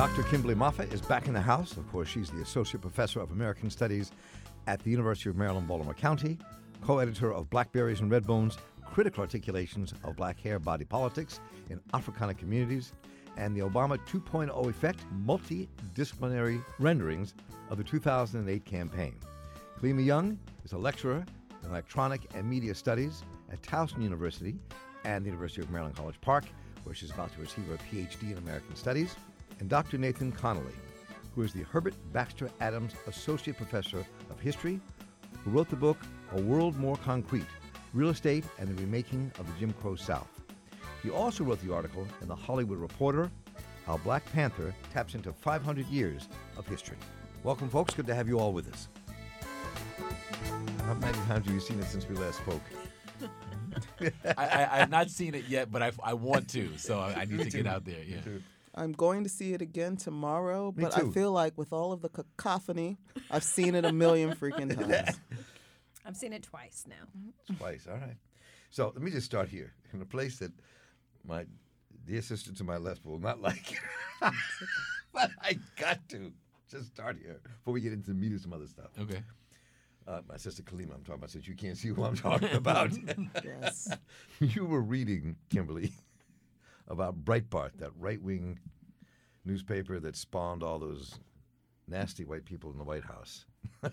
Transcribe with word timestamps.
Dr. 0.00 0.22
Kimberly 0.22 0.54
Moffitt 0.54 0.94
is 0.94 1.02
back 1.02 1.26
in 1.26 1.34
the 1.34 1.42
house. 1.42 1.76
Of 1.76 1.86
course, 1.92 2.08
she's 2.08 2.30
the 2.30 2.40
Associate 2.40 2.80
Professor 2.80 3.20
of 3.20 3.32
American 3.32 3.68
Studies 3.68 4.12
at 4.66 4.82
the 4.82 4.90
University 4.90 5.28
of 5.28 5.36
Maryland, 5.36 5.68
Baltimore 5.68 5.92
County, 5.92 6.38
co 6.80 7.00
editor 7.00 7.34
of 7.34 7.50
Blackberries 7.50 8.00
and 8.00 8.10
Redbones 8.10 8.56
Critical 8.82 9.20
Articulations 9.20 9.92
of 10.02 10.16
Black 10.16 10.40
Hair 10.40 10.60
Body 10.60 10.86
Politics 10.86 11.38
in 11.68 11.78
Africana 11.92 12.32
Communities, 12.32 12.94
and 13.36 13.54
the 13.54 13.60
Obama 13.60 13.98
2.0 14.06 14.70
Effect 14.70 15.00
Multidisciplinary 15.26 16.64
Renderings 16.78 17.34
of 17.68 17.76
the 17.76 17.84
2008 17.84 18.64
Campaign. 18.64 19.14
Kalima 19.78 20.02
Young 20.02 20.38
is 20.64 20.72
a 20.72 20.78
lecturer 20.78 21.26
in 21.62 21.68
electronic 21.68 22.22
and 22.34 22.48
media 22.48 22.74
studies 22.74 23.22
at 23.52 23.60
Towson 23.60 24.02
University 24.02 24.56
and 25.04 25.26
the 25.26 25.28
University 25.28 25.60
of 25.60 25.68
Maryland 25.68 25.94
College 25.94 26.18
Park, 26.22 26.46
where 26.84 26.94
she's 26.94 27.10
about 27.10 27.34
to 27.34 27.40
receive 27.42 27.66
her 27.66 27.76
PhD 27.92 28.32
in 28.32 28.38
American 28.38 28.74
Studies, 28.74 29.14
and 29.60 29.68
Dr. 29.68 29.98
Nathan 29.98 30.32
Connolly, 30.32 30.74
who 31.34 31.42
is 31.42 31.52
the 31.52 31.62
Herbert 31.62 31.94
Baxter 32.12 32.50
Adams 32.60 32.94
Associate 33.06 33.56
Professor 33.56 34.04
of 34.30 34.40
History, 34.40 34.80
who 35.44 35.50
wrote 35.50 35.68
the 35.68 35.76
book 35.76 35.98
A 36.34 36.40
World 36.40 36.76
More 36.76 36.96
Concrete 36.96 37.46
Real 37.92 38.10
Estate 38.10 38.44
and 38.58 38.68
the 38.68 38.82
Remaking 38.82 39.30
of 39.38 39.46
the 39.46 39.58
Jim 39.58 39.72
Crow 39.80 39.96
South. 39.96 40.28
He 41.02 41.10
also 41.10 41.44
wrote 41.44 41.60
the 41.64 41.72
article 41.72 42.06
in 42.20 42.28
The 42.28 42.34
Hollywood 42.34 42.78
Reporter 42.78 43.30
How 43.86 43.98
Black 43.98 44.30
Panther 44.32 44.74
Taps 44.92 45.14
into 45.14 45.32
500 45.32 45.86
Years 45.86 46.28
of 46.56 46.66
History. 46.66 46.96
Welcome, 47.42 47.68
folks. 47.68 47.94
Good 47.94 48.06
to 48.06 48.14
have 48.14 48.28
you 48.28 48.38
all 48.38 48.52
with 48.52 48.72
us. 48.72 48.88
How 50.84 50.94
many 50.94 51.12
times 51.12 51.46
have 51.46 51.54
you 51.54 51.60
seen 51.60 51.78
it 51.80 51.86
since 51.86 52.08
we 52.08 52.16
last 52.16 52.38
spoke? 52.38 52.62
I, 54.00 54.10
I, 54.36 54.68
I 54.72 54.78
have 54.78 54.90
not 54.90 55.10
seen 55.10 55.34
it 55.34 55.44
yet, 55.48 55.70
but 55.70 55.82
I, 55.82 55.92
I 56.02 56.14
want 56.14 56.48
to, 56.50 56.76
so 56.76 56.98
I, 56.98 57.20
I 57.20 57.24
need 57.24 57.40
to 57.50 57.50
get 57.50 57.66
out 57.66 57.84
there. 57.84 58.02
Yeah. 58.06 58.18
I'm 58.74 58.92
going 58.92 59.24
to 59.24 59.30
see 59.30 59.52
it 59.52 59.62
again 59.62 59.96
tomorrow, 59.96 60.72
Me 60.76 60.84
but 60.84 60.96
I 60.96 61.08
feel 61.10 61.32
like 61.32 61.58
with 61.58 61.72
all 61.72 61.92
of 61.92 62.02
the 62.02 62.08
cacophony, 62.08 62.98
I've 63.30 63.42
seen 63.42 63.74
it 63.74 63.84
a 63.84 63.92
million 63.92 64.34
freaking 64.34 64.74
times. 64.88 65.18
I've 66.06 66.16
seen 66.16 66.32
it 66.32 66.44
twice 66.44 66.84
now. 66.88 67.54
Twice, 67.56 67.86
all 67.90 67.98
right. 67.98 68.16
So 68.70 68.92
let 68.94 69.02
me 69.02 69.10
just 69.10 69.26
start 69.26 69.48
here 69.48 69.72
in 69.92 70.00
a 70.00 70.04
place 70.04 70.38
that 70.38 70.52
my 71.24 71.44
dear 72.06 72.22
sister 72.22 72.52
to 72.52 72.64
my 72.64 72.76
left 72.76 73.04
will 73.04 73.18
not 73.18 73.40
like. 73.40 73.76
but 74.20 75.30
I 75.42 75.58
got 75.76 76.08
to 76.10 76.32
just 76.70 76.86
start 76.86 77.16
here 77.20 77.40
before 77.58 77.74
we 77.74 77.80
get 77.80 77.92
into 77.92 78.08
the 78.08 78.14
meat 78.14 78.32
of 78.32 78.40
some 78.40 78.52
other 78.52 78.68
stuff. 78.68 78.90
Okay. 79.00 79.22
Uh, 80.06 80.20
my 80.28 80.36
sister 80.36 80.62
Kalima, 80.62 80.94
I'm 80.94 81.02
talking 81.02 81.14
about, 81.14 81.30
since 81.30 81.46
you 81.46 81.54
can't 81.54 81.76
see 81.76 81.88
who 81.88 82.02
I'm 82.04 82.16
talking 82.16 82.52
about. 82.54 82.90
Yes. 83.44 83.88
you 84.40 84.64
were 84.64 84.80
reading, 84.80 85.36
Kimberly, 85.50 85.92
about 86.90 87.24
Breitbart, 87.24 87.78
that 87.78 87.92
right 87.98 88.20
wing 88.20 88.58
newspaper 89.44 89.98
that 90.00 90.16
spawned 90.16 90.62
all 90.62 90.78
those 90.78 91.18
nasty 91.88 92.24
white 92.24 92.44
people 92.44 92.70
in 92.70 92.78
the 92.78 92.84
White 92.84 93.04
House. 93.04 93.46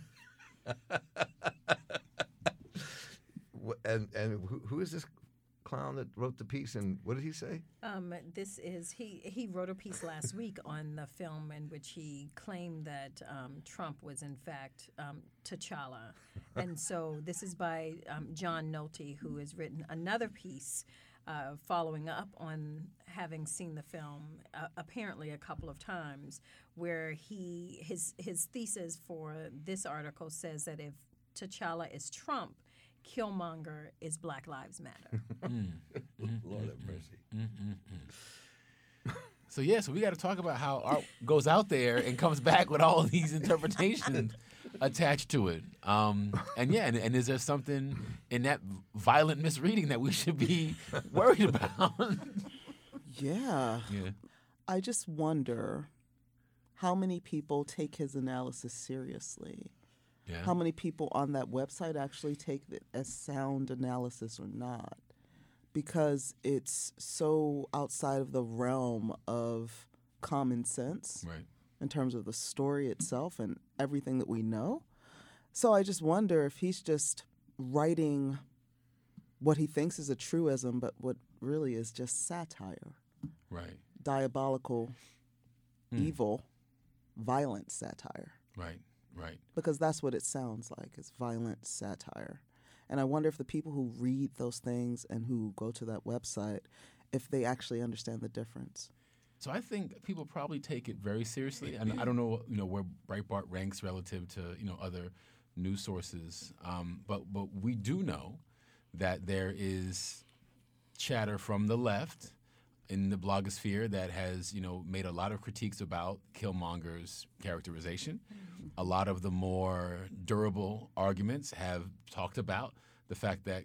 And 3.83 4.07
and 4.15 4.39
who, 4.47 4.61
who 4.65 4.79
is 4.79 4.91
this 4.91 5.05
clown 5.65 5.97
that 5.97 6.07
wrote 6.15 6.37
the 6.37 6.45
piece? 6.45 6.75
And 6.75 6.97
what 7.03 7.15
did 7.15 7.23
he 7.25 7.33
say? 7.33 7.61
Um, 7.83 8.13
this 8.33 8.59
is 8.59 8.91
he. 8.91 9.21
He 9.25 9.47
wrote 9.47 9.69
a 9.69 9.75
piece 9.75 10.03
last 10.03 10.33
week 10.33 10.57
on 10.63 10.95
the 10.95 11.05
film 11.05 11.51
in 11.51 11.63
which 11.63 11.89
he 11.89 12.29
claimed 12.35 12.85
that 12.85 13.21
um, 13.29 13.57
Trump 13.65 13.97
was 14.01 14.21
in 14.21 14.37
fact 14.37 14.89
um, 14.97 15.21
T'Challa, 15.43 16.13
and 16.55 16.79
so 16.79 17.17
this 17.23 17.43
is 17.43 17.53
by 17.53 17.95
um, 18.09 18.29
John 18.33 18.71
Nolte, 18.71 19.17
who 19.17 19.37
has 19.37 19.57
written 19.57 19.85
another 19.89 20.29
piece. 20.29 20.85
Uh, 21.27 21.57
following 21.67 22.07
up 22.07 22.29
on 22.37 22.87
having 23.05 23.45
seen 23.45 23.75
the 23.75 23.83
film 23.83 24.23
uh, 24.53 24.67
apparently 24.77 25.31
a 25.31 25.37
couple 25.37 25.69
of 25.69 25.77
times, 25.77 26.39
where 26.75 27.11
he 27.11 27.79
his 27.81 28.13
his 28.17 28.45
thesis 28.45 28.97
for 29.05 29.49
this 29.65 29.85
article 29.85 30.29
says 30.29 30.63
that 30.65 30.79
if 30.79 30.93
T'Challa 31.35 31.93
is 31.93 32.09
Trump, 32.09 32.55
Killmonger 33.05 33.89
is 33.99 34.17
Black 34.17 34.47
Lives 34.47 34.79
Matter. 34.79 35.21
Lord 36.45 36.61
have 36.61 36.79
mercy. 36.85 37.17
So 39.49 39.61
yeah, 39.61 39.79
so 39.79 39.91
we 39.91 40.01
got 40.01 40.13
to 40.13 40.19
talk 40.19 40.37
about 40.37 40.57
how 40.57 40.81
art 40.83 41.03
goes 41.25 41.47
out 41.47 41.67
there 41.67 41.97
and 41.97 42.15
comes 42.17 42.39
back 42.39 42.69
with 42.69 42.79
all 42.81 43.01
these 43.03 43.33
interpretations 43.41 44.33
attached 44.81 45.29
to 45.29 45.47
it. 45.49 45.63
Um, 45.83 46.33
and 46.55 46.73
yeah, 46.73 46.85
and, 46.85 46.97
and 46.97 47.15
is 47.15 47.27
there 47.27 47.37
something 47.37 47.97
in 48.29 48.43
that 48.43 48.59
violent 48.95 49.41
misreading 49.41 49.89
that 49.89 50.01
we 50.01 50.11
should 50.11 50.37
be 50.37 50.75
worried 51.11 51.49
about? 51.49 51.93
Yeah. 53.19 53.81
yeah. 53.91 54.09
I 54.67 54.79
just 54.79 55.07
wonder 55.07 55.89
how 56.75 56.93
many 56.93 57.19
people 57.19 57.63
take 57.63 57.95
his 57.95 58.15
analysis 58.15 58.73
seriously. 58.73 59.71
Yeah. 60.27 60.43
How 60.43 60.53
many 60.53 60.71
people 60.71 61.07
on 61.13 61.31
that 61.33 61.45
website 61.45 61.95
actually 61.95 62.35
take 62.35 62.63
it 62.71 62.83
as 62.93 63.07
sound 63.07 63.71
analysis 63.71 64.39
or 64.39 64.47
not? 64.47 64.97
Because 65.73 66.33
it's 66.43 66.91
so 66.97 67.69
outside 67.73 68.21
of 68.21 68.31
the 68.31 68.43
realm 68.43 69.13
of 69.27 69.87
common 70.21 70.63
sense 70.65 71.23
Right. 71.27 71.45
In 71.79 71.89
terms 71.89 72.15
of 72.15 72.25
the 72.25 72.33
story 72.33 72.89
itself 72.89 73.39
and 73.39 73.59
everything 73.79 74.17
that 74.19 74.27
we 74.27 74.41
know. 74.41 74.83
So 75.51 75.73
I 75.73 75.83
just 75.83 76.01
wonder 76.01 76.45
if 76.45 76.57
he's 76.57 76.81
just 76.81 77.23
writing 77.57 78.37
what 79.39 79.57
he 79.57 79.67
thinks 79.67 79.99
is 79.99 80.09
a 80.09 80.15
truism, 80.15 80.79
but 80.79 80.93
what 80.97 81.17
really 81.41 81.75
is 81.75 81.91
just 81.91 82.27
satire, 82.27 82.95
Right. 83.49 83.77
diabolical, 84.01 84.93
hmm. 85.91 85.97
evil, 85.97 86.43
violent 87.15 87.71
satire. 87.71 88.33
Right. 88.55 88.79
Right. 89.15 89.39
Because 89.55 89.79
that's 89.79 90.03
what 90.03 90.13
it 90.13 90.23
sounds 90.23 90.71
like. 90.77 90.91
It's 90.95 91.11
violent 91.17 91.65
satire. 91.65 92.41
And 92.89 92.99
I 92.99 93.03
wonder 93.03 93.27
if 93.27 93.37
the 93.37 93.43
people 93.43 93.71
who 93.71 93.91
read 93.97 94.35
those 94.37 94.59
things 94.59 95.05
and 95.09 95.25
who 95.25 95.53
go 95.55 95.71
to 95.71 95.85
that 95.85 96.05
website, 96.05 96.59
if 97.11 97.27
they 97.29 97.43
actually 97.43 97.81
understand 97.81 98.21
the 98.21 98.29
difference. 98.29 98.91
So 99.39 99.51
I 99.51 99.61
think 99.61 100.03
people 100.03 100.25
probably 100.25 100.59
take 100.59 100.89
it 100.89 100.97
very 100.97 101.23
seriously, 101.23 101.75
and 101.75 101.99
I 101.99 102.05
don't 102.05 102.15
know, 102.15 102.41
you 102.47 102.57
know, 102.57 102.65
where 102.65 102.83
Breitbart 103.07 103.43
ranks 103.49 103.83
relative 103.83 104.27
to 104.29 104.55
you 104.59 104.65
know 104.65 104.77
other 104.81 105.11
news 105.55 105.81
sources, 105.81 106.53
um, 106.65 107.01
but 107.07 107.31
but 107.31 107.47
we 107.61 107.75
do 107.75 108.01
know 108.03 108.39
that 108.95 109.27
there 109.27 109.53
is 109.55 110.23
chatter 110.97 111.37
from 111.37 111.67
the 111.67 111.77
left 111.77 112.31
in 112.89 113.09
the 113.09 113.17
blogosphere 113.17 113.89
that 113.91 114.09
has 114.09 114.53
you 114.53 114.61
know 114.61 114.83
made 114.87 115.05
a 115.05 115.11
lot 115.11 115.31
of 115.31 115.41
critiques 115.41 115.81
about 115.81 116.19
Killmonger's 116.33 117.27
characterization. 117.41 118.19
A 118.77 118.83
lot 118.83 119.07
of 119.07 119.21
the 119.21 119.31
more 119.31 120.07
durable 120.25 120.89
arguments 120.97 121.51
have 121.51 121.83
talked 122.09 122.37
about 122.37 122.73
the 123.07 123.15
fact 123.15 123.45
that 123.45 123.63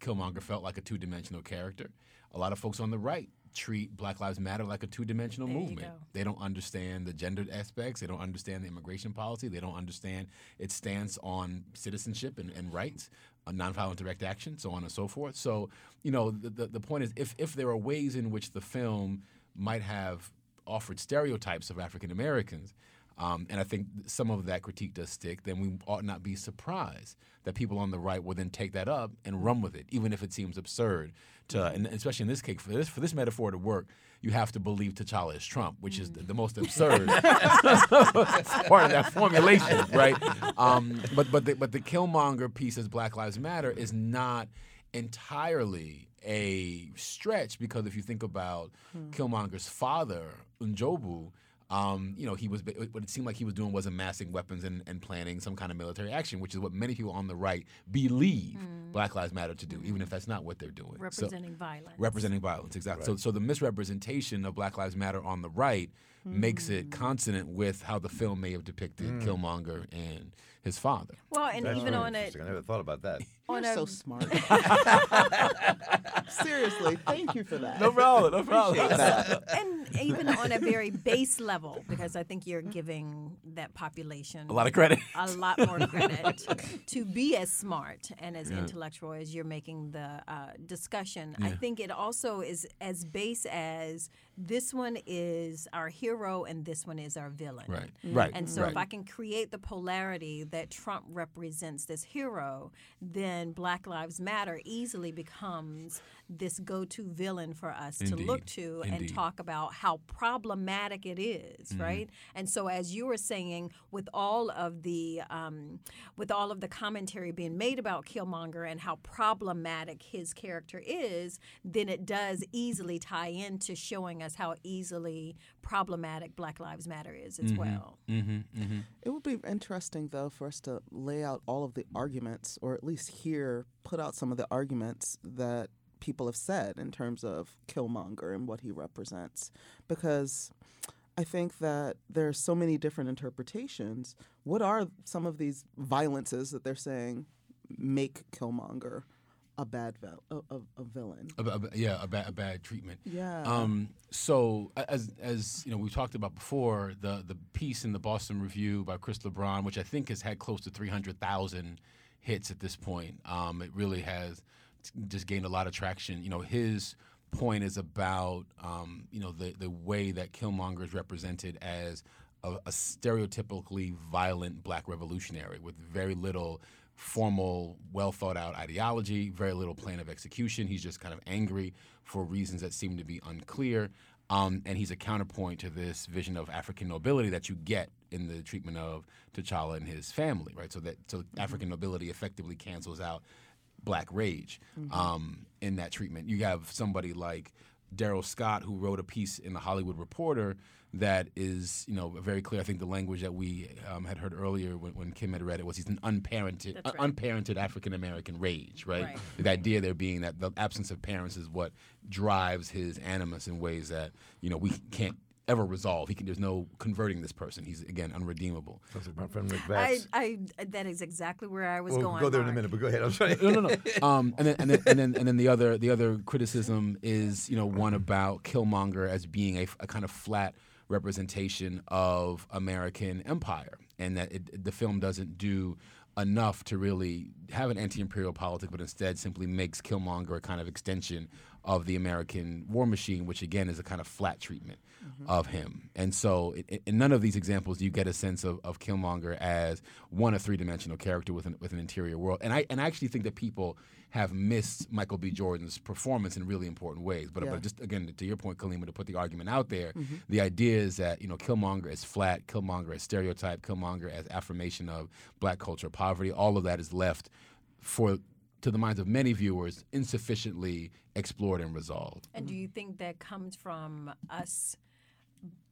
Killmonger 0.00 0.42
felt 0.42 0.62
like 0.62 0.78
a 0.78 0.80
two-dimensional 0.80 1.42
character. 1.42 1.90
A 2.32 2.38
lot 2.38 2.52
of 2.52 2.58
folks 2.58 2.80
on 2.80 2.90
the 2.90 2.98
right 2.98 3.28
treat 3.54 3.96
Black 3.96 4.20
Lives 4.20 4.38
Matter 4.38 4.64
like 4.64 4.82
a 4.82 4.86
two-dimensional 4.86 5.48
movement. 5.48 5.80
go. 5.88 5.92
They 6.12 6.24
don't 6.24 6.40
understand 6.40 7.06
the 7.06 7.12
gendered 7.12 7.50
aspects. 7.50 8.00
They 8.00 8.06
don't 8.06 8.20
understand 8.20 8.64
the 8.64 8.68
immigration 8.68 9.12
policy. 9.12 9.48
They 9.48 9.60
don't 9.60 9.76
understand 9.76 10.28
its 10.58 10.74
stance 10.74 11.18
on 11.22 11.64
citizenship 11.74 12.38
and, 12.38 12.50
and 12.50 12.72
rights, 12.72 13.10
on 13.46 13.56
nonviolent 13.56 13.96
direct 13.96 14.22
action, 14.22 14.58
so 14.58 14.70
on 14.72 14.82
and 14.82 14.92
so 14.92 15.08
forth. 15.08 15.36
So, 15.36 15.70
you 16.02 16.10
know, 16.10 16.30
the, 16.30 16.50
the, 16.50 16.66
the 16.66 16.80
point 16.80 17.04
is 17.04 17.12
if, 17.16 17.34
if 17.38 17.54
there 17.54 17.68
are 17.68 17.76
ways 17.76 18.14
in 18.16 18.30
which 18.30 18.52
the 18.52 18.60
film 18.60 19.22
might 19.56 19.82
have 19.82 20.30
offered 20.66 21.00
stereotypes 21.00 21.70
of 21.70 21.78
African 21.78 22.10
Americans, 22.10 22.74
um, 23.20 23.46
and 23.50 23.60
I 23.60 23.64
think 23.64 23.86
some 24.06 24.30
of 24.30 24.46
that 24.46 24.62
critique 24.62 24.94
does 24.94 25.10
stick, 25.10 25.42
then 25.42 25.60
we 25.60 25.72
ought 25.86 26.04
not 26.04 26.22
be 26.22 26.34
surprised 26.34 27.16
that 27.44 27.54
people 27.54 27.78
on 27.78 27.90
the 27.90 27.98
right 27.98 28.22
will 28.24 28.34
then 28.34 28.48
take 28.48 28.72
that 28.72 28.88
up 28.88 29.12
and 29.26 29.44
run 29.44 29.60
with 29.60 29.76
it, 29.76 29.84
even 29.90 30.14
if 30.14 30.22
it 30.22 30.32
seems 30.32 30.56
absurd. 30.56 31.12
To, 31.48 31.66
and 31.66 31.86
especially 31.86 32.24
in 32.24 32.28
this 32.28 32.40
case, 32.40 32.60
for 32.60 32.70
this 32.70 32.88
for 32.88 33.00
this 33.00 33.12
metaphor 33.12 33.50
to 33.50 33.58
work, 33.58 33.88
you 34.22 34.30
have 34.30 34.52
to 34.52 34.60
believe 34.60 34.94
T'Challa 34.94 35.36
is 35.36 35.44
Trump, 35.44 35.76
which 35.80 35.98
is 35.98 36.12
the, 36.12 36.22
the 36.22 36.32
most 36.32 36.56
absurd 36.56 37.08
part 37.08 38.84
of 38.84 38.90
that 38.90 39.10
formulation, 39.12 39.84
right? 39.92 40.16
Um, 40.56 41.02
but 41.14 41.30
but 41.30 41.44
the, 41.44 41.54
but 41.54 41.72
the 41.72 41.80
Killmonger 41.80 42.52
piece 42.52 42.78
as 42.78 42.88
Black 42.88 43.16
Lives 43.16 43.38
Matter 43.38 43.70
is 43.70 43.92
not 43.92 44.48
entirely 44.94 46.08
a 46.24 46.88
stretch 46.96 47.58
because 47.58 47.84
if 47.86 47.96
you 47.96 48.02
think 48.02 48.22
about 48.22 48.70
Killmonger's 49.10 49.68
father, 49.68 50.28
N'Jobu, 50.62 51.32
um, 51.70 52.14
you 52.16 52.26
know, 52.26 52.34
he 52.34 52.48
was 52.48 52.62
what 52.64 53.04
it 53.04 53.10
seemed 53.10 53.26
like 53.26 53.36
he 53.36 53.44
was 53.44 53.54
doing 53.54 53.72
was 53.72 53.86
amassing 53.86 54.32
weapons 54.32 54.64
and, 54.64 54.82
and 54.86 55.00
planning 55.00 55.40
some 55.40 55.54
kind 55.54 55.70
of 55.70 55.78
military 55.78 56.10
action, 56.12 56.40
which 56.40 56.54
is 56.54 56.60
what 56.60 56.72
many 56.72 56.94
people 56.94 57.12
on 57.12 57.28
the 57.28 57.36
right 57.36 57.64
believe 57.90 58.56
mm. 58.58 58.92
Black 58.92 59.14
Lives 59.14 59.32
Matter 59.32 59.54
to 59.54 59.66
do, 59.66 59.76
even 59.76 59.94
mm-hmm. 59.94 60.02
if 60.02 60.10
that's 60.10 60.26
not 60.26 60.44
what 60.44 60.58
they're 60.58 60.70
doing. 60.70 60.94
So- 61.10 61.26
representing 61.26 61.54
violence. 61.54 61.94
representing 61.98 62.40
violence 62.40 62.76
exactly 62.76 63.04
so 63.04 63.16
so 63.16 63.30
the 63.30 63.40
misrepresentation 63.40 64.44
of 64.44 64.54
black 64.54 64.76
lives 64.78 64.96
matter 64.96 65.22
on 65.22 65.42
the 65.42 65.50
right 65.50 65.90
makes 66.24 66.68
it 66.68 66.90
mm. 66.90 66.92
consonant 66.92 67.48
with 67.48 67.82
how 67.82 67.98
the 67.98 68.08
film 68.08 68.40
may 68.40 68.52
have 68.52 68.64
depicted 68.64 69.06
mm. 69.06 69.22
killmonger 69.22 69.86
and 69.92 70.32
his 70.62 70.78
father 70.78 71.14
well, 71.30 71.50
and 71.52 71.64
That's 71.64 71.78
even 71.78 71.92
very 71.92 72.04
on 72.04 72.14
a 72.14 72.18
interesting. 72.18 72.42
I 72.42 72.46
never 72.46 72.62
thought 72.62 72.80
about 72.80 73.02
that. 73.02 73.20
You're 73.48 73.58
on 73.58 73.64
so 73.64 73.84
a 73.84 73.86
smart. 73.86 74.24
seriously, 76.30 76.96
thank 77.06 77.34
you 77.34 77.44
for 77.44 77.58
that. 77.58 77.80
No 77.80 77.92
problem. 77.92 78.32
No 78.32 78.42
problem. 78.44 78.88
and 79.54 80.00
even 80.00 80.28
on 80.28 80.52
a 80.52 80.58
very 80.58 80.90
base 80.90 81.40
level, 81.40 81.84
because 81.88 82.16
I 82.16 82.22
think 82.22 82.46
you're 82.46 82.62
giving 82.62 83.36
that 83.54 83.74
population 83.74 84.48
A 84.48 84.52
lot 84.52 84.66
of 84.66 84.72
credit. 84.72 84.98
a 85.14 85.30
lot 85.32 85.58
more 85.58 85.78
credit 85.86 86.46
to 86.86 87.04
be 87.04 87.36
as 87.36 87.50
smart 87.50 88.10
and 88.18 88.36
as 88.36 88.50
intellectual 88.50 89.12
as 89.12 89.34
you're 89.34 89.44
making 89.44 89.90
the 89.92 90.22
uh, 90.28 90.46
discussion. 90.66 91.36
I 91.42 91.50
think 91.50 91.80
it 91.80 91.90
also 91.90 92.40
is 92.40 92.66
as 92.80 93.04
base 93.04 93.46
as 93.46 94.10
this 94.46 94.72
one 94.72 94.96
is 95.06 95.68
our 95.72 95.88
hero 95.88 96.44
and 96.44 96.64
this 96.64 96.86
one 96.86 96.98
is 96.98 97.16
our 97.16 97.28
villain. 97.28 97.66
Right. 97.68 97.90
Right. 98.02 98.30
And 98.34 98.48
so 98.48 98.62
right. 98.62 98.70
if 98.70 98.76
I 98.76 98.86
can 98.86 99.04
create 99.04 99.50
the 99.50 99.58
polarity 99.58 100.44
that 100.44 100.70
Trump 100.70 101.04
represents 101.10 101.84
this 101.84 102.02
hero, 102.02 102.72
then 103.02 103.52
Black 103.52 103.86
Lives 103.86 104.18
Matter 104.20 104.60
easily 104.64 105.12
becomes 105.12 106.00
this 106.32 106.60
go-to 106.60 107.08
villain 107.08 107.52
for 107.52 107.70
us 107.72 107.98
to 107.98 108.14
look 108.14 108.44
to 108.46 108.82
Indeed. 108.84 109.00
and 109.00 109.14
talk 109.14 109.40
about 109.40 109.74
how 109.74 110.00
problematic 110.06 111.04
it 111.04 111.18
is, 111.20 111.70
Mm-hmm. 111.70 111.82
right? 111.82 112.10
And 112.36 112.48
so 112.48 112.68
as 112.68 112.94
you 112.94 113.06
were 113.06 113.16
saying, 113.16 113.72
with 113.90 114.08
all 114.14 114.50
of 114.50 114.82
the 114.82 115.22
um, 115.28 115.80
with 116.16 116.30
all 116.30 116.50
of 116.52 116.60
the 116.60 116.68
commentary 116.68 117.32
being 117.32 117.58
made 117.58 117.78
about 117.80 118.06
Killmonger 118.06 118.70
and 118.70 118.80
how 118.80 118.96
problematic 119.02 120.02
his 120.02 120.32
character 120.32 120.80
is, 120.86 121.40
then 121.64 121.88
it 121.88 122.06
does 122.06 122.44
easily 122.52 122.98
tie 123.00 123.28
into 123.28 123.74
showing 123.74 124.22
us 124.22 124.29
how 124.34 124.54
easily 124.62 125.36
problematic 125.62 126.36
Black 126.36 126.60
Lives 126.60 126.86
Matter 126.86 127.14
is 127.14 127.38
as 127.38 127.52
well. 127.52 127.98
Mm-hmm. 128.08 128.80
It 129.02 129.10
would 129.10 129.22
be 129.22 129.38
interesting, 129.48 130.08
though, 130.08 130.28
for 130.30 130.46
us 130.46 130.60
to 130.60 130.82
lay 130.90 131.22
out 131.24 131.42
all 131.46 131.64
of 131.64 131.74
the 131.74 131.84
arguments, 131.94 132.58
or 132.62 132.74
at 132.74 132.84
least 132.84 133.08
hear, 133.10 133.66
put 133.84 134.00
out 134.00 134.14
some 134.14 134.30
of 134.30 134.38
the 134.38 134.46
arguments 134.50 135.18
that 135.22 135.70
people 136.00 136.26
have 136.26 136.36
said 136.36 136.78
in 136.78 136.90
terms 136.90 137.22
of 137.22 137.56
Killmonger 137.68 138.34
and 138.34 138.48
what 138.48 138.60
he 138.60 138.70
represents. 138.70 139.50
Because 139.86 140.50
I 141.18 141.24
think 141.24 141.58
that 141.58 141.96
there 142.08 142.28
are 142.28 142.32
so 142.32 142.54
many 142.54 142.78
different 142.78 143.10
interpretations. 143.10 144.14
What 144.44 144.62
are 144.62 144.88
some 145.04 145.26
of 145.26 145.36
these 145.38 145.64
violences 145.76 146.50
that 146.52 146.64
they're 146.64 146.74
saying 146.74 147.26
make 147.76 148.30
Killmonger 148.30 149.02
a 149.60 149.64
bad 149.64 149.94
a, 150.30 150.34
a, 150.34 150.56
a 150.78 150.84
villain? 150.84 151.28
A, 151.38 151.42
a- 151.42 151.60
yeah, 151.74 152.02
a 152.02 152.06
bad, 152.06 152.28
a 152.28 152.32
bad 152.32 152.62
treatment. 152.62 152.98
Yeah. 153.04 153.42
Um, 153.42 153.88
so 154.10 154.72
as 154.76 155.12
as 155.20 155.62
you 155.66 155.72
know, 155.72 155.78
we 155.78 155.90
talked 155.90 156.14
about 156.14 156.34
before 156.34 156.94
the 157.00 157.22
the 157.26 157.36
piece 157.52 157.84
in 157.84 157.92
the 157.92 157.98
Boston 157.98 158.40
Review 158.40 158.84
by 158.84 158.96
Chris 158.96 159.18
Lebron, 159.18 159.64
which 159.64 159.78
I 159.78 159.82
think 159.82 160.08
has 160.08 160.22
had 160.22 160.38
close 160.38 160.60
to 160.62 160.70
three 160.70 160.88
hundred 160.88 161.20
thousand 161.20 161.80
hits 162.20 162.50
at 162.50 162.60
this 162.60 162.76
point. 162.76 163.20
Um, 163.24 163.62
it 163.62 163.70
really 163.74 164.00
has 164.00 164.42
just 165.08 165.26
gained 165.26 165.44
a 165.44 165.48
lot 165.48 165.66
of 165.66 165.72
traction. 165.72 166.22
You 166.22 166.30
know, 166.30 166.40
his 166.40 166.94
point 167.30 167.62
is 167.62 167.76
about 167.76 168.46
um, 168.62 169.04
you 169.12 169.20
know 169.20 169.32
the 169.32 169.54
the 169.58 169.70
way 169.70 170.10
that 170.12 170.32
Killmonger 170.32 170.84
is 170.84 170.94
represented 170.94 171.58
as 171.62 172.02
a, 172.42 172.52
a 172.66 172.70
stereotypically 172.70 173.92
violent 174.10 174.62
black 174.62 174.88
revolutionary 174.88 175.58
with 175.58 175.76
very 175.76 176.14
little 176.14 176.60
formal, 177.00 177.78
well 177.92 178.12
thought 178.12 178.36
out 178.36 178.54
ideology, 178.54 179.30
very 179.30 179.54
little 179.54 179.74
plan 179.74 180.00
of 180.00 180.08
execution. 180.10 180.66
He's 180.66 180.82
just 180.82 181.00
kind 181.00 181.14
of 181.14 181.20
angry 181.26 181.72
for 182.04 182.22
reasons 182.24 182.60
that 182.60 182.74
seem 182.74 182.98
to 182.98 183.04
be 183.04 183.20
unclear. 183.26 183.88
Um, 184.28 184.62
and 184.66 184.76
he's 184.76 184.90
a 184.90 184.96
counterpoint 184.96 185.60
to 185.60 185.70
this 185.70 186.06
vision 186.06 186.36
of 186.36 186.50
African 186.50 186.88
nobility 186.88 187.30
that 187.30 187.48
you 187.48 187.56
get 187.56 187.90
in 188.12 188.28
the 188.28 188.42
treatment 188.42 188.76
of 188.76 189.06
T'Challa 189.34 189.78
and 189.78 189.88
his 189.88 190.12
family, 190.12 190.52
right? 190.54 190.72
So 190.72 190.78
that 190.80 190.98
so 191.06 191.24
African 191.38 191.70
nobility 191.70 192.10
effectively 192.10 192.54
cancels 192.54 193.00
out 193.00 193.22
black 193.82 194.06
rage 194.12 194.60
um, 194.92 195.46
in 195.62 195.76
that 195.76 195.90
treatment. 195.90 196.28
You 196.28 196.44
have 196.44 196.70
somebody 196.70 197.14
like 197.14 197.52
Daryl 197.96 198.24
Scott 198.24 198.62
who 198.62 198.76
wrote 198.76 199.00
a 199.00 199.04
piece 199.04 199.38
in 199.38 199.54
the 199.54 199.60
Hollywood 199.60 199.98
Reporter 199.98 200.56
that 200.94 201.28
is, 201.36 201.84
you 201.86 201.94
know, 201.94 202.08
very 202.08 202.42
clear. 202.42 202.60
I 202.60 202.64
think 202.64 202.80
the 202.80 202.86
language 202.86 203.22
that 203.22 203.34
we 203.34 203.70
um, 203.88 204.04
had 204.04 204.18
heard 204.18 204.34
earlier 204.34 204.76
when, 204.76 204.92
when 204.94 205.12
Kim 205.12 205.32
had 205.32 205.42
read 205.42 205.60
it 205.60 205.66
was 205.66 205.76
he's 205.76 205.86
an 205.86 206.00
unparented, 206.02 206.82
That's 206.82 206.90
uh, 206.90 207.02
unparented 207.02 207.56
African 207.56 207.92
American 207.92 208.38
rage, 208.38 208.86
right? 208.86 209.04
Right. 209.04 209.18
The 209.38 209.50
idea 209.50 209.80
there 209.80 209.94
being 209.94 210.22
that 210.22 210.40
the 210.40 210.52
absence 210.56 210.90
of 210.90 211.00
parents 211.00 211.36
is 211.36 211.48
what 211.48 211.72
drives 212.08 212.70
his 212.70 212.98
animus 212.98 213.46
in 213.46 213.60
ways 213.60 213.88
that 213.90 214.10
you 214.40 214.50
know 214.50 214.56
we 214.56 214.70
can't 214.90 215.16
ever 215.50 215.64
resolve. 215.64 216.08
He 216.08 216.14
can, 216.14 216.26
there's 216.26 216.38
no 216.38 216.66
converting 216.78 217.22
this 217.22 217.32
person. 217.32 217.64
He's 217.64 217.82
again 217.82 218.12
unredeemable. 218.14 218.82
Sounds 218.92 219.08
my 219.16 219.26
friend 219.26 219.50
Rick 219.50 219.62
I, 219.64 219.66
Vance. 219.66 220.08
I 220.12 220.38
that 220.68 220.86
is 220.86 221.02
exactly 221.02 221.48
where 221.48 221.68
I 221.68 221.80
was 221.80 221.92
We'll 221.92 222.02
going. 222.02 222.20
go 222.20 222.30
there 222.30 222.42
in 222.42 222.48
a 222.48 222.52
minute, 222.52 222.70
but 222.70 222.80
go 222.80 222.86
ahead. 222.86 223.02
I'm 223.02 223.12
sorry. 223.12 223.36
no, 223.42 223.50
no, 223.50 223.60
no. 223.60 223.76
Um, 224.02 224.34
and 224.38 224.46
then 224.46 224.56
and 224.58 224.70
then 224.70 224.82
and 224.86 224.98
then 224.98 225.14
and 225.16 225.28
then 225.28 225.36
the 225.36 225.48
other 225.48 225.76
the 225.76 225.90
other 225.90 226.18
criticism 226.24 226.98
is 227.02 227.50
you 227.50 227.56
know 227.56 227.66
one 227.66 227.94
about 227.94 228.44
Killmonger 228.44 229.08
as 229.08 229.26
being 229.26 229.58
a, 229.58 229.66
a 229.80 229.86
kind 229.86 230.04
of 230.04 230.10
flat 230.10 230.54
representation 230.90 231.82
of 231.88 232.46
American 232.50 233.22
empire, 233.22 233.78
and 233.98 234.16
that 234.16 234.32
it, 234.32 234.64
the 234.64 234.72
film 234.72 235.00
doesn't 235.00 235.38
do 235.38 235.78
enough 236.18 236.64
to 236.64 236.76
really 236.76 237.30
have 237.50 237.70
an 237.70 237.78
anti-imperial 237.78 238.32
politic, 238.32 238.70
but 238.70 238.80
instead 238.80 239.18
simply 239.18 239.46
makes 239.46 239.80
Killmonger 239.80 240.36
a 240.36 240.40
kind 240.40 240.60
of 240.60 240.66
extension 240.68 241.28
of 241.64 241.86
the 241.86 241.94
American 241.94 242.66
war 242.68 242.86
machine, 242.86 243.26
which 243.26 243.42
again 243.42 243.68
is 243.68 243.78
a 243.78 243.82
kind 243.82 244.00
of 244.00 244.06
flat 244.06 244.40
treatment 244.40 244.80
mm-hmm. 245.04 245.30
of 245.30 245.46
him. 245.46 245.90
And 245.94 246.14
so, 246.14 246.54
i- 246.56 246.64
i- 246.72 246.80
in 246.86 246.98
none 246.98 247.12
of 247.12 247.20
these 247.20 247.36
examples, 247.36 247.78
do 247.78 247.84
you 247.84 247.90
get 247.90 248.06
a 248.08 248.12
sense 248.12 248.44
of, 248.44 248.58
of 248.64 248.78
Killmonger 248.80 249.36
as 249.38 249.82
one 250.10 250.34
a 250.34 250.38
three-dimensional 250.38 250.96
character 250.96 251.32
with 251.32 251.46
an 251.46 251.56
with 251.60 251.72
an 251.72 251.78
interior 251.78 252.18
world. 252.18 252.38
And 252.42 252.52
I 252.52 252.66
and 252.70 252.80
I 252.80 252.86
actually 252.86 253.08
think 253.08 253.24
that 253.24 253.34
people 253.36 253.78
have 254.10 254.32
missed 254.32 254.92
Michael 254.92 255.18
B. 255.18 255.30
Jordan's 255.30 255.78
performance 255.78 256.36
in 256.36 256.46
really 256.46 256.66
important 256.66 257.04
ways. 257.04 257.30
But, 257.30 257.44
Yeah. 257.44 257.50
but 257.50 257.62
just 257.62 257.80
again, 257.80 258.12
to 258.16 258.24
your 258.24 258.36
point, 258.36 258.58
Kalima, 258.58 258.86
to 258.86 258.92
put 258.92 259.06
the 259.06 259.14
argument 259.14 259.48
out 259.48 259.68
there, 259.68 259.92
mm-hmm. 259.92 260.16
the 260.28 260.40
idea 260.40 260.78
is 260.78 260.96
that 260.96 261.22
you 261.22 261.28
know 261.28 261.36
Killmonger 261.36 261.90
is 261.90 262.04
flat, 262.04 262.46
Killmonger 262.46 262.94
as 262.94 263.02
stereotype, 263.02 263.62
Killmonger 263.62 264.10
as 264.10 264.26
affirmation 264.28 264.88
of 264.88 265.08
black 265.38 265.58
culture, 265.58 265.88
poverty. 265.88 266.32
All 266.32 266.56
of 266.56 266.64
that 266.64 266.80
is 266.80 266.92
left 266.92 267.30
for 267.80 268.18
to 268.62 268.70
the 268.70 268.78
minds 268.78 269.00
of 269.00 269.06
many 269.06 269.32
viewers 269.32 269.84
insufficiently 269.92 270.90
explored 271.14 271.60
and 271.60 271.74
resolved. 271.74 272.28
And 272.34 272.46
do 272.46 272.54
you 272.54 272.68
think 272.68 272.98
that 272.98 273.18
comes 273.18 273.56
from 273.56 274.12
us, 274.28 274.76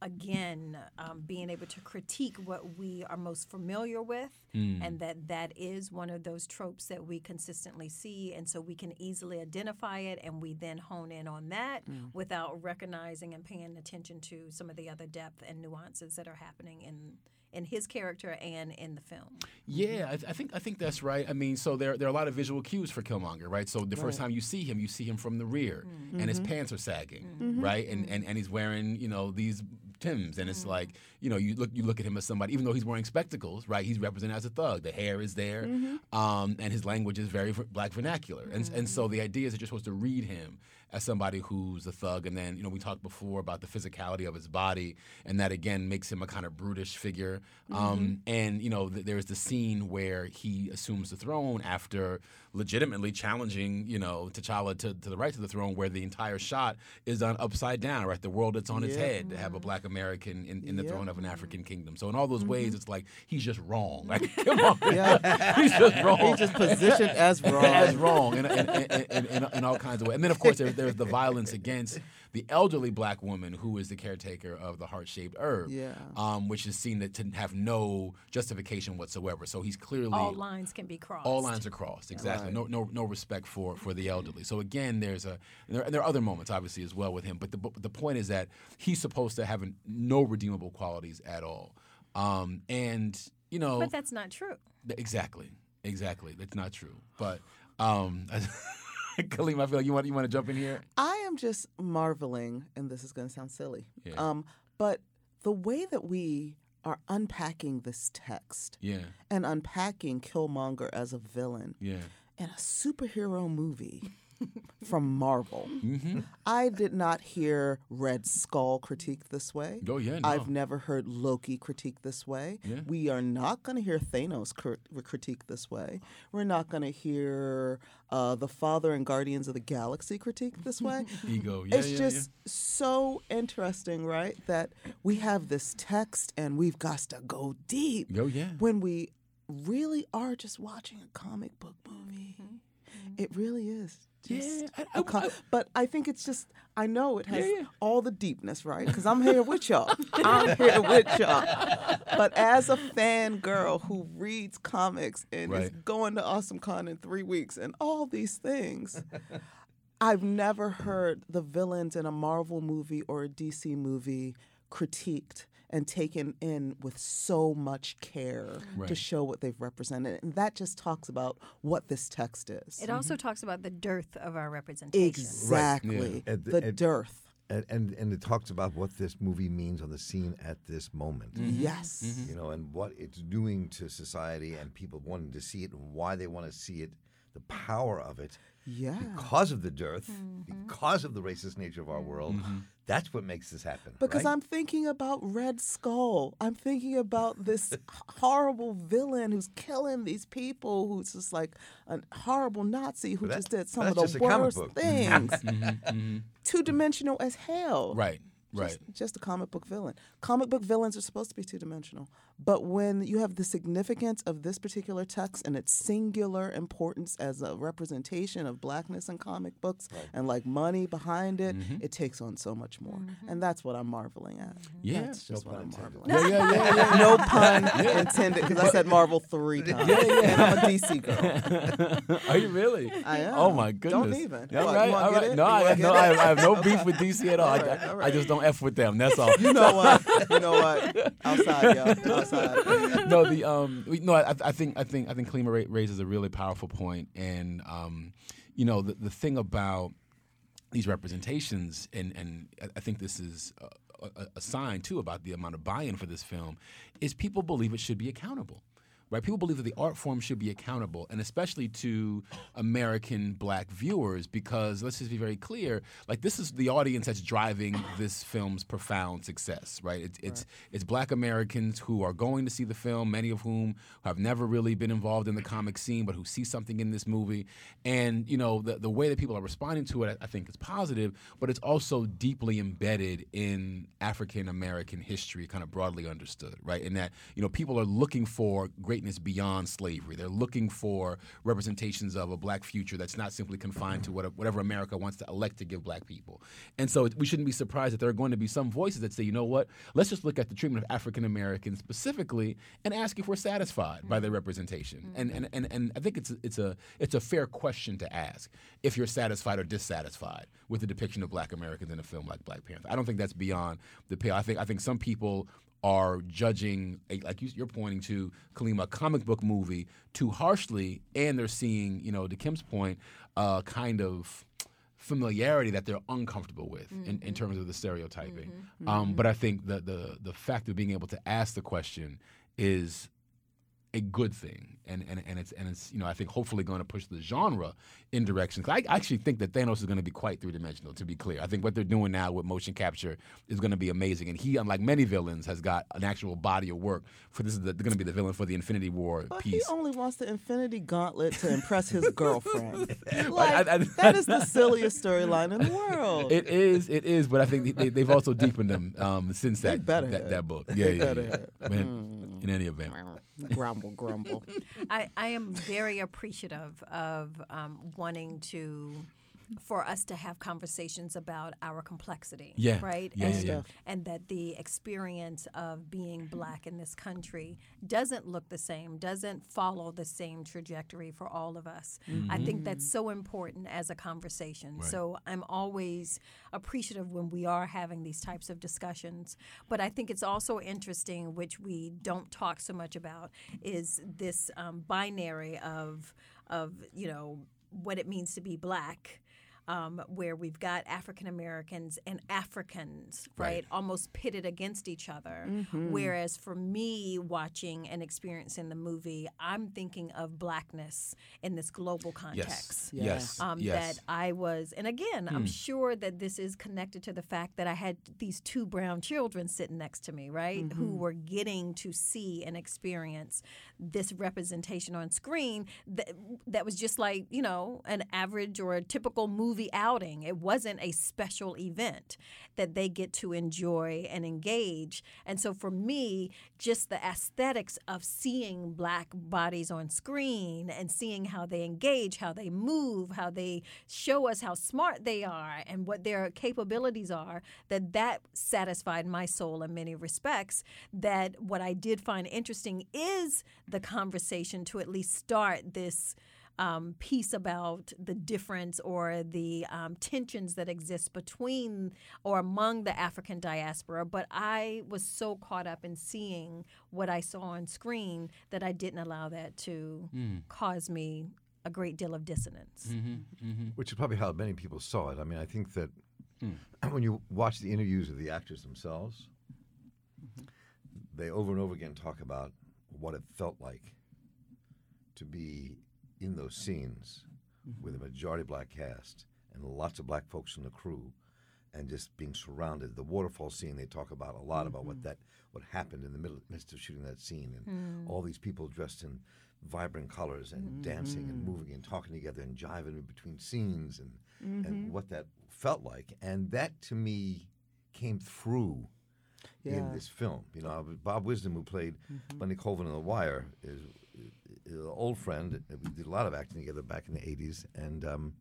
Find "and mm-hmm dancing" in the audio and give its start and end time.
500.53-501.27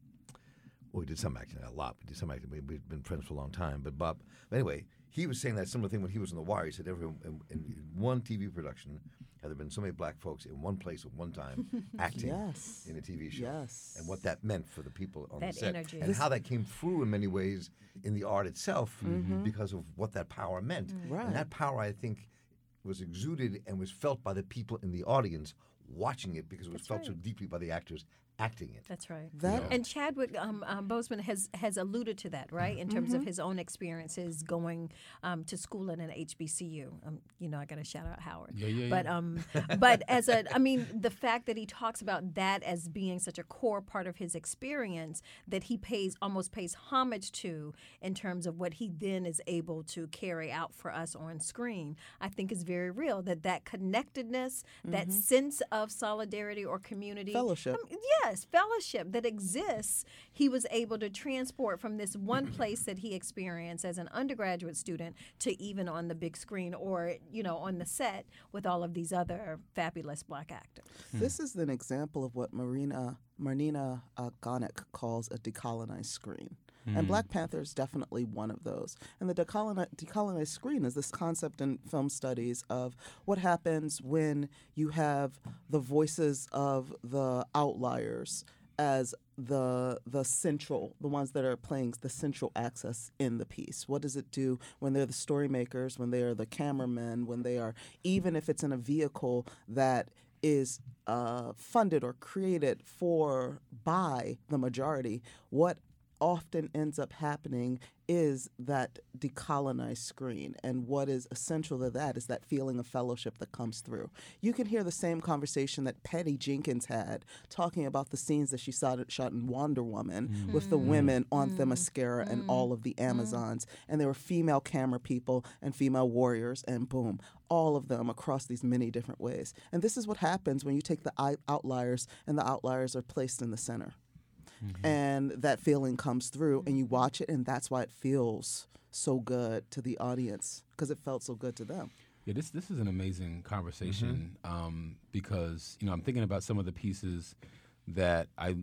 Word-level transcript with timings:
well, 0.92 1.00
we 1.00 1.06
did 1.06 1.18
some 1.18 1.36
acting, 1.36 1.58
a 1.62 1.70
lot. 1.70 1.96
We 2.00 2.06
did 2.08 2.16
some 2.16 2.30
acting. 2.30 2.50
We, 2.50 2.60
we've 2.60 2.88
been 2.88 3.02
friends 3.02 3.26
for 3.26 3.34
a 3.34 3.36
long 3.36 3.50
time. 3.50 3.80
But 3.82 3.98
Bob, 3.98 4.20
anyway, 4.52 4.84
he 5.10 5.26
was 5.26 5.40
saying 5.40 5.56
that 5.56 5.68
similar 5.68 5.88
thing 5.88 6.02
when 6.02 6.10
he 6.10 6.18
was 6.18 6.30
in 6.30 6.36
The 6.36 6.42
Wire. 6.42 6.66
He 6.66 6.72
said, 6.72 6.88
"Every 6.88 7.06
in, 7.06 7.40
in 7.50 7.76
one 7.94 8.20
TV 8.20 8.52
production, 8.52 8.98
had 9.40 9.50
there 9.50 9.56
been 9.56 9.70
so 9.70 9.80
many 9.80 9.92
black 9.92 10.18
folks 10.18 10.44
in 10.46 10.60
one 10.60 10.76
place 10.76 11.04
at 11.04 11.12
one 11.12 11.32
time 11.32 11.66
acting 11.98 12.28
Yes. 12.30 12.86
in 12.88 12.96
a 12.96 13.00
TV 13.00 13.30
show, 13.30 13.44
Yes. 13.44 13.96
and 13.98 14.08
what 14.08 14.22
that 14.22 14.42
meant 14.42 14.68
for 14.68 14.82
the 14.82 14.90
people 14.90 15.28
on 15.30 15.40
That 15.40 15.52
the 15.54 15.58
set, 15.60 15.74
energy. 15.76 16.00
and 16.00 16.14
how 16.14 16.28
that 16.30 16.44
came 16.44 16.64
through 16.64 17.02
in 17.02 17.10
many 17.10 17.26
ways 17.26 17.70
in 18.04 18.14
the 18.14 18.24
art 18.24 18.46
itself 18.46 19.02
because 19.42 19.72
of 19.72 19.84
what 19.96 20.12
that 20.12 20.28
power 20.28 20.60
meant. 20.62 20.92
Right. 21.08 21.26
And 21.26 21.34
that 21.34 21.50
power, 21.50 21.80
I 21.80 21.90
think, 21.92 22.28
was 22.88 23.00
exuded 23.00 23.62
and 23.66 23.78
was 23.78 23.90
felt 23.90 24.22
by 24.24 24.32
the 24.32 24.42
people 24.42 24.78
in 24.82 24.90
the 24.90 25.04
audience 25.04 25.54
watching 25.86 26.34
it 26.36 26.48
because 26.48 26.66
it 26.66 26.72
was 26.72 26.82
That's 26.82 26.88
felt 26.88 27.06
so 27.06 27.12
deeply 27.12 27.46
by 27.46 27.58
the 27.58 27.70
actors 27.70 28.04
acting 28.38 28.70
it. 28.74 28.84
That's 28.88 29.10
right. 29.10 29.30
That 29.40 29.64
And 29.70 29.84
Chadwick 29.84 30.36
um, 30.38 30.64
um, 30.66 30.88
Boseman 30.88 31.20
has 31.20 31.48
has 31.54 31.76
alluded 31.76 32.18
to 32.18 32.30
that, 32.30 32.52
right, 32.52 32.78
in 32.78 32.88
terms 32.88 33.12
of 33.12 33.24
his 33.24 33.40
own 33.40 33.58
experiences 33.58 34.42
going 34.42 34.92
um, 35.22 35.44
to 35.44 35.56
school 35.56 35.90
in 35.90 36.00
an 36.00 36.10
HBCU. 36.10 36.88
Um, 37.06 37.18
you 37.38 37.48
know, 37.48 37.58
I 37.58 37.64
got 37.64 37.78
to 37.78 37.84
shout 37.84 38.06
out 38.06 38.20
Howard. 38.20 38.52
Yeah, 38.54 38.68
yeah, 38.68 38.88
But 38.88 39.06
yeah. 39.06 39.16
um, 39.16 39.44
but 39.78 40.02
as 40.08 40.28
a, 40.28 40.44
I 40.54 40.58
mean, 40.58 40.86
the 40.94 41.10
fact 41.10 41.46
that 41.46 41.56
he 41.56 41.66
talks 41.66 42.00
about 42.00 42.34
that 42.34 42.62
as 42.62 42.88
being 42.88 43.18
such 43.18 43.38
a 43.38 43.42
core 43.44 43.80
part 43.80 44.06
of 44.06 44.16
his 44.16 44.34
experience 44.34 45.22
that 45.46 45.64
he 45.64 45.76
pays 45.76 46.14
almost 46.22 46.52
pays 46.52 46.74
homage 46.74 47.32
to 47.32 47.74
in 48.00 48.14
terms 48.14 48.46
of 48.46 48.58
what 48.58 48.74
he 48.74 48.88
then 48.88 49.26
is 49.26 49.40
able 49.46 49.82
to 49.84 50.06
carry 50.08 50.52
out 50.52 50.74
for 50.74 50.92
us 50.92 51.16
on 51.16 51.40
screen, 51.40 51.96
I 52.20 52.28
think 52.28 52.52
is 52.52 52.62
very 52.62 52.90
real. 52.90 53.22
That 53.22 53.42
that 53.42 53.64
connectedness, 53.64 54.62
that 54.84 55.12
sense 55.12 55.60
of 55.72 55.90
solidarity 55.90 56.64
or 56.64 56.78
community, 56.78 57.32
Fellowship. 57.32 57.76
I 57.82 57.90
mean, 57.90 57.98
yes, 58.28 58.44
fellowship 58.44 59.12
that 59.12 59.26
exists, 59.26 60.04
he 60.32 60.48
was 60.48 60.66
able 60.70 60.98
to 60.98 61.10
transport 61.10 61.80
from 61.80 61.96
this 61.96 62.14
one 62.16 62.46
place 62.56 62.80
that 62.82 62.98
he 62.98 63.14
experienced 63.14 63.84
as 63.84 63.98
an 63.98 64.08
undergraduate 64.12 64.76
student 64.76 65.16
to 65.40 65.60
even 65.62 65.88
on 65.88 66.08
the 66.08 66.14
big 66.14 66.36
screen 66.36 66.74
or, 66.74 67.14
you 67.30 67.42
know, 67.42 67.56
on 67.56 67.78
the 67.78 67.86
set 67.86 68.26
with 68.52 68.66
all 68.66 68.82
of 68.82 68.94
these 68.94 69.12
other 69.12 69.58
fabulous 69.74 70.22
black 70.22 70.52
actors. 70.52 70.84
This 71.12 71.40
is 71.40 71.54
an 71.56 71.70
example 71.70 72.24
of 72.24 72.34
what 72.34 72.52
Marina 72.52 73.18
Marnina 73.40 74.02
uh, 74.16 74.30
Gonek 74.42 74.84
calls 74.92 75.28
a 75.30 75.38
decolonized 75.38 76.06
screen. 76.06 76.56
And 76.96 77.06
Black 77.06 77.28
Panther 77.28 77.60
is 77.60 77.74
definitely 77.74 78.24
one 78.24 78.50
of 78.50 78.64
those. 78.64 78.96
And 79.20 79.28
the 79.28 79.34
decoloni- 79.34 79.94
decolonized 79.96 80.48
screen 80.48 80.84
is 80.84 80.94
this 80.94 81.10
concept 81.10 81.60
in 81.60 81.78
film 81.88 82.08
studies 82.08 82.64
of 82.68 82.96
what 83.24 83.38
happens 83.38 84.00
when 84.02 84.48
you 84.74 84.88
have 84.88 85.38
the 85.68 85.78
voices 85.78 86.48
of 86.52 86.94
the 87.02 87.46
outliers 87.54 88.44
as 88.78 89.14
the 89.36 89.98
the 90.06 90.24
central 90.24 90.94
the 91.00 91.08
ones 91.08 91.32
that 91.32 91.44
are 91.44 91.56
playing 91.56 91.92
the 92.00 92.08
central 92.08 92.52
axis 92.54 93.10
in 93.18 93.38
the 93.38 93.46
piece 93.46 93.88
what 93.88 94.02
does 94.02 94.16
it 94.16 94.30
do 94.30 94.58
when 94.78 94.92
they're 94.92 95.06
the 95.06 95.12
story 95.12 95.48
makers 95.48 95.98
when 95.98 96.10
they 96.10 96.22
are 96.22 96.34
the 96.34 96.46
cameramen 96.46 97.26
when 97.26 97.42
they 97.42 97.58
are 97.58 97.74
even 98.04 98.36
if 98.36 98.48
it's 98.48 98.62
in 98.62 98.72
a 98.72 98.76
vehicle 98.76 99.46
that 99.66 100.08
is 100.42 100.80
uh, 101.08 101.52
funded 101.56 102.04
or 102.04 102.12
created 102.14 102.80
for 102.84 103.60
by 103.84 104.38
the 104.48 104.58
majority 104.58 105.22
what 105.50 105.78
often 106.20 106.70
ends 106.74 106.98
up 106.98 107.12
happening 107.12 107.78
is 108.08 108.48
that 108.58 108.98
decolonized 109.18 109.98
screen. 109.98 110.56
And 110.64 110.86
what 110.86 111.10
is 111.10 111.28
essential 111.30 111.78
to 111.80 111.90
that 111.90 112.16
is 112.16 112.26
that 112.26 112.44
feeling 112.46 112.78
of 112.78 112.86
fellowship 112.86 113.36
that 113.38 113.52
comes 113.52 113.80
through. 113.80 114.10
You 114.40 114.54
can 114.54 114.66
hear 114.66 114.82
the 114.82 114.90
same 114.90 115.20
conversation 115.20 115.84
that 115.84 116.02
Patty 116.04 116.38
Jenkins 116.38 116.86
had 116.86 117.26
talking 117.50 117.84
about 117.84 118.08
the 118.10 118.16
scenes 118.16 118.50
that 118.50 118.60
she 118.60 118.72
shot, 118.72 118.98
shot 119.12 119.32
in 119.32 119.46
Wonder 119.46 119.82
Woman 119.82 120.28
mm. 120.28 120.52
with 120.52 120.70
the 120.70 120.78
mm. 120.78 120.86
women 120.86 121.26
on 121.30 121.50
mm. 121.50 121.56
Themyscira 121.56 122.28
and 122.30 122.48
all 122.48 122.72
of 122.72 122.82
the 122.82 122.98
Amazons. 122.98 123.66
And 123.88 124.00
there 124.00 124.08
were 124.08 124.14
female 124.14 124.60
camera 124.60 124.98
people 124.98 125.44
and 125.60 125.76
female 125.76 126.08
warriors, 126.08 126.64
and 126.66 126.88
boom, 126.88 127.20
all 127.50 127.76
of 127.76 127.88
them 127.88 128.08
across 128.08 128.46
these 128.46 128.64
many 128.64 128.90
different 128.90 129.20
ways. 129.20 129.52
And 129.70 129.82
this 129.82 129.98
is 129.98 130.06
what 130.06 130.18
happens 130.18 130.64
when 130.64 130.74
you 130.74 130.82
take 130.82 131.02
the 131.02 131.12
outliers 131.48 132.06
and 132.26 132.38
the 132.38 132.48
outliers 132.48 132.96
are 132.96 133.02
placed 133.02 133.42
in 133.42 133.50
the 133.50 133.56
center 133.58 133.94
Mm-hmm. 134.64 134.86
and 134.86 135.30
that 135.30 135.60
feeling 135.60 135.96
comes 135.96 136.30
through 136.30 136.64
and 136.66 136.76
you 136.76 136.84
mm-hmm. 136.84 136.94
watch 136.94 137.20
it 137.20 137.28
and 137.28 137.44
that's 137.44 137.70
why 137.70 137.82
it 137.82 137.92
feels 137.92 138.66
so 138.90 139.20
good 139.20 139.70
to 139.70 139.80
the 139.80 139.96
audience 139.98 140.64
because 140.72 140.90
it 140.90 140.98
felt 140.98 141.22
so 141.22 141.34
good 141.34 141.56
to 141.56 141.64
them. 141.64 141.90
Yeah, 142.24 142.34
this 142.34 142.50
this 142.50 142.70
is 142.70 142.78
an 142.78 142.88
amazing 142.88 143.42
conversation 143.42 144.36
mm-hmm. 144.44 144.54
um, 144.54 144.96
because 145.12 145.76
you 145.80 145.86
know 145.86 145.92
I'm 145.92 146.02
thinking 146.02 146.22
about 146.22 146.42
some 146.42 146.58
of 146.58 146.66
the 146.66 146.72
pieces 146.72 147.34
that 147.88 148.28
I 148.36 148.56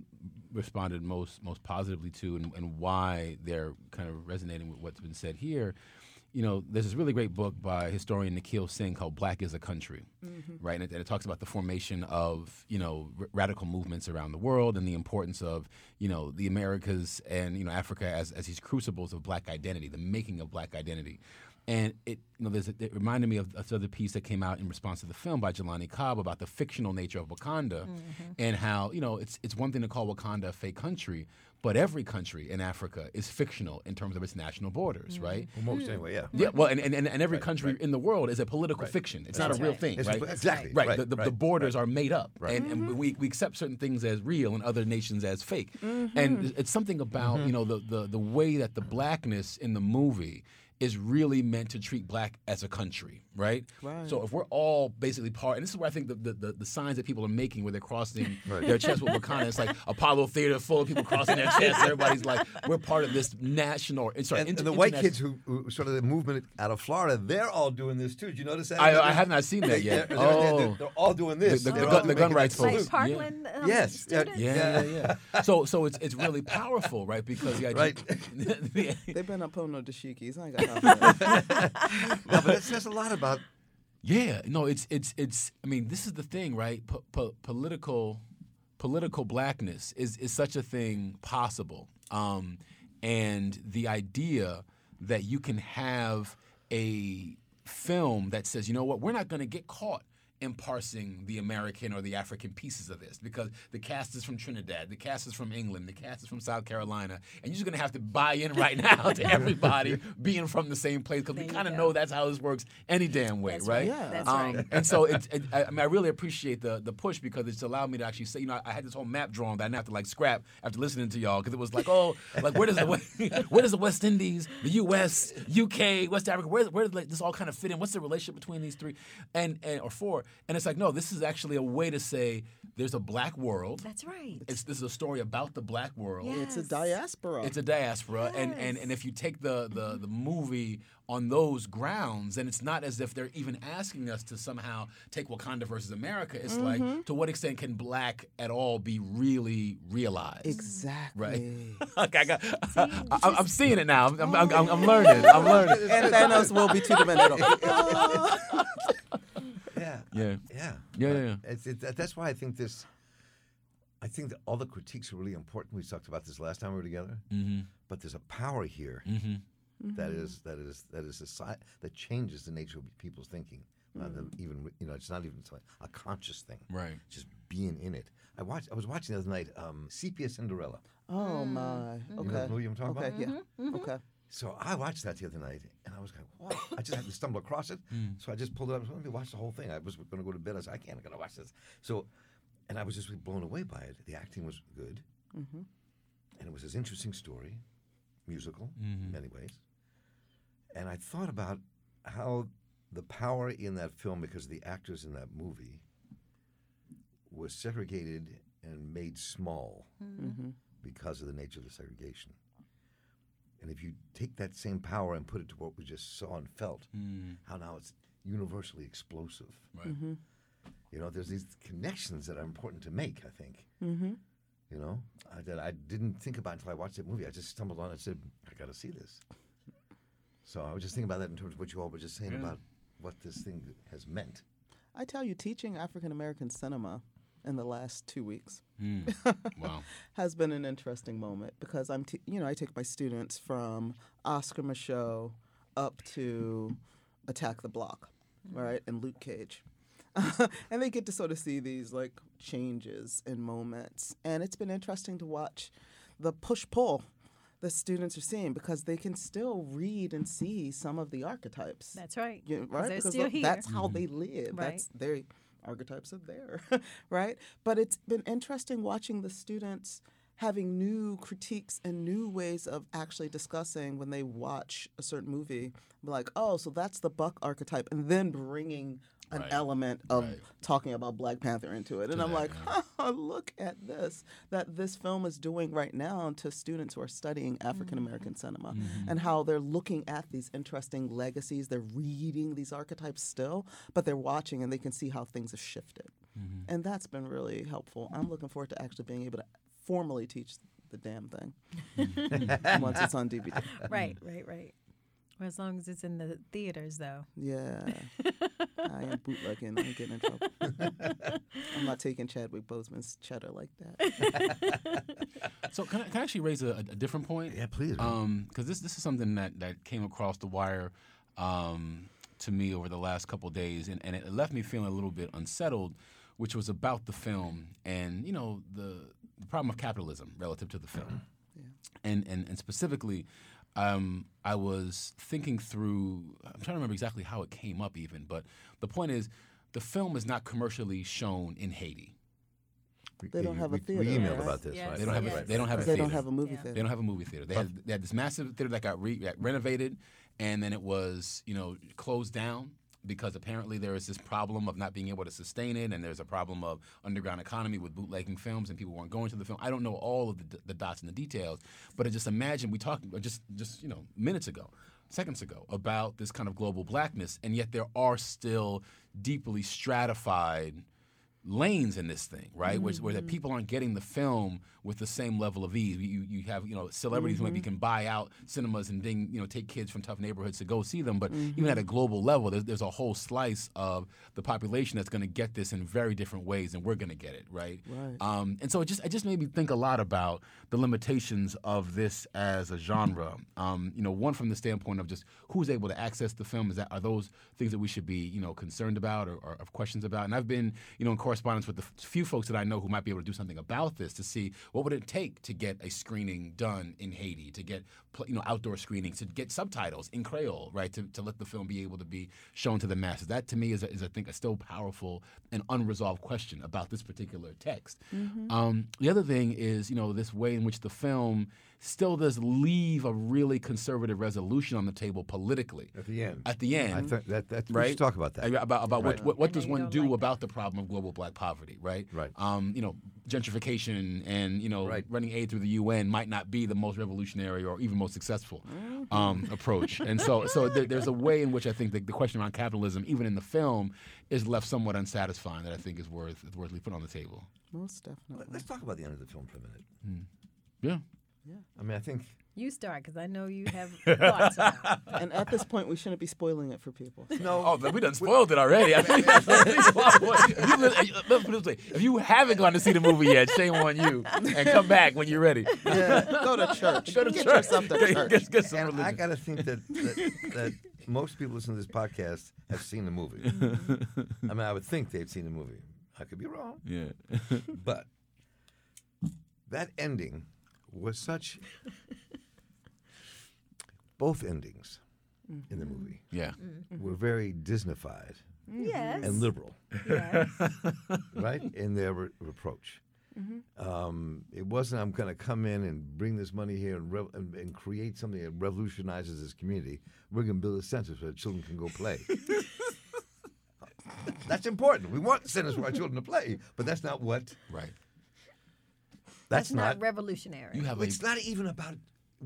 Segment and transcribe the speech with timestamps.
[0.54, 5.14] responded most most positively to and, and why they're kind of resonating with what's been
[5.14, 5.74] said here.
[6.36, 9.60] You know, there's this really great book by historian Nikhil Singh called "Black is a
[9.60, 10.58] Country," mm-hmm.
[10.60, 10.74] right?
[10.74, 14.34] And it, and it talks about the formation of you know r- radical movements around
[14.34, 18.34] the world and the importance of you know the Americas and you know Africa as
[18.34, 21.22] as these crucibles of Black identity, the making of Black identity.
[21.68, 24.44] And it, you know, there's a, it reminded me of this other piece that came
[24.44, 27.86] out in response to the film by Jelani Cobb about the fictional nature of Wakanda,
[27.86, 28.34] mm-hmm.
[28.38, 31.26] and how you know it's it's one thing to call Wakanda a fake country,
[31.64, 35.24] but every country in Africa is fictional in terms of its national borders, mm-hmm.
[35.24, 35.50] right?
[35.56, 36.28] Well, most anyway, yeah.
[36.32, 39.26] Yeah, well, and, and, and every country in the world is a political fiction.
[39.28, 40.30] It's not That's a real thing, It's- right?
[40.30, 40.72] Exactly.
[40.74, 40.96] Right.
[40.96, 41.82] the, the, the right, borders right.
[41.82, 42.96] are made up, and, and mm-hmm.
[42.96, 45.70] we, we accept certain things as real and other nations as fake.
[45.82, 49.82] And it's something about you know the, the the way that the blackness in the
[49.82, 50.44] movie
[50.80, 53.64] is really meant to treat black as a country, right?
[53.82, 54.10] Right.
[54.10, 56.52] So if we're all basically part, and this is where I think the, the, the,
[56.54, 59.74] the signs that people are making where they're crossing their chest with Wakanda, it's like
[59.88, 61.82] Apollo Theater full of people crossing their chests.
[61.82, 64.12] Everybody's like, we're part of this national.
[64.24, 66.82] Sorry, And, inter- and the white kids who, who sort of the movement out of
[66.82, 68.28] Florida, they're all doing this too.
[68.28, 68.82] Did you notice that?
[68.82, 70.10] I, I have not seen that yet.
[70.10, 70.76] They're, they're- they're- oh.
[70.78, 71.64] they're all doing this.
[71.64, 72.74] The- the They're gun- the gun rights folks.
[72.74, 72.90] Like salute.
[72.90, 74.40] Parkland um, Yes, yeah, students.
[74.40, 75.42] Yeah, yeah, yeah.
[75.42, 77.24] So, so it's it's really powerful, right?
[77.26, 78.04] Because the idea, Right.
[79.08, 80.38] They've been up pulling no dashikis.
[80.38, 80.65] I ain't got time for that.
[82.32, 83.40] No, but it says a lot about
[84.08, 85.52] yeah, no, it's it's it's.
[85.64, 86.84] I mean, this is the thing, right?
[86.86, 88.22] Po- political
[88.78, 92.60] political blackness is is such a thing possible, um,
[93.02, 94.64] and the idea
[95.02, 96.38] that you can have
[96.72, 100.04] a film that says, you know what, we're not going to get caught
[100.46, 104.38] in parsing the American or the African pieces of this because the cast is from
[104.38, 107.66] Trinidad, the cast is from England, the cast is from South Carolina, and you're just
[107.66, 111.22] going to have to buy in right now to everybody being from the same place
[111.24, 113.90] because we kind of know that's how this works any damn way, That's right?
[113.90, 113.98] right.
[114.00, 114.10] Yeah.
[114.10, 114.66] That's Um, right.
[114.72, 117.64] and so it's, it, I, I mean, I really appreciate the the push because it's
[117.64, 119.68] allowed me to actually say, you know, I had this whole map drawn that I
[119.68, 122.58] didn't have to like scrap after listening to y'all because it was like, oh, like
[122.58, 126.66] where does the West- where does the West Indies, the U.S., UK, West Africa, where
[126.66, 127.80] where does like, this all kind of fit in?
[127.80, 128.96] What's the relationship between these three,
[129.34, 130.26] and and or four?
[130.48, 132.44] And it's like, no, this is actually a way to say
[132.78, 133.80] there's a black world.
[133.80, 134.40] That's right.
[134.48, 136.28] It's this is a story about the black world.
[136.28, 136.44] Yeah.
[136.44, 137.44] It's a diaspora.
[137.46, 138.36] It's a diaspora, Yes.
[138.38, 142.62] and, and and if you take the, the the movie on those grounds, then it's
[142.64, 146.38] not as if they're even asking us to somehow take Wakanda versus America.
[146.44, 146.84] It's Mm-hmm.
[146.84, 150.46] like, to what extent can black at all be really realized?
[150.48, 151.76] exactly.
[151.98, 152.44] Okay, I got,
[152.76, 152.90] I,
[153.24, 154.08] I, am seeing it now.
[154.08, 155.26] I'm, I'm, I'm, I'm learning.
[155.26, 155.78] I'm learning.
[155.90, 157.38] and Thanos will be two dimensional.
[159.86, 160.36] yeah, Yeah.
[160.54, 161.36] yeah, Yeah, yeah, yeah.
[161.52, 162.86] It's, it, that's why I think this.
[164.02, 165.76] I think that all the critiques are really important.
[165.76, 167.18] We talked about this last time we were together.
[167.34, 167.62] Mm-hmm.
[167.90, 169.36] But there's a power here Mm-hmm.
[169.96, 173.64] that is that is that is a si- that changes the nature of people's thinking.
[173.94, 175.42] Not the- even you know, it's not even
[175.82, 176.60] a conscious thing.
[176.70, 176.98] Right.
[177.10, 178.08] Just being in it.
[178.38, 178.70] I watched.
[178.72, 179.48] I was watching the other night.
[179.56, 180.80] Um, Sepia Cinderella.
[181.10, 181.96] Oh my.
[182.10, 182.32] You know Okay.
[182.32, 183.08] the movie I'm talking Okay.
[183.08, 183.20] about?
[183.60, 183.70] Yeah.
[183.80, 183.98] Okay.
[184.30, 187.06] So I watched that the other night, and I was like, "Wow!" I just had
[187.06, 187.80] to stumble across it,
[188.18, 188.84] so I just pulled it up.
[188.90, 189.72] Let me watch the whole thing.
[189.72, 190.56] I was going to go to bed.
[190.58, 190.98] I said, "I can't.
[190.98, 192.06] I'm going to watch this." So,
[192.68, 193.98] and I was just blown away by it.
[194.06, 195.02] The acting was good,
[195.38, 195.62] Mm-hmm.
[196.40, 197.60] and it was this interesting story,
[198.28, 199.06] musical Mm-hmm.
[199.06, 199.60] in many ways.
[200.76, 201.60] And I thought about
[202.04, 202.48] how
[202.92, 205.80] the power in that film, because the actors in that movie
[207.32, 210.50] was segregated and made small Mm-hmm.
[210.84, 212.34] because of the nature of the segregation.
[213.62, 216.38] And if you take that same power and put it to what we just saw
[216.38, 219.58] and felt, Mm, how now it's universally explosive.
[219.78, 219.88] right.
[219.88, 220.14] Mm-hmm.
[220.92, 223.66] You know, there's these connections that are important to make, I think.
[223.84, 224.14] Mm-hmm.
[224.72, 225.00] You know,
[225.36, 227.26] I, that I didn't think about until I watched that movie.
[227.26, 228.18] I just stumbled on it and said,
[228.50, 229.20] I got to see this.
[230.44, 232.16] So I was just thinking about that in terms of what you all were just
[232.18, 232.40] saying Yeah.
[232.40, 232.60] about
[233.02, 234.44] what this thing has meant.
[234.96, 237.02] I tell you, teaching African American cinema
[237.46, 239.14] in the last two weeks Mm.
[239.62, 239.84] Wow.
[240.14, 243.94] has been an interesting moment because I'm, t- you know, I take my students from
[244.26, 245.32] Oscar Micheaux
[245.78, 246.76] up to
[247.28, 248.10] Attack the Block,
[248.52, 249.64] right, and Luke Cage.
[250.70, 254.16] and they get to sort of see these like changes in moments.
[254.26, 255.72] And it's been interesting to watch
[256.20, 257.04] the push pull
[257.62, 261.94] the students are seeing because they can still read and see some of the archetypes.
[261.94, 262.44] That's right.
[262.46, 262.88] Yeah, 'Cause right?
[262.90, 263.42] They're because still look, here.
[263.42, 264.50] that's how they live.
[264.54, 264.72] Right.
[264.72, 265.22] That's their
[265.66, 266.62] archetypes are there,
[267.10, 267.38] right?
[267.64, 270.02] But it's been interesting watching the students
[270.38, 275.72] having new critiques and new ways of actually discussing when they watch a certain movie.
[276.04, 279.00] Like, oh, so that's the Buck archetype, and then bringing
[279.32, 279.54] an Right.
[279.54, 280.40] element of Right.
[280.62, 282.12] talking about Black Panther into it.
[282.12, 282.50] And I'm that,
[283.00, 287.08] like, look at this that this film is doing right now to students who are
[287.08, 288.48] studying African American mm-hmm.
[288.48, 289.10] cinema mm-hmm.
[289.10, 291.68] and how they're looking at these interesting legacies.
[291.68, 295.60] They're reading these archetypes still, but they're watching and they can see how things have
[295.60, 296.08] shifted.
[296.38, 296.74] Mm-hmm.
[296.74, 298.10] And that's been really helpful.
[298.14, 299.46] I'm looking forward to actually being able to
[299.86, 300.56] formally teach
[300.90, 301.54] the damn thing
[302.82, 303.62] once it's on DVD.
[303.90, 304.74] Right, right, right.
[305.40, 307.26] Well, as long as it's in the theaters, though.
[307.36, 307.86] Yeah.
[308.78, 309.78] I am bootlegging.
[309.78, 310.48] I'm getting in trouble.
[311.78, 315.04] I'm not taking Chadwick Boseman's cheddar like that.
[315.72, 317.54] So can I, can I actually raise a, a different point?
[317.54, 317.98] Yeah, please.
[318.00, 320.94] Um, because this this is something that that came across the wire
[321.38, 324.92] um, to me over the last couple days, and, and it left me feeling a
[324.92, 325.94] little bit unsettled,
[326.38, 330.78] which was about the film and you know the, the problem of capitalism relative to
[330.78, 331.22] the film,
[332.06, 333.26] and, and and specifically.
[333.76, 336.36] Um, I was thinking through.
[336.46, 338.24] I'm trying to remember exactly how it came up, even.
[338.28, 338.46] But
[338.80, 339.30] the point is,
[339.74, 342.14] the film is not commercially shown in Haiti.
[343.32, 344.40] They don't have a theater, We emailed right?
[344.42, 344.90] about this, Yes.
[344.90, 345.00] right?
[345.00, 345.24] They don't have.
[345.24, 345.44] Yes.
[345.44, 346.02] A, they don't have a They theater.
[346.04, 346.62] don't have a movie Yeah.
[346.62, 346.74] theater.
[346.76, 347.46] They don't have a movie theater.
[347.46, 349.98] They had, they had this massive theater that got, re, got renovated,
[350.40, 352.72] and then it was you know closed down
[353.06, 356.20] because apparently there is this problem of not being able to sustain it, and there's
[356.20, 359.60] a problem of underground economy with bootlegging films, and people weren't going to the film.
[359.62, 361.60] I don't know all of the, the dots and the details,
[361.96, 364.70] but I just imagine we talked uh, just just you know minutes ago.
[365.10, 368.84] Seconds ago, about this kind of global blackness, and yet there are still
[369.22, 370.82] deeply stratified
[371.46, 372.80] lanes in this thing, right?
[372.82, 375.98] Where, where that people aren't getting the film with the same level of ease.
[375.98, 379.40] You, you have you know celebrities who maybe can buy out cinemas and ding, you
[379.40, 382.22] know take kids from tough neighborhoods to go see them, but even at a global
[382.22, 385.86] level, there's, there's a whole slice of the population that's going to get this in
[385.86, 387.80] very different ways, and we're going to get it, right?
[387.88, 388.16] Right.
[388.22, 391.56] Um, and so it just it just made me think a lot about the limitations
[391.64, 393.38] of this as a genre.
[393.58, 396.70] Um, you know, one from the standpoint of just who's able to access the film.
[396.70, 399.56] Is that are those things that we should be you know concerned about or, or
[399.60, 400.26] have questions about?
[400.26, 402.88] And I've been you know in correspondence with the few folks that I know who
[402.88, 405.54] might be able to do something about this to see what would it take to
[405.54, 407.84] get a screening done in Haiti, to get
[408.28, 410.94] you know outdoor screenings, to get subtitles in Creole, right?
[410.94, 413.28] To, to let the film be able to be shown to the masses.
[413.28, 416.90] That to me is, a, is I think a still powerful and unresolved question about
[416.90, 418.00] this particular text.
[418.50, 421.48] Um, the other thing is you know this way in which the film
[421.80, 425.90] still does leave a really conservative resolution on the table politically.
[425.98, 426.42] At the end.
[426.46, 427.90] At the end, I think that, that we right?
[427.90, 428.54] should talk about that.
[428.54, 429.16] About about Right.
[429.18, 430.14] what what, what does one don't do like that.
[430.16, 432.08] about the problem of global black poverty, right?
[432.12, 432.32] Right.
[432.38, 432.96] Um, you know,
[433.30, 435.06] gentrification and you know Right.
[435.10, 438.64] running aid through the UN might not be the most revolutionary or even most successful
[439.12, 440.00] um, approach.
[440.00, 442.54] And so so there, there's a way in which I think the, the question around
[442.54, 443.94] capitalism, even in the film,
[444.30, 447.44] is left somewhat unsatisfying that I think is worth is worth put on the table.
[447.72, 448.46] Most definitely.
[448.52, 449.82] Let's talk about the end of the film for a minute.
[450.82, 450.98] Yeah.
[451.80, 452.24] I mean, I think
[452.56, 454.58] You start because I know you have thoughts.
[454.58, 454.74] on.
[455.08, 457.28] And at this point, we shouldn't be spoiling it for people.
[457.42, 457.64] no.
[457.66, 458.96] Oh, we done spoiled it already.
[458.96, 461.78] I think, if, you, let's put it way.
[461.94, 465.16] if you haven't gone to see the movie yet, shame on you, and come back
[465.16, 465.66] when you're ready.
[465.86, 467.14] Yeah, go to church.
[467.14, 467.56] Go to Get church.
[467.66, 468.30] yourself to church.
[468.30, 470.74] get- get some And I got to think that, that that
[471.08, 473.42] most people listening to this podcast have seen the movie.
[473.46, 475.78] I mean, I would think they've seen the movie.
[476.20, 477.10] I could be wrong, Yeah.
[477.84, 478.06] but
[479.70, 480.44] that ending
[480.96, 481.60] was such.
[484.18, 485.00] Both endings
[485.70, 485.94] in the mm-hmm.
[485.94, 486.52] movie Yeah.
[486.52, 487.04] Mm-hmm.
[487.04, 488.36] were very Disneyfied
[488.72, 489.24] yes.
[489.24, 489.76] and liberal,
[490.10, 490.48] yes.
[491.36, 493.02] right, in their re- reproach.
[493.40, 493.88] Mm-hmm.
[493.88, 497.28] Um, it wasn't I'm going to come in and bring this money here and, rev-
[497.34, 500.00] and, and create something that revolutionizes this community.
[500.32, 502.20] We're going to build a center so that children can go play.
[504.48, 505.12] that's important.
[505.12, 507.54] We want centers for our children to play, but that's not what.
[507.70, 507.92] Right.
[509.56, 510.76] That's, That's not, revolutionary.
[510.78, 511.96] You have It's a not even about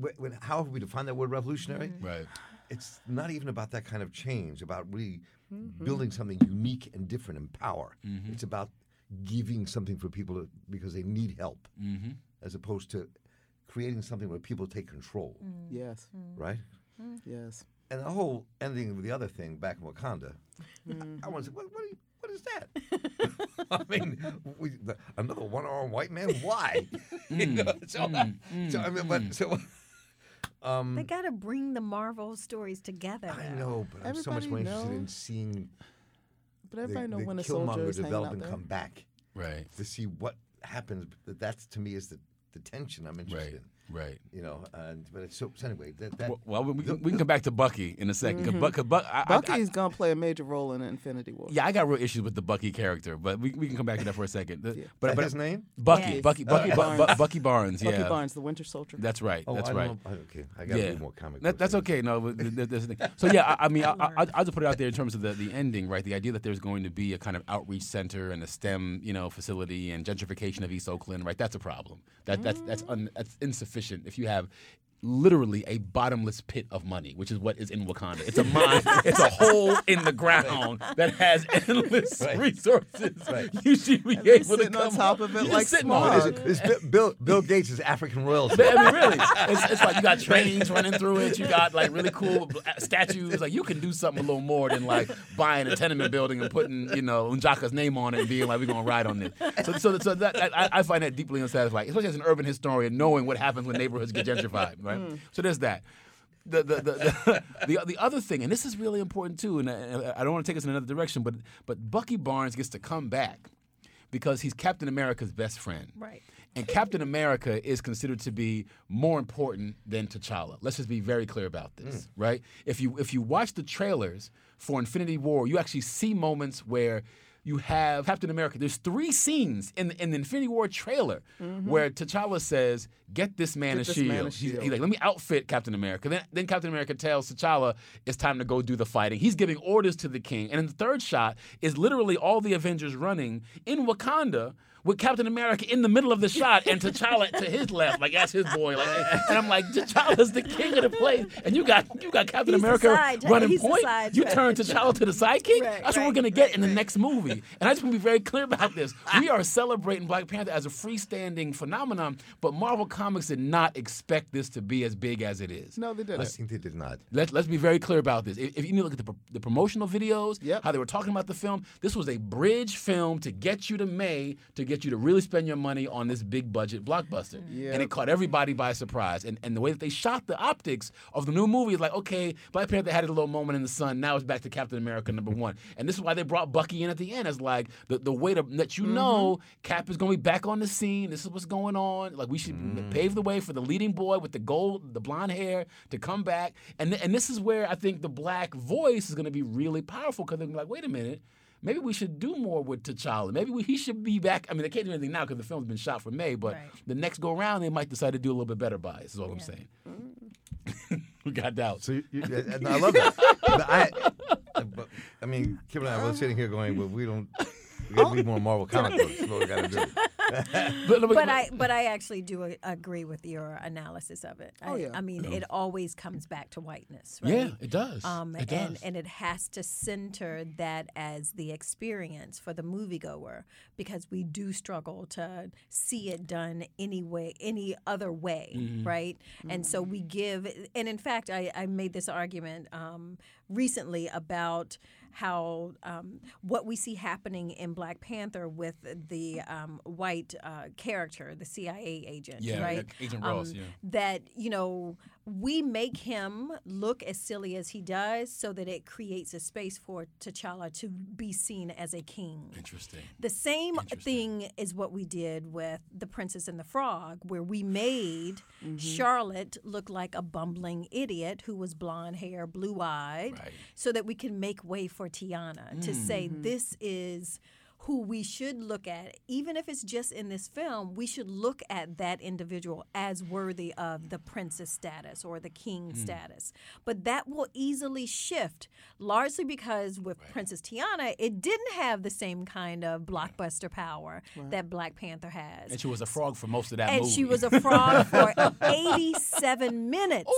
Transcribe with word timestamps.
wh- 0.00 0.18
when, 0.20 0.32
how 0.40 0.62
we 0.62 0.80
define 0.80 1.06
that 1.06 1.14
word 1.14 1.30
revolutionary. 1.30 1.88
Mm-hmm. 1.88 2.06
right. 2.06 2.26
It's 2.70 3.00
not 3.08 3.30
even 3.30 3.48
about 3.48 3.70
that 3.72 3.84
kind 3.84 4.02
of 4.02 4.12
change. 4.12 4.62
About 4.62 4.86
really 4.92 5.20
mm-hmm. 5.52 5.84
building 5.84 6.10
something 6.12 6.38
unique 6.46 6.90
and 6.94 7.08
different 7.08 7.38
in 7.40 7.48
power. 7.48 7.96
Mm-hmm. 8.06 8.32
It's 8.32 8.44
about 8.44 8.70
giving 9.24 9.66
something 9.66 9.96
for 9.96 10.08
people 10.08 10.34
to, 10.36 10.48
because 10.68 10.94
they 10.94 11.02
need 11.02 11.34
help, 11.38 11.66
Mm-hmm. 11.82 12.10
as 12.42 12.54
opposed 12.54 12.90
to 12.92 13.08
creating 13.66 14.02
something 14.02 14.28
where 14.28 14.38
people 14.38 14.66
take 14.68 14.86
control. 14.88 15.36
Yes, 15.70 16.08
Right. 16.36 16.58
yes. 17.24 17.64
And 17.90 18.00
the 18.00 18.10
whole 18.10 18.46
ending 18.60 18.90
of 18.90 19.02
the 19.02 19.10
other 19.10 19.26
thing 19.26 19.56
back 19.56 19.78
in 19.80 19.86
Wakanda, 19.88 20.32
I, 20.88 20.94
I 21.24 21.28
want 21.28 21.44
to 21.44 21.50
say, 21.50 21.54
what, 21.54 21.66
what, 21.72 21.82
are 21.82 21.86
you- 21.86 21.96
what 22.30 22.34
is 22.34 22.42
that? 22.42 23.66
I 23.70 23.80
mean, 23.88 24.40
we, 24.58 24.70
the, 24.70 24.96
another 25.16 25.42
one-armed 25.42 25.92
white 25.92 26.10
man? 26.10 26.30
Why? 26.42 26.86
you 27.30 27.46
mm, 27.46 27.64
know, 27.64 27.72
so, 27.86 28.00
mm, 28.00 28.34
so 28.70 28.78
mm, 28.78 28.84
I 28.84 28.90
mean, 28.90 29.04
but 29.08 29.34
so. 29.34 29.58
Um, 30.62 30.94
They 30.94 31.04
got 31.04 31.22
to 31.22 31.30
bring 31.30 31.72
the 31.72 31.80
Marvel 31.80 32.36
stories 32.36 32.82
together. 32.82 33.30
I 33.30 33.48
know, 33.58 33.86
but 33.90 34.06
I'm 34.06 34.14
so 34.16 34.30
much 34.30 34.46
more 34.50 34.58
Everybody 34.58 34.60
interested 34.60 34.90
in 34.92 35.00
knows. 35.04 35.14
seeing 35.14 35.68
But 36.68 36.76
the, 36.76 36.82
everybody 36.82 37.06
know 37.08 37.18
the 37.20 37.24
when 37.24 37.38
a 37.38 37.42
soldier 37.42 37.80
Killmonger 37.80 37.88
is 37.88 37.96
hanging 37.96 38.04
develop 38.10 38.32
and 38.34 38.42
come 38.44 38.62
back 38.64 39.06
Right. 39.34 39.64
to 39.78 39.84
see 39.86 40.04
what 40.04 40.34
happens. 40.60 41.14
That 41.24 41.40
that's 41.40 41.64
to 41.68 41.80
me 41.80 41.94
is 41.94 42.08
the, 42.08 42.18
the 42.52 42.58
tension 42.58 43.06
I'm 43.06 43.18
interested 43.20 43.54
Right. 43.54 43.62
in. 43.62 43.64
Right. 43.92 44.18
You 44.32 44.42
know, 44.42 44.64
and 44.72 45.06
but 45.12 45.22
it's 45.22 45.36
so, 45.36 45.52
so 45.56 45.66
anyway. 45.66 45.92
That, 45.98 46.16
that 46.18 46.30
Well, 46.30 46.64
well, 46.64 46.64
we, 46.64 46.84
can, 46.84 47.02
we 47.02 47.10
can 47.10 47.18
come 47.18 47.26
back 47.26 47.42
to 47.42 47.50
Bucky 47.50 47.96
in 47.98 48.08
a 48.08 48.12
2nd 48.12 48.38
Cause 48.38 48.46
mm-hmm. 48.46 48.60
Buck, 48.60 48.74
'cause 48.74 48.84
Buck, 48.84 49.04
I, 49.10 49.18
I- 49.18 49.20
I- 49.22 49.40
Bucky's 49.40 49.70
gonna 49.70 49.94
play 49.94 50.10
a 50.12 50.16
major 50.16 50.44
role 50.44 50.72
in 50.72 50.82
Infinity 50.82 51.32
War. 51.32 51.48
yeah, 51.50 51.66
I 51.66 51.72
got 51.72 51.88
real 51.88 52.00
issues 52.00 52.22
with 52.22 52.34
the 52.34 52.42
Bucky 52.42 52.70
character, 52.70 53.16
but 53.16 53.40
we, 53.40 53.50
we 53.52 53.66
can 53.66 53.76
come 53.76 53.86
back 53.86 53.98
to 53.98 54.04
that 54.04 54.14
for 54.14 54.24
a 54.24 54.28
second. 54.28 54.62
The- 54.62 54.86
But, 55.00 55.16
but 55.16 55.24
his 55.24 55.34
name? 55.34 55.64
Bucky, 55.76 56.02
Yes. 56.14 56.20
Bucky, 56.22 56.44
Bucky, 56.44 56.70
Bu- 56.70 56.76
Bu- 56.76 56.96
Barnes. 56.96 57.18
Bucky 57.18 57.38
Barnes. 57.38 57.82
Bucky 57.82 58.02
Barnes, 58.04 58.32
the 58.34 58.40
Winter 58.40 58.64
Soldier. 58.64 58.96
that's 59.00 59.20
right. 59.22 59.44
Oh, 59.46 59.54
that's 59.54 59.70
I 59.70 59.72
right. 59.72 59.86
don't 59.86 60.04
know. 60.04 60.18
Okay, 60.30 60.44
I 60.58 60.64
got 60.64 60.76
to 60.76 60.82
yeah, 60.82 60.94
more 60.94 61.12
comic. 61.12 61.42
That, 61.42 61.58
that's 61.58 61.74
okay. 61.74 62.00
No, 62.02 62.20
but 62.20 62.38
th- 62.38 62.54
th- 62.54 62.68
there's 62.68 62.86
thing. 62.86 62.98
So 63.16 63.26
yeah, 63.26 63.56
I, 63.58 63.66
I 63.66 63.68
mean, 63.68 63.84
I, 63.84 63.94
I, 63.98 64.26
I'll 64.34 64.44
just 64.44 64.52
put 64.54 64.62
it 64.62 64.66
out 64.66 64.78
there 64.78 64.88
in 64.88 64.94
terms 64.94 65.14
of 65.14 65.22
the, 65.22 65.32
the 65.32 65.52
ending, 65.52 65.88
right? 65.88 66.04
The 66.04 66.14
idea 66.14 66.32
that 66.32 66.42
there's 66.42 66.60
going 66.60 66.84
to 66.84 66.90
be 66.90 67.12
a 67.14 67.18
kind 67.18 67.36
of 67.36 67.42
outreach 67.48 67.82
center 67.82 68.30
and 68.30 68.42
a 68.42 68.46
STEM, 68.46 69.00
you 69.02 69.12
know, 69.12 69.30
facility 69.30 69.90
and 69.90 70.04
gentrification 70.04 70.62
of 70.62 70.70
East 70.70 70.88
Oakland, 70.88 71.24
right? 71.24 71.36
That's 71.36 71.54
a 71.56 71.58
problem. 71.58 72.00
That 72.26 72.42
that's 72.42 72.60
that's 72.60 72.82
mm-hmm. 72.82 72.92
un, 72.92 73.10
that's 73.16 73.36
insufficient. 73.40 73.79
If 74.06 74.18
you 74.18 74.28
have 74.28 74.48
literally 75.02 75.64
a 75.66 75.78
bottomless 75.78 76.40
pit 76.40 76.66
of 76.70 76.84
money, 76.84 77.12
which 77.16 77.30
is 77.30 77.38
what 77.38 77.58
is 77.58 77.70
in 77.70 77.86
Wakanda. 77.86 78.26
It's 78.28 78.38
a 78.38 78.44
mine. 78.44 78.82
it's 79.04 79.18
a 79.18 79.28
hole 79.30 79.76
in 79.86 80.04
the 80.04 80.12
ground 80.12 80.82
that 80.96 81.14
has 81.14 81.46
endless 81.66 82.20
Right. 82.20 82.38
resources. 82.38 83.12
Right. 83.30 83.48
You 83.64 83.76
should 83.76 84.04
be 84.04 84.16
they're 84.16 84.34
able 84.36 84.56
to 84.56 84.64
sitting 84.64 84.76
on 84.76 84.90
top 84.90 85.20
up- 85.20 85.20
of 85.20 85.36
it 85.36 85.44
you're 85.44 85.52
like 85.52 85.66
sitting 85.66 85.90
on 85.90 86.28
it. 86.28 86.38
it- 86.38 86.46
is 86.46 86.60
Bill, 86.60 86.80
Bill, 86.90 87.14
Bill 87.22 87.42
Gates 87.42 87.70
is 87.70 87.80
African 87.80 88.24
royalty. 88.24 88.62
I 88.62 88.74
mean, 88.84 88.94
really, 88.94 89.16
it's, 89.48 89.70
it's 89.72 89.82
like 89.82 89.96
you 89.96 90.02
got 90.02 90.20
trains 90.20 90.70
running 90.70 90.92
through 90.92 91.18
it. 91.18 91.38
You 91.38 91.46
got 91.48 91.72
like 91.74 91.92
really 91.92 92.10
cool 92.10 92.50
statues. 92.78 93.40
Like 93.40 93.52
you 93.52 93.62
can 93.62 93.80
do 93.80 93.92
something 93.92 94.22
a 94.22 94.26
little 94.26 94.40
more 94.42 94.68
than 94.68 94.84
like 94.84 95.10
buying 95.36 95.66
a 95.66 95.76
tenement 95.76 96.10
building 96.10 96.40
and 96.40 96.50
putting 96.50 96.94
you 96.94 97.02
know 97.02 97.30
Njaka's 97.30 97.72
name 97.72 97.96
on 97.96 98.14
it 98.14 98.20
and 98.20 98.28
being 98.28 98.46
like 98.48 98.60
we're 98.60 98.66
gonna 98.66 98.82
ride 98.82 99.06
on 99.06 99.18
this. 99.20 99.32
So, 99.64 99.72
so, 99.72 99.98
so 99.98 100.14
that, 100.14 100.34
that 100.34 100.56
I, 100.56 100.68
I 100.72 100.82
find 100.82 101.02
that 101.02 101.16
deeply 101.16 101.40
unsatisfying, 101.40 101.88
especially 101.88 102.08
as 102.08 102.14
an 102.16 102.22
urban 102.24 102.44
historian, 102.44 102.96
knowing 102.96 103.26
what 103.26 103.36
happens 103.36 103.66
when 103.66 103.76
neighborhoods 103.76 104.12
get 104.12 104.26
gentrified. 104.26 104.74
Right. 104.90 105.10
Mm. 105.10 105.18
So 105.32 105.42
there's 105.42 105.60
that. 105.60 105.82
the, 106.46 106.62
the, 106.62 106.76
the, 106.76 107.42
the, 107.66 107.84
the 107.86 107.98
other 107.98 108.20
thing, 108.20 108.42
and 108.42 108.50
this 108.50 108.64
is 108.64 108.76
really 108.76 109.00
important 109.00 109.38
too, 109.38 109.58
and 109.58 109.70
I, 109.70 110.14
I 110.16 110.24
don't 110.24 110.32
want 110.32 110.44
to 110.46 110.50
take 110.50 110.56
us 110.56 110.64
in 110.64 110.70
another 110.70 110.86
direction, 110.86 111.22
but 111.22 111.34
but 111.66 111.90
Bucky 111.90 112.16
Barnes 112.16 112.56
gets 112.56 112.70
to 112.70 112.78
come 112.78 113.08
back 113.08 113.50
because 114.10 114.40
he's 114.40 114.54
Captain 114.54 114.88
America's 114.88 115.30
best 115.32 115.58
friend. 115.58 115.92
Right. 115.96 116.22
And 116.56 116.66
Captain 116.66 117.00
America 117.00 117.64
is 117.64 117.80
considered 117.80 118.18
to 118.20 118.32
be 118.32 118.66
more 118.88 119.20
important 119.20 119.76
than 119.86 120.08
T'Challa. 120.08 120.58
Let's 120.60 120.78
just 120.78 120.88
be 120.88 120.98
very 120.98 121.24
clear 121.24 121.46
about 121.46 121.76
this, 121.76 122.06
mm. 122.06 122.08
right? 122.16 122.42
If 122.66 122.80
you 122.80 122.98
if 122.98 123.14
you 123.14 123.22
watch 123.22 123.54
the 123.54 123.62
trailers 123.62 124.30
for 124.58 124.80
Infinity 124.80 125.16
War, 125.16 125.46
you 125.46 125.58
actually 125.58 125.82
see 125.82 126.12
moments 126.12 126.66
where 126.66 127.02
you 127.42 127.58
have 127.58 128.06
Captain 128.06 128.30
America. 128.30 128.58
There's 128.58 128.76
three 128.76 129.12
scenes 129.12 129.72
in 129.76 129.88
the, 129.88 130.02
in 130.02 130.10
the 130.10 130.16
Infinity 130.16 130.48
War 130.48 130.68
trailer 130.68 131.22
mm-hmm. 131.40 131.68
where 131.68 131.90
T'Challa 131.90 132.40
says, 132.40 132.88
"Get 133.12 133.36
this 133.36 133.56
man 133.56 133.76
Get 133.76 133.82
a 133.82 133.84
this 133.86 133.94
shield." 133.96 134.08
man 134.08 134.26
a 134.26 134.30
He's, 134.30 134.52
he's 134.52 134.70
like, 134.70 134.80
"Let 134.80 134.90
me 134.90 134.98
outfit 135.00 135.48
Captain 135.48 135.74
America." 135.74 136.08
Then 136.08 136.22
then 136.32 136.46
Captain 136.46 136.68
America 136.68 136.94
tells 136.94 137.32
T'Challa 137.32 137.74
it's 138.06 138.16
time 138.16 138.38
to 138.38 138.44
go 138.44 138.62
do 138.62 138.76
the 138.76 138.86
fighting. 138.86 139.18
He's 139.18 139.34
giving 139.34 139.56
orders 139.58 139.96
to 139.96 140.08
the 140.08 140.20
king. 140.20 140.50
And 140.50 140.60
in 140.60 140.66
the 140.66 140.72
third 140.72 141.02
shot 141.02 141.36
is 141.62 141.78
literally 141.78 142.16
all 142.16 142.40
the 142.40 142.52
Avengers 142.52 142.94
running 142.94 143.42
in 143.66 143.86
Wakanda 143.86 144.54
with 144.84 144.98
Captain 144.98 145.26
America 145.26 145.70
in 145.70 145.82
the 145.82 145.88
middle 145.88 146.12
of 146.12 146.20
the 146.20 146.28
shot 146.28 146.66
and 146.66 146.80
T'Challa 146.80 147.30
to 147.38 147.44
his 147.44 147.70
left, 147.80 148.00
like 148.00 148.12
that's 148.12 148.32
his 148.32 148.44
boy. 148.54 148.76
Like, 148.76 148.88
and 149.28 149.38
I'm 149.38 149.48
like, 149.48 149.64
T'Challa's 149.66 150.32
the 150.32 150.42
king 150.42 150.74
of 150.76 150.82
the 150.82 150.90
place, 150.90 151.26
and 151.44 151.56
you 151.56 151.64
got 151.64 151.86
you 152.02 152.10
got 152.10 152.26
Captain 152.26 152.54
He's 152.54 152.62
America 152.62 152.94
side- 152.94 153.24
running 153.28 153.48
he's 153.48 153.60
point. 153.60 153.82
side 153.82 154.16
You 154.16 154.22
track. 154.22 154.34
turn 154.34 154.54
T'Challa 154.54 154.94
to 154.94 155.04
the 155.06 155.12
sidekick. 155.12 155.60
Right, 155.60 155.82
that's 155.82 155.96
what 155.96 156.06
we're 156.06 156.12
gonna 156.12 156.30
get 156.30 156.46
right, 156.46 156.54
in 156.54 156.60
the 156.60 156.66
right. 156.68 156.74
next 156.76 156.98
movie. 156.98 157.42
And 157.60 157.68
I 157.68 157.72
just 157.72 157.82
want 157.82 157.92
to 157.94 157.98
be 157.98 158.02
very 158.02 158.20
clear 158.20 158.44
about 158.44 158.74
this. 158.74 158.94
We 159.20 159.28
are 159.28 159.42
celebrating 159.42 160.06
Black 160.06 160.28
Panther 160.28 160.50
as 160.52 160.64
a 160.66 160.70
freestanding 160.70 161.54
phenomenon, 161.54 162.18
but 162.40 162.54
Marvel 162.54 162.86
Comics 162.86 163.26
did 163.26 163.38
not 163.38 163.76
expect 163.76 164.32
this 164.32 164.48
to 164.50 164.62
be 164.62 164.84
as 164.84 164.94
big 164.94 165.22
as 165.22 165.40
it 165.40 165.50
is. 165.50 165.76
No, 165.78 165.92
they 165.94 166.04
didn't. 166.04 166.24
think 166.26 166.48
they 166.48 166.58
did 166.58 166.74
not. 166.74 166.98
Let's 167.12 167.32
let's 167.32 167.46
be 167.48 167.56
very 167.56 167.78
clear 167.78 167.98
about 167.98 168.24
this. 168.24 168.38
If, 168.38 168.56
if 168.56 168.64
you 168.70 168.82
look 168.82 168.92
at 168.92 169.04
the, 169.04 169.14
the 169.32 169.40
promotional 169.40 169.88
videos, 169.88 170.38
Yep. 170.42 170.64
how 170.64 170.72
they 170.72 170.78
were 170.78 170.86
talking 170.86 171.10
about 171.10 171.26
the 171.26 171.34
film, 171.34 171.64
this 171.80 171.94
was 171.96 172.08
a 172.08 172.16
bridge 172.16 172.76
film 172.76 173.18
to 173.20 173.30
get 173.32 173.68
you 173.68 173.76
to 173.76 173.86
May 173.86 174.36
to 174.54 174.64
get 174.70 174.84
you 174.84 174.90
to 174.90 174.96
really 174.96 175.20
spend 175.20 175.46
your 175.46 175.56
money 175.56 175.86
on 175.86 176.08
this 176.08 176.22
big 176.22 176.52
budget 176.52 176.84
blockbuster. 176.84 177.40
Mm-hmm. 177.40 177.62
Yep. 177.62 177.74
And 177.74 177.82
it 177.82 177.90
caught 177.90 178.08
everybody 178.08 178.52
by 178.52 178.72
surprise. 178.72 179.24
And 179.24 179.38
and 179.42 179.56
the 179.56 179.60
way 179.60 179.72
that 179.72 179.80
they 179.80 179.88
shot 179.88 180.26
the 180.26 180.38
optics 180.38 180.92
of 181.12 181.26
the 181.26 181.32
new 181.32 181.46
movie 181.46 181.74
is 181.74 181.80
like, 181.80 181.92
okay, 181.92 182.34
Black 182.52 182.68
Panther 182.68 182.92
had 182.92 183.04
a 183.04 183.08
little 183.08 183.26
moment 183.26 183.56
in 183.56 183.62
the 183.62 183.68
sun. 183.68 184.00
Now 184.00 184.16
it's 184.16 184.24
back 184.24 184.40
to 184.42 184.50
Captain 184.50 184.78
America 184.78 185.12
number 185.12 185.32
one. 185.32 185.56
And 185.76 185.88
this 185.88 185.96
is 185.96 186.02
why 186.02 186.14
they 186.14 186.22
brought 186.22 186.52
Bucky 186.52 186.82
in 186.82 186.90
at 186.90 186.96
the 186.96 187.12
end 187.12 187.26
as 187.28 187.40
like 187.40 187.68
the, 187.88 187.98
the 187.98 188.12
way 188.12 188.32
to 188.34 188.42
let 188.48 188.78
you 188.78 188.84
mm-hmm. 188.84 188.94
know 188.94 189.38
Cap 189.62 189.90
is 189.90 189.96
gonna 189.96 190.12
be 190.12 190.16
back 190.16 190.46
on 190.46 190.60
the 190.60 190.68
scene. 190.68 191.10
This 191.10 191.24
is 191.24 191.30
what's 191.30 191.44
going 191.44 191.76
on. 191.76 192.16
Like 192.16 192.28
we 192.28 192.38
should 192.38 192.54
mm. 192.54 192.90
pave 192.90 193.14
the 193.14 193.22
way 193.22 193.40
for 193.40 193.52
the 193.52 193.62
leading 193.62 193.92
boy 193.92 194.18
with 194.18 194.32
the 194.32 194.38
gold, 194.38 194.94
the 194.94 195.00
blonde 195.00 195.32
hair 195.32 195.66
to 195.90 195.98
come 195.98 196.22
back. 196.22 196.54
And 196.78 196.90
th- 196.90 197.02
and 197.04 197.14
this 197.14 197.28
is 197.28 197.40
where 197.40 197.68
I 197.68 197.74
think 197.74 198.02
the 198.02 198.08
black 198.08 198.54
voice 198.54 199.08
is 199.08 199.14
gonna 199.14 199.30
be 199.30 199.42
really 199.42 199.82
powerful 199.82 200.24
because 200.24 200.38
they're 200.38 200.46
gonna 200.46 200.58
be 200.58 200.62
like, 200.62 200.70
wait 200.70 200.84
a 200.84 200.88
minute. 200.88 201.20
Maybe 201.62 201.78
we 201.78 201.92
should 201.92 202.18
do 202.18 202.36
more 202.36 202.62
with 202.62 202.82
T'Challa. 202.82 203.32
Maybe 203.32 203.50
we, 203.50 203.62
he 203.62 203.76
should 203.76 204.02
be 204.02 204.18
back. 204.18 204.46
I 204.48 204.54
mean, 204.54 204.62
they 204.62 204.70
can't 204.70 204.86
do 204.86 204.92
anything 204.92 205.12
now 205.12 205.22
because 205.24 205.36
the 205.36 205.42
film's 205.42 205.66
been 205.66 205.76
shot 205.76 206.00
for 206.02 206.10
May. 206.10 206.34
But 206.34 206.54
Right. 206.54 206.70
the 206.86 206.94
next 206.94 207.18
go 207.20 207.32
around, 207.32 207.60
they 207.60 207.68
might 207.68 207.88
decide 207.90 208.14
to 208.14 208.18
do 208.18 208.30
a 208.30 208.32
little 208.32 208.46
bit 208.46 208.58
better 208.58 208.78
by 208.78 208.98
it. 209.00 209.06
Is 209.06 209.18
all 209.18 209.30
I'm 209.30 209.38
Yeah. 209.38 209.44
saying. 209.44 209.68
Mm. 209.88 211.02
we 211.24 211.32
got 211.32 211.54
doubts. 211.54 211.86
So 211.86 211.92
you, 211.92 212.04
you, 212.10 212.22
and 212.22 212.66
I 212.66 212.78
love 212.78 212.94
that. 212.94 213.14
I, 213.46 213.90
but, 214.62 214.88
I 215.22 215.26
mean, 215.26 215.58
Kim 215.68 215.82
and 215.82 215.90
I 215.90 216.02
were 216.02 216.10
oh. 216.10 216.14
sitting 216.14 216.36
here 216.36 216.48
going, 216.48 216.76
"Well, 216.76 216.88
we 216.88 217.06
don't. 217.06 217.28
We 217.88 217.96
got 217.96 218.10
to 218.10 218.14
read 218.14 218.26
more 218.26 218.40
Marvel 218.40 218.66
comic 218.66 218.98
books. 218.98 219.18
That's 219.18 219.30
what 219.30 219.40
we 219.40 219.46
got 219.46 219.62
to 219.62 219.68
do." 219.68 219.84
but, 220.88 221.08
but 221.08 221.28
I 221.28 221.48
but 221.52 221.70
I 221.70 221.84
actually 221.86 222.22
do 222.22 222.54
agree 222.62 223.04
with 223.04 223.24
your 223.26 223.58
analysis 223.62 224.24
of 224.24 224.40
it. 224.40 224.54
Oh, 224.64 224.74
I, 224.74 224.78
yeah. 224.78 224.88
I 224.94 225.00
mean, 225.00 225.24
it 225.24 225.44
always 225.50 225.94
comes 225.94 226.26
back 226.26 226.50
to 226.50 226.60
whiteness, 226.60 227.20
right? 227.22 227.32
yeah, 227.32 227.48
it 227.60 227.70
does. 227.70 228.04
Um, 228.04 228.36
it 228.36 228.50
and 228.52 228.74
does. 228.74 228.82
and 228.82 228.96
it 228.96 229.06
has 229.06 229.48
to 229.50 229.62
center 229.62 230.44
that 230.56 230.88
as 230.96 231.32
the 231.32 231.52
experience 231.52 232.38
for 232.38 232.52
the 232.52 232.62
moviegoer 232.62 233.44
because 233.76 234.06
we 234.10 234.22
do 234.22 234.52
struggle 234.52 235.06
to 235.10 235.50
see 235.68 236.10
it 236.10 236.26
done 236.26 236.64
any 236.78 237.02
way, 237.02 237.34
any 237.40 237.74
other 237.86 238.12
way, 238.12 238.54
Mm-hmm. 238.56 238.86
right? 238.86 239.16
And 239.48 239.64
so 239.66 239.80
we 239.82 240.00
give, 240.00 240.46
and 240.74 240.88
in 240.88 240.98
fact, 240.98 241.30
I, 241.30 241.50
I 241.54 241.66
made 241.66 241.92
this 241.92 242.08
argument 242.08 242.68
um, 242.72 243.18
recently 243.48 244.08
about 244.08 244.76
how 245.12 245.72
um, 245.82 246.20
what 246.42 246.66
we 246.66 246.76
see 246.76 246.94
happening 246.94 247.50
in 247.50 247.74
Black 247.74 248.00
Panther 248.00 248.48
with 248.48 248.74
the 249.08 249.40
um, 249.42 249.80
white 249.84 250.34
uh, 250.42 250.64
character, 250.76 251.34
the 251.34 251.44
CIA 251.44 252.04
agent, 252.06 252.42
Yeah, 252.42 252.62
right? 252.62 252.86
Agent 253.00 253.24
Ross, 253.24 253.50
Um, 253.50 253.56
yeah. 253.56 253.62
That 253.84 254.22
you 254.36 254.50
know 254.50 254.96
we 255.38 255.62
make 255.62 255.98
him 255.98 256.50
look 256.64 257.02
as 257.02 257.18
silly 257.18 257.54
as 257.56 257.68
he 257.70 257.80
does, 257.80 258.32
so 258.32 258.52
that 258.52 258.66
it 258.68 258.86
creates 258.86 259.32
a 259.34 259.40
space 259.40 259.78
for 259.78 260.06
T'Challa 260.20 260.72
to 260.80 260.88
be 260.88 261.32
seen 261.32 261.70
as 261.70 261.94
a 261.94 262.02
king. 262.02 262.52
Interesting. 262.56 263.00
The 263.20 263.28
same 263.30 263.74
Interesting. 263.78 264.40
thing 264.40 264.50
is 264.56 264.74
what 264.74 264.92
we 264.92 265.04
did 265.04 265.52
with 265.52 265.80
The 265.96 266.06
Princess 266.06 266.48
and 266.48 266.58
the 266.58 266.64
Frog, 266.64 267.18
where 267.28 267.42
we 267.42 267.62
made 267.62 268.42
Mm-hmm. 268.64 268.76
Charlotte 268.76 269.56
look 269.64 269.88
like 269.88 270.14
a 270.14 270.20
bumbling 270.20 270.86
idiot 270.90 271.42
who 271.46 271.56
was 271.56 271.72
blonde 271.72 272.16
hair, 272.16 272.46
blue 272.46 272.80
eyed, 272.82 273.32
Right. 273.38 273.52
so 273.74 273.90
that 273.92 274.04
we 274.04 274.14
can 274.14 274.38
make 274.38 274.62
way 274.62 274.86
for 274.86 275.08
Tiana 275.08 275.80
to 275.80 275.94
say, 275.94 276.28
this 276.30 276.76
is 276.80 277.40
who 277.84 278.02
we 278.02 278.22
should 278.22 278.62
look 278.62 278.86
at, 278.86 279.16
even 279.26 279.56
if 279.56 279.66
it's 279.68 279.82
just 279.82 280.12
in 280.12 280.28
this 280.28 280.48
film, 280.48 280.94
we 280.94 281.06
should 281.06 281.30
look 281.30 281.62
at 281.70 281.96
that 281.96 282.20
individual 282.20 282.84
as 282.94 283.22
worthy 283.24 283.72
of 283.78 284.10
the 284.10 284.18
princess 284.18 284.70
status 284.70 285.24
or 285.24 285.40
the 285.40 285.48
king 285.48 285.90
mm. 285.92 285.96
status. 285.96 286.52
But 286.84 287.04
that 287.04 287.26
will 287.26 287.46
easily 287.54 288.04
shift, 288.04 288.68
largely 288.98 289.44
because 289.44 289.98
with 289.98 290.18
Princess 290.30 290.60
Tiana, 290.60 291.14
it 291.18 291.40
didn't 291.40 291.72
have 291.72 292.02
the 292.02 292.10
same 292.10 292.44
kind 292.44 292.84
of 292.84 293.02
blockbuster 293.02 293.70
power 293.70 294.22
that 294.50 294.68
Black 294.68 294.94
Panther 294.94 295.30
has. 295.30 295.70
And 295.70 295.80
she 295.80 295.86
was 295.86 296.02
a 296.02 296.06
frog 296.06 296.36
for 296.36 296.48
most 296.48 296.72
of 296.72 296.78
that 296.78 296.90
And 296.90 297.00
movie. 297.02 297.12
she 297.14 297.24
was 297.24 297.42
a 297.42 297.60
frog 297.60 298.06
for 298.08 298.34
87 298.62 299.88
minutes 299.90 300.30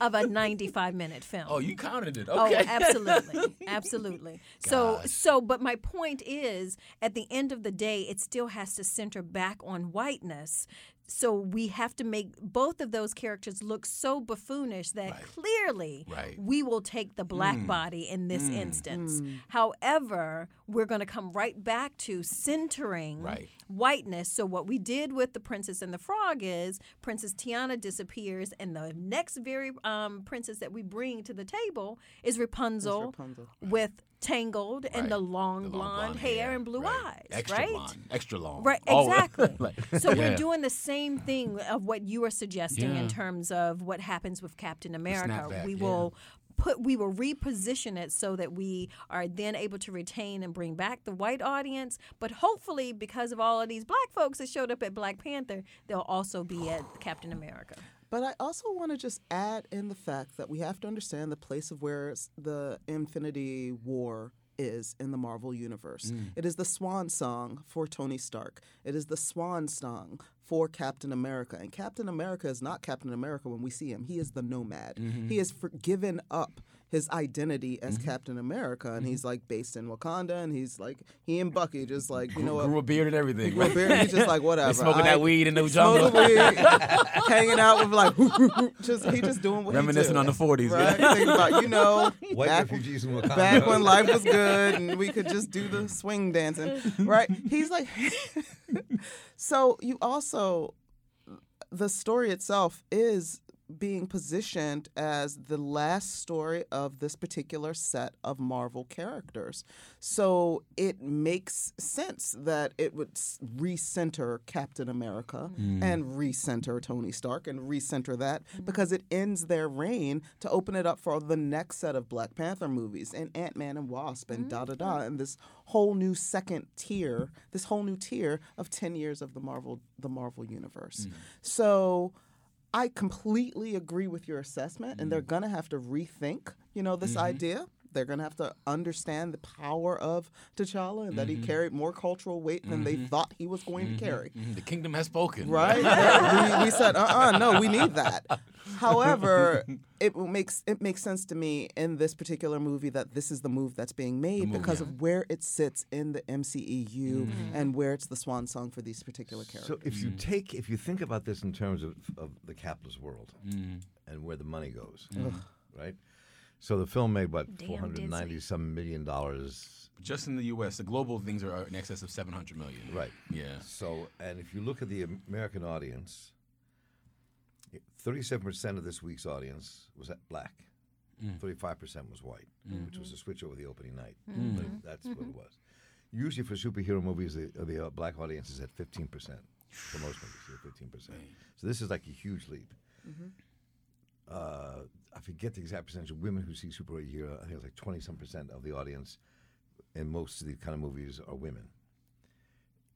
of 0.00 0.14
a 0.14 0.26
95 0.26 0.94
minute 0.94 1.24
film. 1.24 1.46
oh, 1.48 1.58
you 1.58 1.76
counted 1.76 2.16
it. 2.16 2.28
Okay. 2.28 2.38
Oh, 2.38 2.46
Okay. 2.46 2.64
absolutely, 2.68 3.56
absolutely. 3.66 4.40
So, 4.58 5.00
so, 5.06 5.40
but 5.40 5.60
my 5.60 5.76
point 5.76 6.22
is, 6.26 6.76
at 7.02 7.14
the 7.14 7.26
end 7.30 7.52
of 7.52 7.62
the 7.62 7.72
day, 7.72 8.02
it 8.02 8.20
still 8.20 8.48
has 8.48 8.74
to 8.74 8.84
center 8.84 9.22
back 9.22 9.58
on 9.64 9.92
whiteness. 9.92 10.66
So 11.08 11.32
we 11.34 11.66
have 11.68 11.96
to 11.96 12.04
make 12.04 12.36
both 12.40 12.80
of 12.80 12.92
those 12.92 13.14
characters 13.14 13.64
look 13.64 13.84
so 13.84 14.20
buffoonish 14.20 14.92
that 14.92 15.10
Right. 15.10 15.24
clearly 15.24 16.06
Right. 16.08 16.38
we 16.38 16.62
will 16.62 16.80
take 16.80 17.16
the 17.16 17.24
black 17.24 17.56
mm. 17.56 17.66
body 17.66 18.08
in 18.08 18.28
this 18.28 18.44
mm. 18.44 18.54
instance. 18.54 19.20
Mm. 19.20 19.40
However, 19.48 20.48
we're 20.68 20.86
going 20.86 21.00
to 21.00 21.06
come 21.06 21.32
right 21.32 21.62
back 21.64 21.96
to 21.98 22.22
centering 22.22 23.20
Right. 23.22 23.48
whiteness. 23.66 24.28
So 24.30 24.46
what 24.46 24.68
we 24.68 24.78
did 24.78 25.12
with 25.12 25.32
the 25.32 25.40
Princess 25.40 25.82
and 25.82 25.92
the 25.92 25.98
Frog 25.98 26.42
is 26.42 26.78
Princess 27.02 27.34
Tiana 27.34 27.80
disappears, 27.80 28.52
and 28.60 28.76
the 28.76 28.92
next 28.94 29.38
very 29.38 29.72
um, 29.82 30.22
princess 30.22 30.58
that 30.58 30.70
we 30.72 30.82
bring 30.82 31.24
to 31.24 31.34
the 31.34 31.44
table 31.44 31.98
is 32.22 32.38
Rapunzel, 32.38 33.06
Rapunzel. 33.06 33.48
with 33.60 33.90
tangled 34.20 34.86
and 34.92 35.08
the 35.10 35.18
long, 35.18 35.64
The 35.64 35.70
blonde, 35.70 36.16
hair, 36.16 36.52
and 36.52 36.64
blue 36.64 36.80
right. 36.82 37.02
eyes. 37.06 37.26
Extra 37.30 37.58
right? 37.58 37.72
long. 37.72 37.94
Extra 38.10 38.38
long. 38.38 38.62
Right, 38.62 38.80
exactly. 38.86 39.54
like- 39.58 39.74
so 39.98 40.10
yeah. 40.12 40.30
we're 40.30 40.36
doing 40.36 40.60
the 40.60 40.70
same 40.70 41.18
thing 41.18 41.58
of 41.60 41.84
what 41.84 42.02
you 42.02 42.24
are 42.24 42.30
suggesting 42.30 42.94
Yeah. 42.94 43.00
in 43.00 43.08
terms 43.08 43.50
of 43.50 43.82
what 43.82 44.00
happens 44.00 44.42
with 44.42 44.56
Captain 44.56 44.94
America. 44.94 45.32
snapback, 45.48 45.64
we 45.64 45.74
yeah. 45.74 45.84
will 45.84 46.14
put 46.56 46.78
we 46.78 46.94
will 46.94 47.12
reposition 47.12 47.96
it 47.96 48.12
so 48.12 48.36
that 48.36 48.52
we 48.52 48.90
are 49.08 49.26
then 49.26 49.56
able 49.56 49.78
to 49.78 49.90
retain 49.90 50.42
and 50.42 50.52
bring 50.52 50.74
back 50.74 51.04
the 51.04 51.12
white 51.12 51.40
audience, 51.40 51.98
but 52.18 52.30
hopefully 52.30 52.92
because 52.92 53.32
of 53.32 53.40
all 53.40 53.60
of 53.62 53.68
these 53.68 53.84
black 53.84 54.12
folks 54.14 54.36
that 54.38 54.48
showed 54.48 54.70
up 54.70 54.82
at 54.82 54.92
Black 54.94 55.22
Panther, 55.22 55.62
they'll 55.86 56.00
also 56.00 56.44
be 56.44 56.68
at 56.68 56.82
Captain 57.00 57.32
America. 57.32 57.76
But 58.10 58.24
I 58.24 58.34
also 58.40 58.64
want 58.72 58.90
to 58.90 58.96
just 58.96 59.20
add 59.30 59.68
in 59.70 59.88
the 59.88 59.94
fact 59.94 60.36
that 60.36 60.50
we 60.50 60.58
have 60.58 60.80
to 60.80 60.88
understand 60.88 61.30
the 61.30 61.36
place 61.36 61.70
of 61.70 61.80
where 61.80 62.14
the 62.36 62.78
Infinity 62.88 63.72
War 63.72 64.32
is 64.58 64.94
in 65.00 65.10
the 65.10 65.16
Marvel 65.16 65.54
Universe. 65.54 66.10
Mm. 66.10 66.32
It 66.36 66.44
is 66.44 66.56
the 66.56 66.64
swan 66.64 67.08
song 67.08 67.62
for 67.66 67.86
Tony 67.86 68.18
Stark. 68.18 68.60
It 68.84 68.94
is 68.94 69.06
the 69.06 69.16
swan 69.16 69.68
song 69.68 70.20
for 70.44 70.68
Captain 70.68 71.12
America. 71.12 71.56
And 71.58 71.72
Captain 71.72 72.08
America 72.08 72.48
is 72.48 72.60
not 72.60 72.82
Captain 72.82 73.12
America 73.12 73.48
when 73.48 73.62
we 73.62 73.70
see 73.70 73.90
him. 73.90 74.04
He 74.04 74.18
is 74.18 74.32
the 74.32 74.42
nomad. 74.42 74.96
Mm-hmm. 74.96 75.28
He 75.28 75.38
has 75.38 75.54
given 75.80 76.20
up 76.30 76.60
his 76.90 77.08
identity 77.10 77.80
as 77.82 77.96
mm-hmm. 77.96 78.08
Captain 78.08 78.36
America, 78.36 78.88
and 78.88 79.02
mm-hmm. 79.02 79.10
he's 79.10 79.24
like 79.24 79.46
based 79.46 79.76
in 79.76 79.86
Wakanda, 79.86 80.42
and 80.42 80.54
he's 80.54 80.78
like 80.80 80.98
he 81.22 81.38
and 81.38 81.52
Bucky 81.52 81.86
just 81.86 82.10
like 82.10 82.36
you 82.36 82.42
know 82.42 82.56
what. 82.56 82.66
Grew 82.66 82.78
a 82.78 82.82
beard 82.82 83.06
and 83.06 83.16
everything. 83.16 83.54
Grew 83.54 83.66
a 83.66 83.74
beard, 83.74 83.92
he's 84.00 84.10
just 84.10 84.26
like 84.26 84.42
whatever. 84.42 84.72
They 84.72 84.78
smoking 84.78 85.02
I- 85.02 85.10
that 85.10 85.20
weed 85.20 85.46
in 85.46 85.54
the 85.54 85.68
jungle. 85.68 86.10
weed, 86.10 86.36
hanging 87.28 87.60
out 87.60 87.78
with 87.78 87.92
like 87.92 88.74
just 88.82 89.04
he 89.06 89.20
just 89.20 89.40
doing 89.40 89.64
what 89.64 89.74
Reminiscing 89.74 90.10
he 90.10 90.14
do. 90.14 90.18
on 90.18 90.26
the 90.26 90.32
40s, 90.32 90.70
right? 90.70 90.98
yeah. 90.98 91.14
Thinking 91.14 91.34
about 91.34 91.62
you 91.62 91.68
know 91.68 92.10
White 92.34 92.48
back, 92.48 92.70
refugees 92.70 93.04
in 93.04 93.12
Wakanda. 93.12 93.36
back 93.36 93.66
when 93.66 93.82
life 93.82 94.12
was 94.12 94.24
good 94.24 94.74
and 94.74 94.98
we 94.98 95.10
could 95.10 95.28
just 95.28 95.50
do 95.50 95.68
the 95.68 95.88
swing 95.88 96.32
dancing, 96.32 96.80
right? 96.98 97.30
He's 97.48 97.70
like, 97.70 97.86
so 99.36 99.78
you 99.80 99.96
also 100.02 100.74
the 101.70 101.88
story 101.88 102.30
itself 102.30 102.82
is 102.90 103.40
being 103.78 104.06
positioned 104.06 104.88
as 104.96 105.36
the 105.36 105.56
last 105.56 106.20
story 106.20 106.64
of 106.70 106.98
this 106.98 107.16
particular 107.16 107.74
set 107.74 108.14
of 108.24 108.38
Marvel 108.38 108.84
characters. 108.84 109.64
So 109.98 110.64
it 110.76 111.00
makes 111.00 111.72
sense 111.78 112.34
that 112.38 112.72
it 112.78 112.94
would 112.94 113.10
s- 113.16 113.38
recenter 113.56 114.38
Captain 114.46 114.88
America 114.88 115.50
mm. 115.58 115.82
and 115.82 116.04
recenter 116.04 116.80
Tony 116.80 117.12
Stark 117.12 117.46
and 117.46 117.60
recenter 117.60 118.18
that 118.18 118.42
mm-hmm. 118.44 118.64
because 118.64 118.92
it 118.92 119.04
ends 119.10 119.46
their 119.46 119.68
reign 119.68 120.22
to 120.40 120.50
open 120.50 120.74
it 120.74 120.86
up 120.86 120.98
for 120.98 121.20
the 121.20 121.36
next 121.36 121.78
set 121.78 121.96
of 121.96 122.08
Black 122.08 122.34
Panther 122.34 122.68
movies 122.68 123.12
and 123.14 123.30
Ant 123.36 123.56
Man 123.56 123.76
and 123.76 123.88
Wasp 123.88 124.30
and 124.30 124.48
da 124.48 124.64
da 124.64 124.74
da 124.74 124.92
mm-hmm. 124.94 125.06
and 125.06 125.20
this 125.20 125.36
whole 125.66 125.94
new 125.94 126.14
second 126.14 126.66
tier, 126.76 127.30
this 127.52 127.64
whole 127.64 127.82
new 127.82 127.96
tier 127.96 128.40
of 128.58 128.70
10 128.70 128.96
years 128.96 129.22
of 129.22 129.34
the 129.34 129.40
Marvel 129.40 129.80
the 129.98 130.08
Marvel 130.08 130.44
universe. 130.44 131.06
Mm. 131.06 131.12
So 131.42 132.12
I 132.72 132.88
completely 132.88 133.74
agree 133.74 134.06
with 134.06 134.28
your 134.28 134.38
assessment, 134.38 135.00
and 135.00 135.10
they're 135.10 135.22
mm. 135.22 135.26
going 135.26 135.42
to 135.42 135.48
have 135.48 135.68
to 135.70 135.78
rethink, 135.78 136.52
you 136.74 136.82
know, 136.82 136.96
this 136.96 137.12
mm-hmm. 137.12 137.26
idea. 137.26 137.66
They're 137.92 138.04
going 138.04 138.18
to 138.18 138.24
have 138.24 138.36
to 138.36 138.54
understand 138.66 139.34
the 139.34 139.38
power 139.38 139.98
of 139.98 140.30
T'Challa 140.56 141.08
and 141.08 141.18
that 141.18 141.28
he 141.28 141.36
mm-hmm. 141.36 141.44
carried 141.44 141.72
more 141.72 141.92
cultural 141.92 142.40
weight 142.40 142.68
than 142.68 142.84
they 142.84 142.94
mm-hmm. 142.94 143.06
thought 143.06 143.34
he 143.38 143.46
was 143.46 143.62
going 143.62 143.86
to 143.86 143.92
mm-hmm. 143.92 144.04
carry. 144.04 144.30
Mhm. 144.36 144.54
The 144.54 144.60
kingdom 144.60 144.94
has 144.94 145.06
spoken. 145.06 145.48
Right? 145.48 145.80
We, 146.60 146.64
we 146.64 146.70
said, 146.70 146.96
uh-uh, 146.96 147.38
no, 147.38 147.60
we 147.60 147.68
need 147.68 147.94
that. 147.94 148.24
However, 148.78 149.64
it 150.00 150.16
makes 150.16 150.62
it 150.66 150.80
makes 150.80 151.02
sense 151.02 151.24
to 151.26 151.34
me 151.34 151.68
in 151.76 151.96
this 151.96 152.14
particular 152.14 152.60
movie 152.60 152.90
that 152.90 153.14
this 153.14 153.30
is 153.30 153.40
the 153.40 153.48
move 153.48 153.76
that's 153.76 153.92
being 153.92 154.20
made 154.20 154.48
move, 154.48 154.60
because 154.60 154.80
yeah. 154.80 154.86
of 154.86 155.00
where 155.00 155.26
it 155.28 155.42
sits 155.42 155.86
in 155.90 156.12
the 156.12 156.22
MCEU 156.22 157.28
and 157.54 157.74
where 157.74 157.92
it's 157.92 158.06
the 158.06 158.16
swan 158.16 158.46
song 158.46 158.70
for 158.70 158.82
these 158.82 159.02
particular 159.02 159.44
characters. 159.44 159.66
So 159.66 159.78
if 159.84 160.02
you 160.02 160.10
take, 160.10 160.54
if 160.54 160.68
you 160.68 160.76
think 160.76 161.00
about 161.00 161.24
this 161.24 161.42
in 161.42 161.52
terms 161.52 161.82
of, 161.82 161.94
of 162.16 162.30
the 162.44 162.54
capitalist 162.54 163.00
world 163.00 163.32
and 164.06 164.24
where 164.24 164.36
the 164.36 164.44
money 164.44 164.70
goes, 164.70 165.08
right? 165.76 165.94
So 166.60 166.78
the 166.78 166.86
film 166.86 167.12
made 167.14 167.32
what 167.32 167.56
Damn 167.56 167.68
four 167.68 167.78
hundred 167.78 168.08
ninety 168.10 168.34
Disney. 168.34 168.40
some 168.40 168.74
million 168.74 169.04
dollars, 169.04 169.88
Just 170.02 170.26
in 170.28 170.36
the 170.36 170.44
U.S., 170.44 170.76
the 170.76 170.82
global 170.82 171.18
things 171.18 171.42
are 171.42 171.62
in 171.66 171.74
excess 171.74 172.02
of 172.02 172.10
700 172.10 172.56
million. 172.56 172.80
right? 172.94 173.10
Yeah. 173.30 173.58
So 173.64 174.08
and 174.20 174.38
if 174.38 174.52
you 174.54 174.60
look 174.60 174.82
at 174.82 174.88
the 174.88 175.06
American 175.28 175.64
audience, 175.64 176.32
thirty-seven 178.00 178.44
percent 178.44 178.78
of 178.78 178.84
this 178.84 179.02
week's 179.02 179.26
audience 179.26 179.86
was 179.96 180.10
at 180.10 180.18
black, 180.28 180.52
thirty-five 181.40 181.78
percent 181.78 182.10
was 182.10 182.22
white, 182.22 182.48
which 182.86 182.98
was 182.98 183.12
a 183.12 183.16
switch 183.16 183.42
over 183.42 183.54
the 183.54 183.66
opening 183.66 183.94
night. 183.96 184.16
But 184.26 184.66
that's 184.84 185.06
what 185.06 185.18
it 185.18 185.34
was. 185.34 185.58
Usually 186.12 186.44
for 186.46 186.54
superhero 186.54 187.02
movies, 187.02 187.34
the, 187.34 187.50
the 187.54 187.86
uh, 187.86 187.90
black 187.90 188.18
audience 188.18 188.50
is 188.50 188.60
at 188.60 188.70
fifteen 188.74 189.06
percent. 189.06 189.38
For 189.70 189.98
most 189.98 190.16
movies, 190.20 190.60
fifteen 190.62 190.88
percent. 190.88 191.18
So 191.56 191.66
this 191.66 191.80
is 191.80 191.88
like 191.90 192.02
a 192.06 192.10
huge 192.10 192.48
leap. 192.48 192.72
Uh, 194.30 194.82
I 195.14 195.20
forget 195.20 195.54
the 195.54 195.60
exact 195.60 195.86
percentage 195.86 196.10
of 196.10 196.22
women 196.22 196.42
who 196.42 196.54
see 196.54 196.68
superhero. 196.68 197.36
I 197.38 197.44
think 197.44 197.54
it's 197.56 197.64
like 197.64 197.74
twenty 197.74 198.00
some 198.00 198.16
percent 198.16 198.50
of 198.50 198.62
the 198.62 198.72
audience 198.72 199.18
in 199.94 200.10
most 200.10 200.40
of 200.40 200.46
these 200.46 200.58
kind 200.58 200.74
of 200.74 200.80
movies 200.80 201.20
are 201.26 201.34
women. 201.34 201.68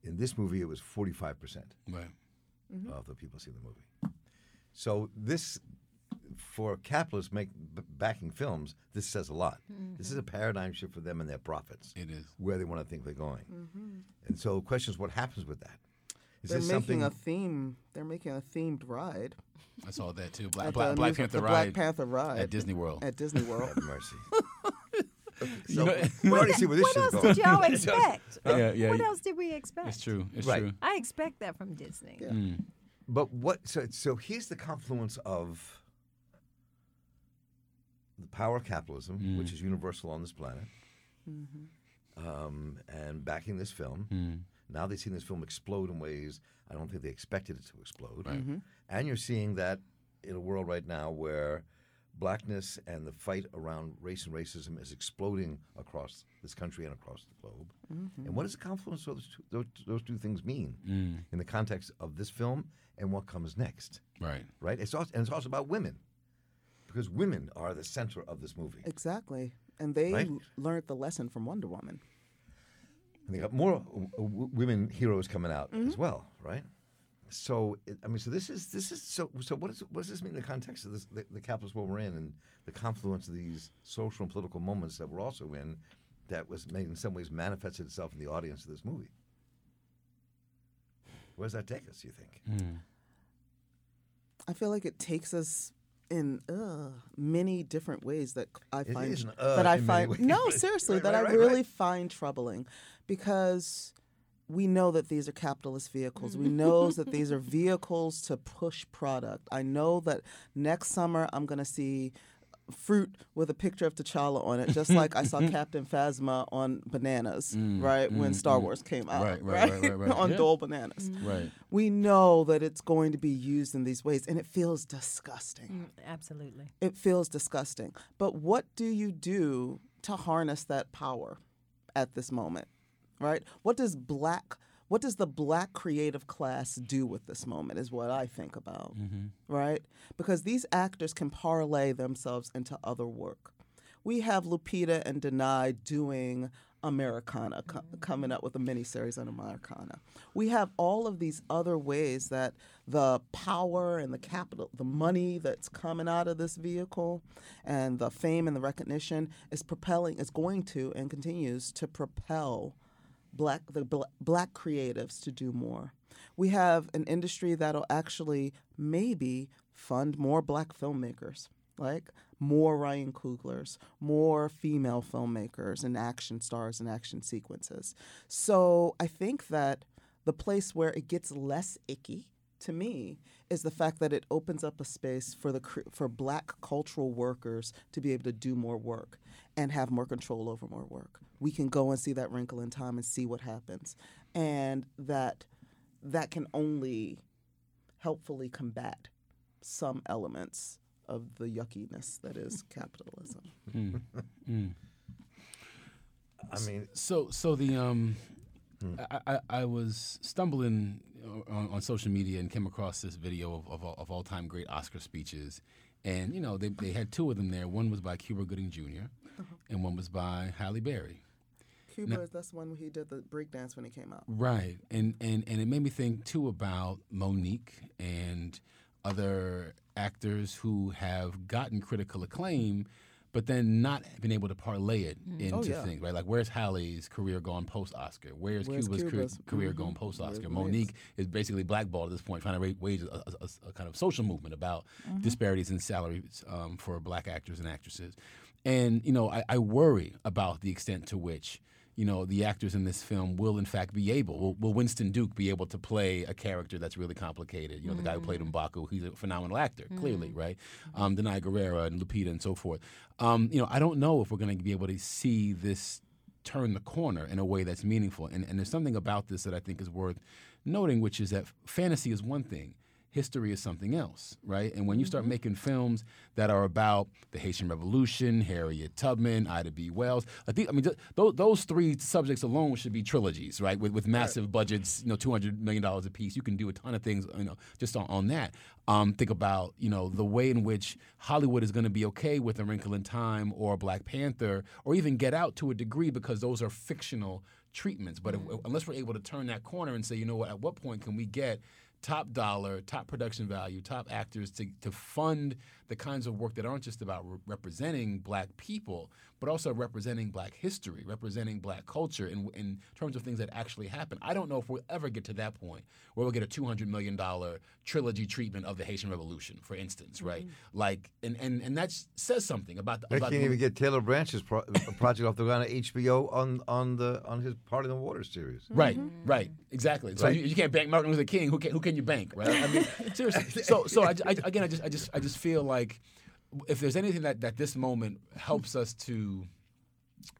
In 0.02 0.16
this 0.16 0.36
movie, 0.38 0.60
it 0.60 0.68
was 0.68 0.80
forty 0.80 1.12
five 1.12 1.40
percent 1.40 1.74
mm-hmm. 1.90 2.92
of 2.92 3.06
the 3.06 3.14
people 3.14 3.38
see 3.38 3.50
the 3.50 3.60
movie. 3.66 4.14
So 4.72 5.08
this, 5.16 5.58
for 6.36 6.76
capitalists 6.78 7.32
make 7.32 7.48
b- 7.74 7.82
backing 7.96 8.30
films, 8.30 8.74
this 8.92 9.06
says 9.06 9.28
a 9.28 9.34
lot. 9.34 9.58
Mm-hmm. 9.72 9.96
This 9.96 10.10
is 10.10 10.16
a 10.16 10.22
paradigm 10.22 10.72
shift 10.72 10.94
for 10.94 11.00
them 11.00 11.20
and 11.20 11.30
their 11.30 11.38
profits, 11.38 11.92
It 11.96 12.10
is. 12.10 12.26
where 12.38 12.58
they 12.58 12.64
want 12.64 12.80
to 12.82 12.88
think 12.88 13.04
they're 13.04 13.14
going. 13.14 13.44
Mm-hmm. 13.52 13.88
And 14.26 14.38
so, 14.38 14.56
the 14.56 14.62
question 14.62 14.92
is, 14.92 14.98
what 14.98 15.10
happens 15.10 15.46
with 15.46 15.60
that? 15.60 15.78
Is 16.44 16.50
they're 16.50 16.58
this 16.60 16.68
making 16.68 17.00
something? 17.00 17.02
a 17.02 17.10
theme. 17.10 17.76
They're 17.94 18.04
making 18.04 18.32
a 18.32 18.42
themed 18.54 18.82
ride. 18.86 19.34
I 19.86 19.90
saw 19.90 20.12
that 20.12 20.32
too. 20.32 20.48
Black, 20.50 20.68
At 20.68 20.74
Black, 20.74 20.90
the 20.90 20.94
Black 20.96 21.16
Panther 21.16 21.38
the 21.38 21.42
ride 21.42 21.50
Black 21.50 21.74
Panther 21.74 22.06
ride 22.06 22.38
at 22.38 22.50
Disney 22.50 22.74
World. 22.74 23.02
at 23.02 23.16
Disney 23.16 23.42
World. 23.42 23.70
Have 23.74 23.82
mercy. 23.84 24.16
You 25.68 25.74
so 25.74 25.84
know- 25.84 25.96
we 26.22 26.30
already 26.30 26.52
see 26.52 26.64
where 26.66 26.76
this 26.76 26.84
What 26.84 26.96
else 26.96 27.10
going. 27.14 27.34
did 27.34 27.36
y'all 27.38 27.62
expect? 27.64 28.38
Yeah, 28.46 28.72
yeah. 28.72 28.90
What 28.90 29.00
else 29.00 29.18
did 29.18 29.36
we 29.36 29.52
expect? 29.52 29.88
It's 29.88 30.00
true. 30.00 30.28
It's 30.32 30.46
Right. 30.46 30.60
true. 30.60 30.72
I 30.80 30.94
expect 30.96 31.40
that 31.40 31.56
from 31.58 31.74
Disney. 31.74 32.18
Mm. 32.22 32.64
But 33.08 33.32
what? 33.32 33.66
So, 33.66 33.84
so 33.90 34.14
here's 34.14 34.46
the 34.46 34.54
confluence 34.54 35.18
of 35.26 35.80
the 38.18 38.28
power 38.28 38.56
of 38.58 38.64
capitalism, 38.64 39.36
which 39.36 39.52
is 39.52 39.60
universal 39.60 40.10
on 40.10 40.20
this 40.20 40.32
planet, 40.32 40.64
um, 42.16 42.78
and 42.88 43.24
backing 43.24 43.56
this 43.56 43.72
film. 43.72 44.06
Mm. 44.12 44.38
Now 44.68 44.86
they've 44.86 44.98
seen 44.98 45.12
this 45.14 45.22
film 45.24 45.42
explode 45.42 45.90
in 45.90 45.98
ways 45.98 46.40
I 46.70 46.74
don't 46.74 46.90
think 46.90 47.02
they 47.02 47.10
expected 47.10 47.56
it 47.56 47.66
to 47.66 47.80
explode. 47.80 48.26
Right. 48.26 48.60
And 48.88 49.06
you're 49.06 49.16
seeing 49.16 49.54
that 49.56 49.80
in 50.22 50.34
a 50.34 50.40
world 50.40 50.66
right 50.66 50.86
now 50.86 51.10
where 51.10 51.64
blackness 52.16 52.78
and 52.86 53.06
the 53.06 53.12
fight 53.12 53.44
around 53.54 53.94
race 54.00 54.24
and 54.24 54.34
racism 54.34 54.80
is 54.80 54.92
exploding 54.92 55.58
across 55.78 56.24
this 56.42 56.54
country 56.54 56.84
and 56.84 56.94
across 56.94 57.24
the 57.24 57.34
globe. 57.42 57.68
And 57.90 58.34
what 58.34 58.44
does 58.44 58.52
the 58.52 58.58
confluence 58.58 59.06
of 59.06 59.16
those 59.16 59.28
two, 59.36 59.42
those, 59.50 59.64
those 59.86 60.02
two 60.02 60.16
things 60.18 60.44
mean 60.44 60.76
Mm. 60.88 61.24
in 61.32 61.38
the 61.38 61.44
context 61.44 61.90
of 62.00 62.16
this 62.16 62.30
film 62.30 62.64
and 62.98 63.10
what 63.12 63.26
comes 63.26 63.56
next? 63.56 64.00
Right. 64.20 64.44
Right? 64.60 64.78
It's 64.80 64.94
also, 64.94 65.10
and 65.12 65.22
it's 65.22 65.30
also 65.30 65.48
about 65.48 65.68
women 65.68 65.98
because 66.86 67.10
women 67.10 67.50
are 67.56 67.74
the 67.74 67.84
center 67.84 68.22
of 68.28 68.40
this 68.40 68.56
movie. 68.56 68.82
exactly. 68.84 69.52
And 69.80 69.94
they 69.94 70.12
Right. 70.12 70.30
learned 70.56 70.84
the 70.86 70.94
lesson 70.94 71.28
from 71.28 71.46
Wonder 71.46 71.66
Woman. 71.66 72.00
And 73.26 73.34
they 73.34 73.40
got 73.40 73.52
more 73.52 73.78
w- 73.80 74.08
w- 74.16 74.50
women 74.52 74.88
heroes 74.88 75.26
coming 75.28 75.50
out 75.52 75.72
Mm-hmm. 75.72 75.88
as 75.88 75.96
well, 75.98 76.26
right? 76.42 76.62
So 77.30 77.78
it, 77.86 77.96
I 78.04 78.08
mean, 78.08 78.18
so 78.18 78.30
this 78.30 78.50
is 78.50 78.66
this 78.66 78.92
is 78.92 79.02
so 79.02 79.30
so. 79.40 79.56
What, 79.56 79.70
is, 79.70 79.82
what 79.90 80.02
does 80.02 80.08
this 80.10 80.22
mean 80.22 80.34
in 80.36 80.40
the 80.40 80.46
context 80.46 80.84
of 80.84 80.92
this, 80.92 81.06
the, 81.06 81.24
the 81.30 81.40
capitalist 81.40 81.74
world 81.74 81.88
we're 81.88 81.98
in, 82.00 82.14
and 82.16 82.32
the 82.66 82.70
confluence 82.72 83.26
of 83.28 83.34
these 83.34 83.70
social 83.82 84.24
and 84.24 84.32
political 84.32 84.60
moments 84.60 84.98
that 84.98 85.08
we're 85.08 85.20
also 85.20 85.52
in, 85.54 85.76
that 86.28 86.48
was 86.48 86.70
made 86.70 86.86
in 86.86 86.94
some 86.94 87.12
ways 87.14 87.30
manifested 87.30 87.86
itself 87.86 88.12
in 88.12 88.18
the 88.20 88.30
audience 88.30 88.64
of 88.64 88.70
this 88.70 88.84
movie. 88.84 89.08
Where 91.36 91.46
does 91.46 91.54
that 91.54 91.66
take 91.66 91.88
us? 91.88 92.04
You 92.04 92.12
think? 92.12 92.42
Mm. 92.62 92.76
I 94.46 94.52
feel 94.52 94.68
like 94.70 94.84
it 94.84 94.98
takes 94.98 95.34
us 95.34 95.72
in 96.10 96.40
uh, 96.48 96.90
many 97.16 97.62
different 97.62 98.04
ways 98.04 98.34
that 98.34 98.48
I 98.72 98.84
find 98.84 99.24
uh 99.38 99.56
that 99.56 99.66
I 99.66 99.78
find 99.78 100.20
no 100.20 100.50
seriously 100.50 100.96
Right, 100.96 101.02
that 101.04 101.14
right, 101.14 101.20
I 101.20 101.28
right, 101.28 101.38
really 101.38 101.62
find 101.62 102.10
troubling 102.10 102.66
because 103.06 103.92
we 104.48 104.66
know 104.66 104.90
that 104.90 105.08
these 105.08 105.28
are 105.28 105.32
capitalist 105.32 105.92
vehicles. 105.92 106.36
We 106.36 106.48
know 106.48 106.90
that 106.98 107.10
these 107.10 107.32
are 107.32 107.38
vehicles 107.38 108.20
to 108.22 108.36
push 108.36 108.84
product. 108.92 109.48
I 109.50 109.62
know 109.62 110.00
that 110.00 110.20
next 110.54 110.88
summer 110.88 111.28
I'm 111.32 111.46
going 111.46 111.58
to 111.58 111.64
see 111.64 112.12
fruit 112.70 113.14
with 113.34 113.50
a 113.50 113.54
picture 113.54 113.86
of 113.86 113.94
T'Challa 113.94 114.44
on 114.44 114.60
it, 114.60 114.70
just 114.70 114.90
like 114.90 115.16
I 115.16 115.24
saw 115.24 115.40
Captain 115.50 115.84
Phasma 115.84 116.46
on 116.50 116.82
bananas, 116.86 117.54
mm, 117.56 117.78
mm, 117.78 117.82
right 117.82 118.10
when 118.10 118.32
mm, 118.32 118.34
Star 118.34 118.58
Wars 118.58 118.82
came 118.82 119.08
out, 119.08 119.22
Right, 119.24 119.42
right, 119.42 119.70
right, 119.70 119.82
right, 119.82 119.98
right. 119.98 120.10
on 120.16 120.30
Yeah. 120.30 120.36
Dole 120.36 120.56
bananas. 120.56 121.10
Right. 121.22 121.50
We 121.70 121.90
know 121.90 122.44
that 122.44 122.62
it's 122.62 122.80
going 122.80 123.12
to 123.12 123.18
be 123.18 123.30
used 123.30 123.74
in 123.74 123.84
these 123.84 124.04
ways, 124.04 124.26
and 124.26 124.38
it 124.38 124.46
feels 124.46 124.84
disgusting. 124.84 125.90
Mm, 125.96 126.04
absolutely. 126.06 126.70
It 126.80 126.96
feels 126.96 127.28
disgusting. 127.28 127.94
But 128.18 128.36
what 128.36 128.64
do 128.76 128.84
you 128.86 129.12
do 129.12 129.80
to 130.02 130.16
harness 130.16 130.64
that 130.64 130.92
power 130.92 131.38
at 131.94 132.14
this 132.14 132.32
moment? 132.32 132.68
Right? 133.20 133.42
What 133.62 133.76
does 133.76 133.94
black 133.94 134.56
what 134.94 135.02
does 135.02 135.16
the 135.16 135.26
black 135.26 135.72
creative 135.72 136.28
class 136.28 136.76
do 136.76 137.04
with 137.04 137.26
this 137.26 137.48
moment 137.48 137.80
is 137.80 137.90
what 137.90 138.12
I 138.12 138.26
think 138.26 138.54
about. 138.54 138.96
Mm-hmm. 138.96 139.26
Right? 139.48 139.82
Because 140.16 140.42
these 140.42 140.64
actors 140.70 141.12
can 141.12 141.30
parlay 141.30 141.90
themselves 141.90 142.48
into 142.54 142.78
other 142.84 143.04
work. 143.04 143.52
We 144.04 144.20
have 144.20 144.44
Lupita 144.44 145.02
and 145.04 145.20
Danai 145.20 145.74
doing 145.82 146.48
Americanah, 146.84 147.64
co- 147.66 147.80
mm-hmm. 147.80 147.98
coming 147.98 148.30
up 148.30 148.44
with 148.44 148.54
a 148.54 148.60
miniseries 148.60 149.18
on 149.18 149.26
Americanah. 149.26 149.98
We 150.32 150.50
have 150.50 150.70
all 150.76 151.08
of 151.08 151.18
these 151.18 151.42
other 151.50 151.76
ways 151.76 152.28
that 152.28 152.54
the 152.86 153.20
power 153.32 153.98
and 153.98 154.14
the 154.14 154.18
capital, 154.18 154.70
the 154.74 154.84
money 154.84 155.38
that's 155.38 155.68
coming 155.68 156.06
out 156.06 156.28
of 156.28 156.38
this 156.38 156.54
vehicle, 156.54 157.20
and 157.64 157.98
the 157.98 158.12
fame 158.12 158.46
and 158.46 158.54
the 158.54 158.60
recognition 158.60 159.30
is 159.50 159.64
propelling, 159.64 160.20
is 160.20 160.30
going 160.30 160.62
to, 160.66 160.92
and 160.94 161.10
continues 161.10 161.72
to 161.72 161.88
propel 161.88 162.76
black 163.36 163.62
the 163.72 163.84
bl- 163.84 164.02
black 164.20 164.52
creatives 164.52 165.20
to 165.22 165.32
do 165.32 165.52
more. 165.52 165.92
We 166.36 166.48
have 166.50 166.88
an 166.94 167.04
industry 167.04 167.54
that'll 167.54 167.86
actually 167.90 168.52
maybe 168.76 169.48
fund 169.72 170.18
more 170.18 170.42
black 170.42 170.72
filmmakers, 170.78 171.48
like 171.78 172.10
more 172.40 172.76
Ryan 172.76 173.12
Coogler's, 173.12 173.78
more 174.00 174.48
female 174.48 175.02
filmmakers 175.02 175.84
and 175.84 175.96
action 175.96 176.40
stars 176.40 176.80
and 176.80 176.88
action 176.88 177.22
sequences. 177.22 177.94
So 178.28 178.94
I 178.98 179.06
think 179.06 179.48
that 179.48 179.84
the 180.24 180.32
place 180.32 180.74
where 180.74 180.90
it 180.90 181.08
gets 181.08 181.30
less 181.32 181.78
icky 181.86 182.28
to 182.64 182.72
me 182.72 183.18
is 183.50 183.62
the 183.62 183.70
fact 183.70 184.00
that 184.00 184.12
it 184.12 184.24
opens 184.30 184.64
up 184.64 184.80
a 184.80 184.84
space 184.84 185.34
for 185.38 185.52
the 185.52 185.60
for 185.92 186.08
black 186.08 186.52
cultural 186.60 187.12
workers 187.12 187.72
to 187.92 188.00
be 188.00 188.12
able 188.12 188.24
to 188.24 188.32
do 188.32 188.54
more 188.54 188.76
work 188.76 189.18
and 189.56 189.70
have 189.72 189.90
more 189.90 190.06
control 190.06 190.48
over 190.48 190.66
more 190.66 190.86
work. 190.88 191.20
We 191.40 191.50
can 191.50 191.68
go 191.68 191.90
and 191.90 192.00
see 192.00 192.12
that 192.14 192.30
wrinkle 192.30 192.60
in 192.60 192.70
time 192.70 192.96
and 192.96 193.04
see 193.04 193.26
what 193.26 193.42
happens, 193.42 193.96
and 194.34 194.86
that 194.98 195.44
that 196.02 196.30
can 196.30 196.46
only 196.54 197.18
helpfully 197.98 198.48
combat 198.48 199.08
some 199.60 200.02
elements 200.06 200.78
of 201.06 201.34
the 201.36 201.46
yuckiness 201.46 202.20
that 202.22 202.36
is 202.36 202.62
capitalism. 202.70 203.42
I 206.52 206.60
mean, 206.66 206.88
So, 206.92 207.28
so 207.30 207.56
the 207.56 207.76
um, 207.76 208.16
Mm. 208.84 209.06
I, 209.10 209.20
I, 209.34 209.38
I 209.60 209.64
was 209.64 210.18
stumbling 210.22 211.00
on, 211.50 211.68
on 211.72 211.80
social 211.80 212.10
media 212.10 212.38
and 212.40 212.50
came 212.50 212.66
across 212.66 213.00
this 213.00 213.14
video 213.16 213.54
of, 213.54 213.68
of, 213.70 213.84
all- 213.84 213.94
of 213.98 214.10
all-time 214.10 214.46
great 214.46 214.68
Oscar 214.68 215.00
speeches, 215.00 215.60
and 216.04 216.34
you 216.34 216.40
know 216.40 216.56
they 216.58 216.68
they 216.68 216.92
had 216.92 217.10
two 217.12 217.30
of 217.30 217.36
them 217.36 217.50
there. 217.50 217.66
One 217.66 217.90
was 217.90 218.00
by 218.00 218.16
Cuba 218.16 218.44
Gooding 218.44 218.70
Jr. 218.70 218.82
Uh-huh. 219.38 219.42
and 219.70 219.82
one 219.82 219.96
was 219.96 220.08
by 220.08 220.52
Halle 220.58 220.80
Berry. 220.80 221.22
Cuba 221.94 222.20
is 222.22 222.30
that's 222.30 222.50
the 222.50 222.56
one 222.56 222.68
where 222.68 222.76
he 222.76 222.90
did 222.90 223.08
the 223.08 223.16
breakdance 223.22 223.76
when 223.76 223.84
he 223.84 223.90
came 223.90 224.12
out. 224.12 224.24
Right, 224.26 224.78
and 224.90 225.14
and 225.20 225.44
and 225.46 225.60
it 225.60 225.66
made 225.66 225.82
me 225.82 225.90
think 225.90 226.24
too 226.24 226.48
about 226.48 226.98
Mo'Nique 227.12 227.72
and 227.98 228.58
other 229.04 229.74
actors 229.96 230.54
who 230.56 230.90
have 230.90 231.46
gotten 231.46 231.80
critical 231.80 232.22
acclaim, 232.24 232.86
but 233.34 233.46
then 233.46 233.82
not 233.82 234.02
being 234.22 234.32
able 234.32 234.48
to 234.48 234.54
parlay 234.54 235.02
it 235.02 235.18
into 235.38 235.56
Oh, 235.56 235.62
yeah. 235.62 235.82
things. 235.84 236.00
Right, 236.00 236.14
like 236.14 236.24
where's 236.24 236.48
Halle's 236.48 237.08
career 237.08 237.40
gone 237.40 237.66
post 237.66 237.94
Oscar? 237.94 238.30
Where's, 238.30 238.66
Where's 238.66 238.86
Cuba's, 238.88 239.02
Cuba's? 239.10 239.38
career 239.44 239.72
Mhm. 239.72 239.76
gone 239.76 239.94
post 239.94 240.20
Oscar? 240.20 240.48
Mo'Nique 240.48 240.92
is 241.18 241.26
basically 241.28 241.64
blackballed 241.64 242.06
at 242.06 242.12
this 242.12 242.22
point, 242.22 242.42
trying 242.42 242.58
to 242.62 242.76
wage 242.80 243.02
a, 243.02 243.12
a- 243.16 243.22
a- 243.42 243.68
a 243.68 243.72
kind 243.72 243.88
of 243.88 243.96
social 243.96 244.24
movement 244.24 244.54
about 244.54 244.84
Mm-hmm. 245.06 245.20
disparities 245.20 245.70
in 245.70 245.78
salaries 245.80 246.42
um, 246.48 246.78
for 246.78 246.98
black 247.00 247.28
actors 247.28 247.58
and 247.58 247.68
actresses. 247.68 248.16
And 248.64 249.04
you 249.04 249.12
know, 249.12 249.28
I, 249.30 249.42
I 249.48 249.58
worry 249.58 250.14
about 250.24 250.62
the 250.62 250.70
extent 250.70 251.08
to 251.08 251.18
which 251.18 251.60
you 251.96 252.04
know 252.04 252.24
the 252.24 252.44
actors 252.44 252.74
in 252.74 252.84
this 252.84 253.02
film 253.02 253.36
will 253.36 253.58
in 253.58 253.64
fact 253.64 253.94
be 253.94 254.10
able. 254.12 254.38
Will, 254.38 254.54
will 254.54 254.74
Winston 254.74 255.10
Duke 255.10 255.34
be 255.34 255.48
able 255.48 255.66
to 255.66 255.78
play 255.78 256.24
a 256.24 256.34
character 256.34 256.78
that's 256.78 256.96
really 256.96 257.14
complicated? 257.14 257.82
You 257.82 257.88
know, 257.88 257.94
the 257.94 258.02
guy 258.02 258.14
who 258.14 258.20
played 258.20 258.40
M'Baku, 258.40 258.88
he's 258.90 259.04
a 259.04 259.12
phenomenal 259.12 259.56
actor, 259.56 259.86
clearly, 259.98 260.32
right? 260.32 260.56
Um, 260.94 261.16
Danai 261.16 261.40
Gurira 261.40 261.86
and 261.86 262.00
Lupita 262.00 262.30
and 262.30 262.42
so 262.42 262.54
forth. 262.54 262.80
Um, 263.18 263.48
you 263.52 263.60
know, 263.60 263.68
I 263.70 263.78
don't 263.78 263.98
know 263.98 264.20
if 264.20 264.30
we're 264.30 264.38
going 264.38 264.56
to 264.56 264.64
be 264.64 264.72
able 264.72 264.88
to 264.88 264.98
see 264.98 265.52
this 265.52 266.00
turn 266.44 266.74
the 266.74 266.80
corner 266.80 267.26
in 267.26 267.38
a 267.38 267.44
way 267.44 267.64
that's 267.64 267.84
meaningful. 267.84 268.26
And, 268.26 268.44
and 268.44 268.58
there's 268.58 268.70
something 268.70 268.96
about 268.96 269.28
this 269.28 269.44
that 269.44 269.54
I 269.54 269.60
think 269.60 269.80
is 269.80 269.90
worth 269.90 270.18
noting, 270.64 271.00
which 271.00 271.20
is 271.20 271.30
that 271.30 271.44
fantasy 271.66 272.12
is 272.12 272.22
one 272.22 272.42
thing. 272.42 272.74
History 273.14 273.52
is 273.52 273.62
something 273.62 273.94
else, 273.94 274.36
right? 274.44 274.74
And 274.74 274.88
when 274.88 274.98
you 274.98 275.06
start 275.06 275.24
making 275.24 275.54
films 275.54 276.02
that 276.34 276.50
are 276.50 276.64
about 276.64 277.06
the 277.30 277.38
Haitian 277.38 277.68
Revolution, 277.68 278.40
Harriet 278.40 278.96
Tubman, 278.96 279.46
Ida 279.46 279.70
B. 279.70 279.88
Wells, 279.88 280.26
I 280.48 280.52
think, 280.52 280.68
I 280.68 280.72
mean, 280.72 280.82
th- 280.82 280.96
those, 281.14 281.34
those 281.34 281.62
three 281.62 281.96
subjects 281.96 282.42
alone 282.42 282.74
should 282.74 282.92
be 282.92 283.04
trilogies, 283.04 283.60
right? 283.60 283.78
With, 283.78 283.92
with 283.92 284.08
massive 284.08 284.50
budgets, 284.50 285.00
you 285.04 285.10
know, 285.10 285.14
two 285.14 285.30
hundred 285.30 285.62
million 285.62 285.80
dollars 285.80 286.06
a 286.06 286.10
piece. 286.10 286.34
You 286.34 286.42
can 286.42 286.56
do 286.56 286.68
a 286.68 286.72
ton 286.72 286.92
of 286.92 287.02
things, 287.02 287.24
you 287.38 287.44
know, 287.44 287.56
just 287.78 287.94
on, 287.96 288.06
on 288.08 288.26
that. 288.26 288.56
Um, 288.88 289.12
think 289.14 289.30
about, 289.30 289.74
you 289.78 289.90
know, 289.90 290.08
the 290.08 290.24
way 290.24 290.50
in 290.50 290.64
which 290.64 290.98
Hollywood 291.18 291.62
is 291.62 291.70
going 291.70 291.84
to 291.84 291.90
be 291.90 292.04
okay 292.06 292.40
with 292.40 292.58
A 292.58 292.64
Wrinkle 292.64 292.94
in 292.94 293.04
Time 293.04 293.54
or 293.56 293.76
Black 293.76 294.04
Panther 294.04 294.64
or 294.84 294.96
even 294.96 295.16
Get 295.16 295.34
Out 295.34 295.54
to 295.56 295.70
a 295.70 295.74
degree 295.74 296.10
because 296.10 296.40
those 296.40 296.60
are 296.60 296.68
fictional 296.68 297.44
treatments. 297.72 298.18
But 298.18 298.34
if, 298.34 298.40
unless 298.64 298.88
we're 298.88 298.94
able 298.94 299.14
to 299.14 299.20
turn 299.20 299.46
that 299.46 299.62
corner 299.62 299.94
and 299.94 300.04
say, 300.04 300.16
you 300.16 300.24
know 300.24 300.36
what, 300.36 300.48
at 300.48 300.60
what 300.60 300.74
point 300.74 301.02
can 301.02 301.16
we 301.16 301.26
get 301.26 301.60
top 302.04 302.30
dollar, 302.32 302.82
top 302.82 303.06
production 303.06 303.46
value, 303.46 303.80
top 303.80 304.08
actors 304.10 304.50
to, 304.50 304.66
to 304.82 304.90
fund 304.90 305.56
the 305.88 305.96
kinds 305.96 306.26
of 306.26 306.38
work 306.40 306.54
that 306.54 306.64
aren't 306.66 306.82
just 306.84 307.02
about 307.02 307.28
re- 307.30 307.38
representing 307.46 308.18
black 308.18 308.56
people, 308.56 309.10
but 309.40 309.48
also 309.48 309.72
representing 309.72 310.30
black 310.30 310.54
history, 310.54 311.02
representing 311.06 311.58
black 311.60 311.84
culture 311.86 312.26
in, 312.26 312.48
in 312.54 312.78
terms 312.98 313.16
of 313.16 313.22
things 313.22 313.38
that 313.38 313.50
actually 313.52 313.86
happen. 313.88 314.18
I 314.22 314.32
don't 314.32 314.48
know 314.48 314.58
if 314.58 314.68
we'll 314.68 314.82
ever 314.88 315.08
get 315.10 315.24
to 315.24 315.34
that 315.34 315.54
point 315.54 315.84
where 316.14 316.24
we'll 316.24 316.32
get 316.32 316.42
a 316.42 316.46
$200 316.46 316.86
million 316.86 317.18
trilogy 317.84 318.24
treatment 318.26 318.64
of 318.64 318.78
the 318.78 318.84
Haitian 318.84 319.10
Revolution, 319.10 319.58
for 319.62 319.74
instance, 319.74 320.22
right? 320.22 320.44
Mm-hmm. 320.46 320.78
Like, 320.78 321.10
and, 321.22 321.36
and, 321.38 321.60
and 321.62 321.76
that 321.76 321.92
says 322.16 322.46
something 322.46 322.78
about 322.78 323.02
the, 323.02 323.08
they 323.10 323.16
about 323.18 323.30
can't 323.30 323.40
the- 323.42 323.46
even 323.46 323.58
get 323.58 323.76
Taylor 323.76 324.00
Branch's 324.00 324.42
pro- 324.42 324.62
project 324.98 325.28
off 325.28 325.36
the 325.36 325.44
ground 325.44 325.64
at 325.64 325.70
HBO 325.70 326.32
on 326.32 326.62
on 326.66 326.96
the 326.96 327.22
on 327.26 327.42
his 327.42 327.54
Parting 327.68 327.90
the 327.90 327.96
Water 327.96 328.24
series. 328.24 328.62
Right, 328.70 328.96
mm-hmm. 328.98 329.28
right, 329.28 329.50
exactly. 329.70 330.14
So 330.16 330.24
Right. 330.26 330.36
you, 330.36 330.44
you 330.44 330.54
can't 330.54 330.72
bank 330.72 330.88
Martin 330.88 331.10
Luther 331.10 331.24
King. 331.24 331.50
Who 331.50 331.58
can, 331.58 331.72
who 331.72 331.80
can 331.80 331.94
you 331.96 332.02
bank? 332.02 332.32
Right? 332.34 332.48
I 332.48 332.66
mean, 332.68 332.86
seriously. 333.14 333.62
So, 333.64 333.86
so 333.86 334.04
I, 334.04 334.14
I, 334.26 334.36
again, 334.44 334.62
I 334.62 334.66
just, 334.68 334.82
I 334.82 334.88
just, 334.88 335.10
I 335.14 335.18
just 335.20 335.38
feel 335.38 335.62
like 335.62 335.73
if 336.68 336.80
there's 336.80 336.96
anything 336.96 337.22
that 337.22 337.40
that 337.40 337.56
this 337.56 337.76
moment 337.76 338.20
helps 338.36 338.76
us 338.76 338.94
to 338.94 339.46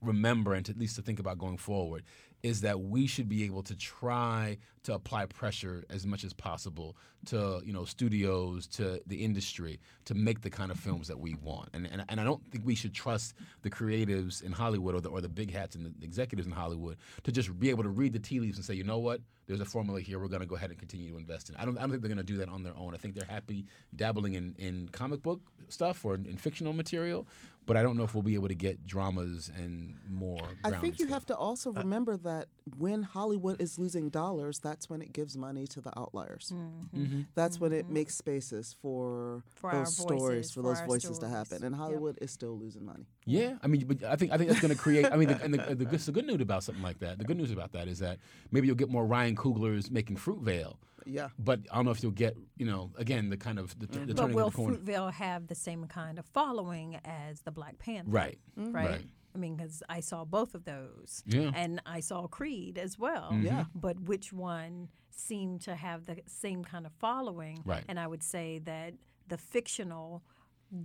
remember 0.01 0.55
and 0.55 0.65
to, 0.67 0.73
at 0.73 0.79
least 0.79 0.97
to 0.97 1.03
think 1.03 1.19
about 1.19 1.39
going 1.39 1.59
forward 1.59 2.03
is 2.43 2.61
that 2.61 2.81
we 2.81 3.07
should 3.07 3.29
be 3.29 3.45
able 3.45 3.63
to 3.63 3.75
try 3.75 4.57
to 4.83 4.93
apply 4.95 5.25
pressure 5.27 5.83
as 5.89 6.07
much 6.07 6.25
as 6.25 6.33
possible 6.35 6.97
to 7.27 7.61
you 7.65 7.73
know 7.73 7.85
studios 7.85 8.67
to 8.67 9.01
the 9.07 9.25
industry 9.25 9.81
to 10.05 10.15
make 10.15 10.41
the 10.43 10.51
kind 10.51 10.71
of 10.71 10.79
films 10.79 11.09
that 11.09 11.19
we 11.19 11.35
want. 11.43 11.69
And 11.73 11.87
and, 11.91 12.05
and 12.09 12.21
I 12.21 12.25
don't 12.25 12.45
think 12.51 12.65
we 12.65 12.75
should 12.75 12.95
trust 12.95 13.35
the 13.63 13.71
creatives 13.71 14.43
in 14.43 14.53
Hollywood 14.53 14.95
or 14.95 15.01
the, 15.01 15.09
or 15.09 15.21
the 15.21 15.29
big 15.29 15.53
hats 15.53 15.75
and 15.77 15.87
the 15.87 16.05
executives 16.05 16.47
in 16.47 16.53
Hollywood 16.53 16.97
to 17.25 17.33
just 17.33 17.59
be 17.59 17.71
able 17.71 17.83
to 17.83 17.89
read 17.89 18.13
the 18.13 18.19
tea 18.19 18.41
leaves 18.41 18.57
and 18.57 18.65
say 18.65 18.75
you 18.75 18.85
know 18.85 18.99
what? 18.99 19.21
There's 19.47 19.61
a 19.61 19.67
formula 19.67 20.01
here. 20.01 20.19
We're 20.19 20.29
going 20.29 20.41
to 20.41 20.47
go 20.47 20.57
ahead 20.57 20.71
and 20.71 20.79
continue 20.79 21.11
to 21.11 21.19
invest 21.19 21.51
in 21.51 21.57
I 21.57 21.65
don't 21.65 21.77
I 21.77 21.83
don't 21.83 21.91
think 21.91 22.03
they're 22.03 22.15
going 22.15 22.25
to 22.25 22.33
do 22.33 22.39
that 22.39 22.49
on 22.49 22.63
their 22.63 22.77
own. 22.77 22.95
I 22.95 22.99
think 22.99 23.15
they're 23.15 23.29
happy 23.29 23.67
dabbling 23.95 24.35
in, 24.35 24.55
in 24.59 24.89
comic 24.91 25.23
book 25.23 25.41
stuff 25.69 26.05
or 26.05 26.15
in, 26.15 26.27
in 26.27 26.37
fictional 26.37 26.73
material 26.73 27.27
but 27.67 27.77
I 27.77 27.83
don't 27.83 27.97
know 27.97 28.05
if 28.05 28.15
we'll 28.15 28.23
be 28.23 28.35
able 28.35 28.49
to 28.49 28.55
get 28.55 28.87
dramas 28.87 29.51
and 29.57 29.97
more 30.09 30.43
I 30.65 30.73
think 30.73 30.99
you 30.99 31.07
stuff. 31.07 31.15
have 31.15 31.27
to 31.27 31.37
also 31.37 31.71
uh, 31.71 31.81
remember 31.81 32.17
that 32.19 32.49
when 32.77 33.03
Hollywood 33.03 33.61
is 33.61 33.79
losing 33.79 34.11
dollars, 34.11 34.59
that's 34.59 34.91
when 34.91 35.01
it 35.01 35.13
gives 35.13 35.37
money 35.37 35.67
to 35.69 35.81
the 35.81 35.99
outliers. 35.99 36.53
Mm-hmm. 36.55 37.03
Mm-hmm. 37.03 37.14
That's 37.35 37.61
when 37.61 37.73
it 37.73 37.85
mm-hmm. 37.85 37.95
makes 37.95 38.15
spaces 38.17 38.75
for, 38.81 39.43
For 39.55 39.71
our 39.71 39.85
those 39.85 39.97
stories, 39.97 40.21
voices, 40.21 40.51
for 40.53 40.63
for 40.63 40.69
those 40.69 40.81
our 40.81 40.87
voices 40.87 41.19
to 41.19 41.29
happen. 41.29 41.65
And 41.65 41.75
Yep. 41.75 41.81
Hollywood 41.81 42.19
is 42.21 42.31
still 42.31 42.57
losing 42.59 42.85
money. 42.85 43.07
Yeah, 43.27 43.55
I 43.63 43.67
mean, 43.67 43.85
but 43.87 44.05
I 44.05 44.17
think 44.17 44.33
I 44.33 44.37
think 44.39 44.51
that's 44.51 44.61
going 44.61 44.75
to 44.75 44.79
create. 44.79 45.07
I 45.07 45.17
mean, 45.17 45.29
the, 45.29 45.43
and 45.43 45.55
the, 45.55 45.75
the, 45.75 45.85
good- 45.85 46.01
the 46.01 46.13
good 46.13 46.27
news 46.27 46.41
about 46.41 46.63
something 46.65 46.83
like 46.83 46.99
that, 47.01 47.19
the 47.19 47.25
good 47.25 47.37
news 47.37 47.51
about 47.51 47.73
that 47.73 47.89
is 47.89 47.99
that 48.01 48.19
maybe 48.51 48.67
you'll 48.67 48.77
get 48.77 48.91
more 48.91 49.07
Ryan 49.07 49.37
Coogler's 49.37 49.91
making 49.91 50.17
Fruitvale. 50.17 50.77
Yeah. 51.07 51.29
But 51.39 51.61
I 51.71 51.77
don't 51.77 51.85
know 51.85 51.91
if 51.91 52.03
you'll 52.03 52.13
get, 52.13 52.37
you 52.57 52.67
know, 52.67 52.91
again 52.97 53.29
the 53.29 53.37
kind 53.37 53.59
of 53.59 53.79
the, 53.79 53.87
the 53.87 53.99
mm-hmm. 53.99 54.13
But 54.15 54.33
will 54.33 54.47
of 54.47 54.53
the 54.53 54.57
corner. 54.57 54.77
Fruitvale 54.77 55.13
have 55.13 55.47
the 55.49 55.55
same 55.55 55.85
kind 55.87 56.19
of 56.19 56.27
following 56.27 56.99
as 57.05 57.41
the 57.43 57.51
Black 57.51 57.79
Panther? 57.79 58.11
Right. 58.11 58.39
Mm-hmm. 58.59 58.73
Right. 58.73 58.91
Right. 58.91 59.05
I 59.35 59.39
mean, 59.39 59.57
because 59.57 59.83
I 59.89 60.01
saw 60.01 60.25
both 60.25 60.55
of 60.55 60.65
those. 60.65 61.23
Yeah. 61.27 61.51
And 61.55 61.83
I 61.87 62.01
saw 62.01 62.27
Creed 62.29 62.79
as 62.79 62.99
well. 62.99 63.37
Yeah. 63.41 63.65
But 63.75 64.01
which 64.01 64.33
one 64.33 64.89
seemed 65.17 65.61
to 65.63 65.75
have 65.75 66.07
the 66.07 66.19
same 66.27 66.65
kind 66.65 66.87
of 66.87 66.93
following? 67.01 67.61
Right. 67.65 67.85
And 67.89 67.99
I 68.01 68.07
would 68.07 68.23
say 68.23 68.59
that 68.65 68.95
the 69.29 69.39
fictional 69.39 70.23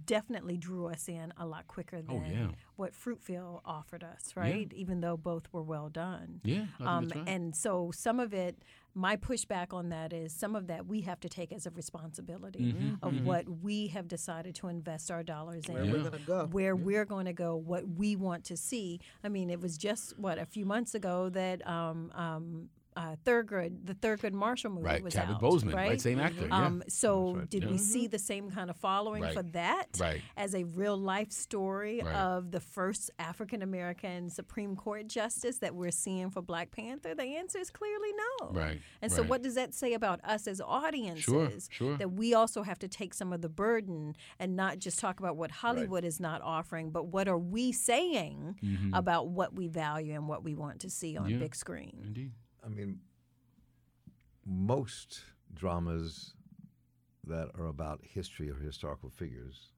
definitely 0.05 0.55
drew 0.55 0.85
us 0.85 1.07
in 1.09 1.33
a 1.37 1.45
lot 1.47 1.67
quicker 1.67 1.99
than 2.01 2.15
Oh, 2.17 2.23
yeah. 2.31 2.47
what 2.75 2.93
Fruitvale 2.93 3.61
offered 3.65 4.03
us, 4.03 4.33
right? 4.35 4.71
Even 4.75 5.01
though 5.01 5.17
both 5.17 5.51
were 5.51 5.63
well 5.63 5.89
done. 5.89 6.41
Yeah, 6.43 6.65
I 6.75 6.77
think 6.77 6.87
Um, 6.89 7.03
that's 7.05 7.15
right. 7.21 7.29
And 7.29 7.55
so 7.55 7.89
some 7.95 8.19
of 8.19 8.31
it, 8.33 8.61
my 8.93 9.15
pushback 9.17 9.73
on 9.73 9.89
that 9.89 10.13
is 10.13 10.31
some 10.31 10.55
of 10.55 10.67
that 10.67 10.85
we 10.85 11.01
have 11.01 11.19
to 11.21 11.29
take 11.29 11.51
as 11.51 11.65
a 11.65 11.71
responsibility 11.71 12.73
Mm-hmm, 12.73 12.95
of 13.01 13.25
what 13.25 13.49
we 13.49 13.87
have 13.87 14.07
decided 14.07 14.53
to 14.55 14.67
invest 14.67 15.09
our 15.09 15.23
dollars 15.23 15.65
in 15.67 15.73
Where 15.73 15.85
we're 15.85 15.99
going 16.01 16.11
to 16.11 16.19
go. 16.19 16.45
where 16.51 16.75
we're 16.75 17.05
going 17.05 17.25
to 17.25 17.33
go, 17.33 17.55
what 17.55 17.87
we 17.87 18.15
want 18.15 18.43
to 18.45 18.57
see. 18.57 18.99
I 19.23 19.29
mean, 19.29 19.49
it 19.49 19.59
was 19.59 19.75
just 19.75 20.19
what 20.19 20.37
a 20.37 20.45
few 20.45 20.65
months 20.65 20.93
ago 20.93 21.29
that 21.29 21.65
um, 21.67 22.11
um, 22.13 22.69
uh, 22.97 23.15
Thurgood, 23.25 23.85
the 23.85 23.93
Thurgood 23.93 24.33
Marshall 24.33 24.71
movie 24.71 24.83
Right, 24.85 25.03
was 25.03 25.13
Chadwick 25.13 25.35
out, 25.37 25.41
Boseman, 25.41 25.73
right? 25.73 25.89
right? 25.89 26.01
Same 26.01 26.19
actor, 26.19 26.47
yeah. 26.47 26.65
Um, 26.65 26.83
so 26.89 27.35
right, 27.35 27.49
did 27.49 27.63
yeah. 27.63 27.69
we 27.69 27.77
see 27.77 28.07
the 28.07 28.19
same 28.19 28.49
kind 28.51 28.69
of 28.69 28.75
following 28.77 29.21
Right, 29.23 29.33
for 29.33 29.43
that 29.43 29.85
right. 29.99 30.21
as 30.35 30.53
a 30.55 30.63
real 30.65 30.97
life 30.97 31.31
story 31.31 32.01
of 32.01 32.51
the 32.51 32.59
first 32.59 33.11
African 33.19 33.61
American 33.61 34.29
Supreme 34.29 34.75
Court 34.75 35.07
justice 35.07 35.59
that 35.59 35.75
we're 35.75 35.91
seeing 35.91 36.29
for 36.29 36.41
Black 36.41 36.71
Panther? 36.71 37.15
The 37.15 37.23
answer 37.37 37.59
is 37.59 37.69
clearly 37.69 38.09
no. 38.41 38.49
Right, 38.51 38.81
And 39.01 39.11
so, 39.11 39.23
what 39.23 39.43
does 39.43 39.55
that 39.55 39.73
say 39.73 39.93
about 39.93 40.19
us 40.23 40.47
as 40.47 40.59
audiences? 40.59 41.23
sure. 41.23 41.49
Sure. 41.69 41.97
That 41.97 42.11
we 42.11 42.33
also 42.33 42.63
have 42.63 42.79
to 42.79 42.87
take 42.87 43.13
some 43.13 43.31
of 43.31 43.41
the 43.41 43.49
burden 43.49 44.15
and 44.39 44.55
not 44.55 44.79
just 44.79 44.99
talk 44.99 45.19
about 45.19 45.37
what 45.37 45.51
Hollywood 45.51 46.03
is 46.03 46.19
not 46.19 46.41
offering, 46.41 46.89
but 46.91 47.07
what 47.07 47.27
are 47.27 47.37
we 47.37 47.71
saying 47.71 48.91
about 48.93 49.29
what 49.29 49.53
we 49.55 49.67
value 49.67 50.13
and 50.15 50.27
what 50.27 50.43
we 50.43 50.55
want 50.55 50.81
to 50.81 50.89
see 50.89 51.15
on 51.15 51.25
Mm-hmm. 51.25 51.33
Yeah. 51.33 51.39
big 51.39 51.55
screen? 51.55 52.01
Indeed. 52.03 52.31
I 52.65 52.69
mean, 52.69 52.99
most 54.45 55.21
dramas 55.53 56.33
that 57.25 57.49
are 57.57 57.67
about 57.67 58.01
history 58.03 58.49
or 58.49 58.55
historical 58.55 59.09
figures 59.09 59.71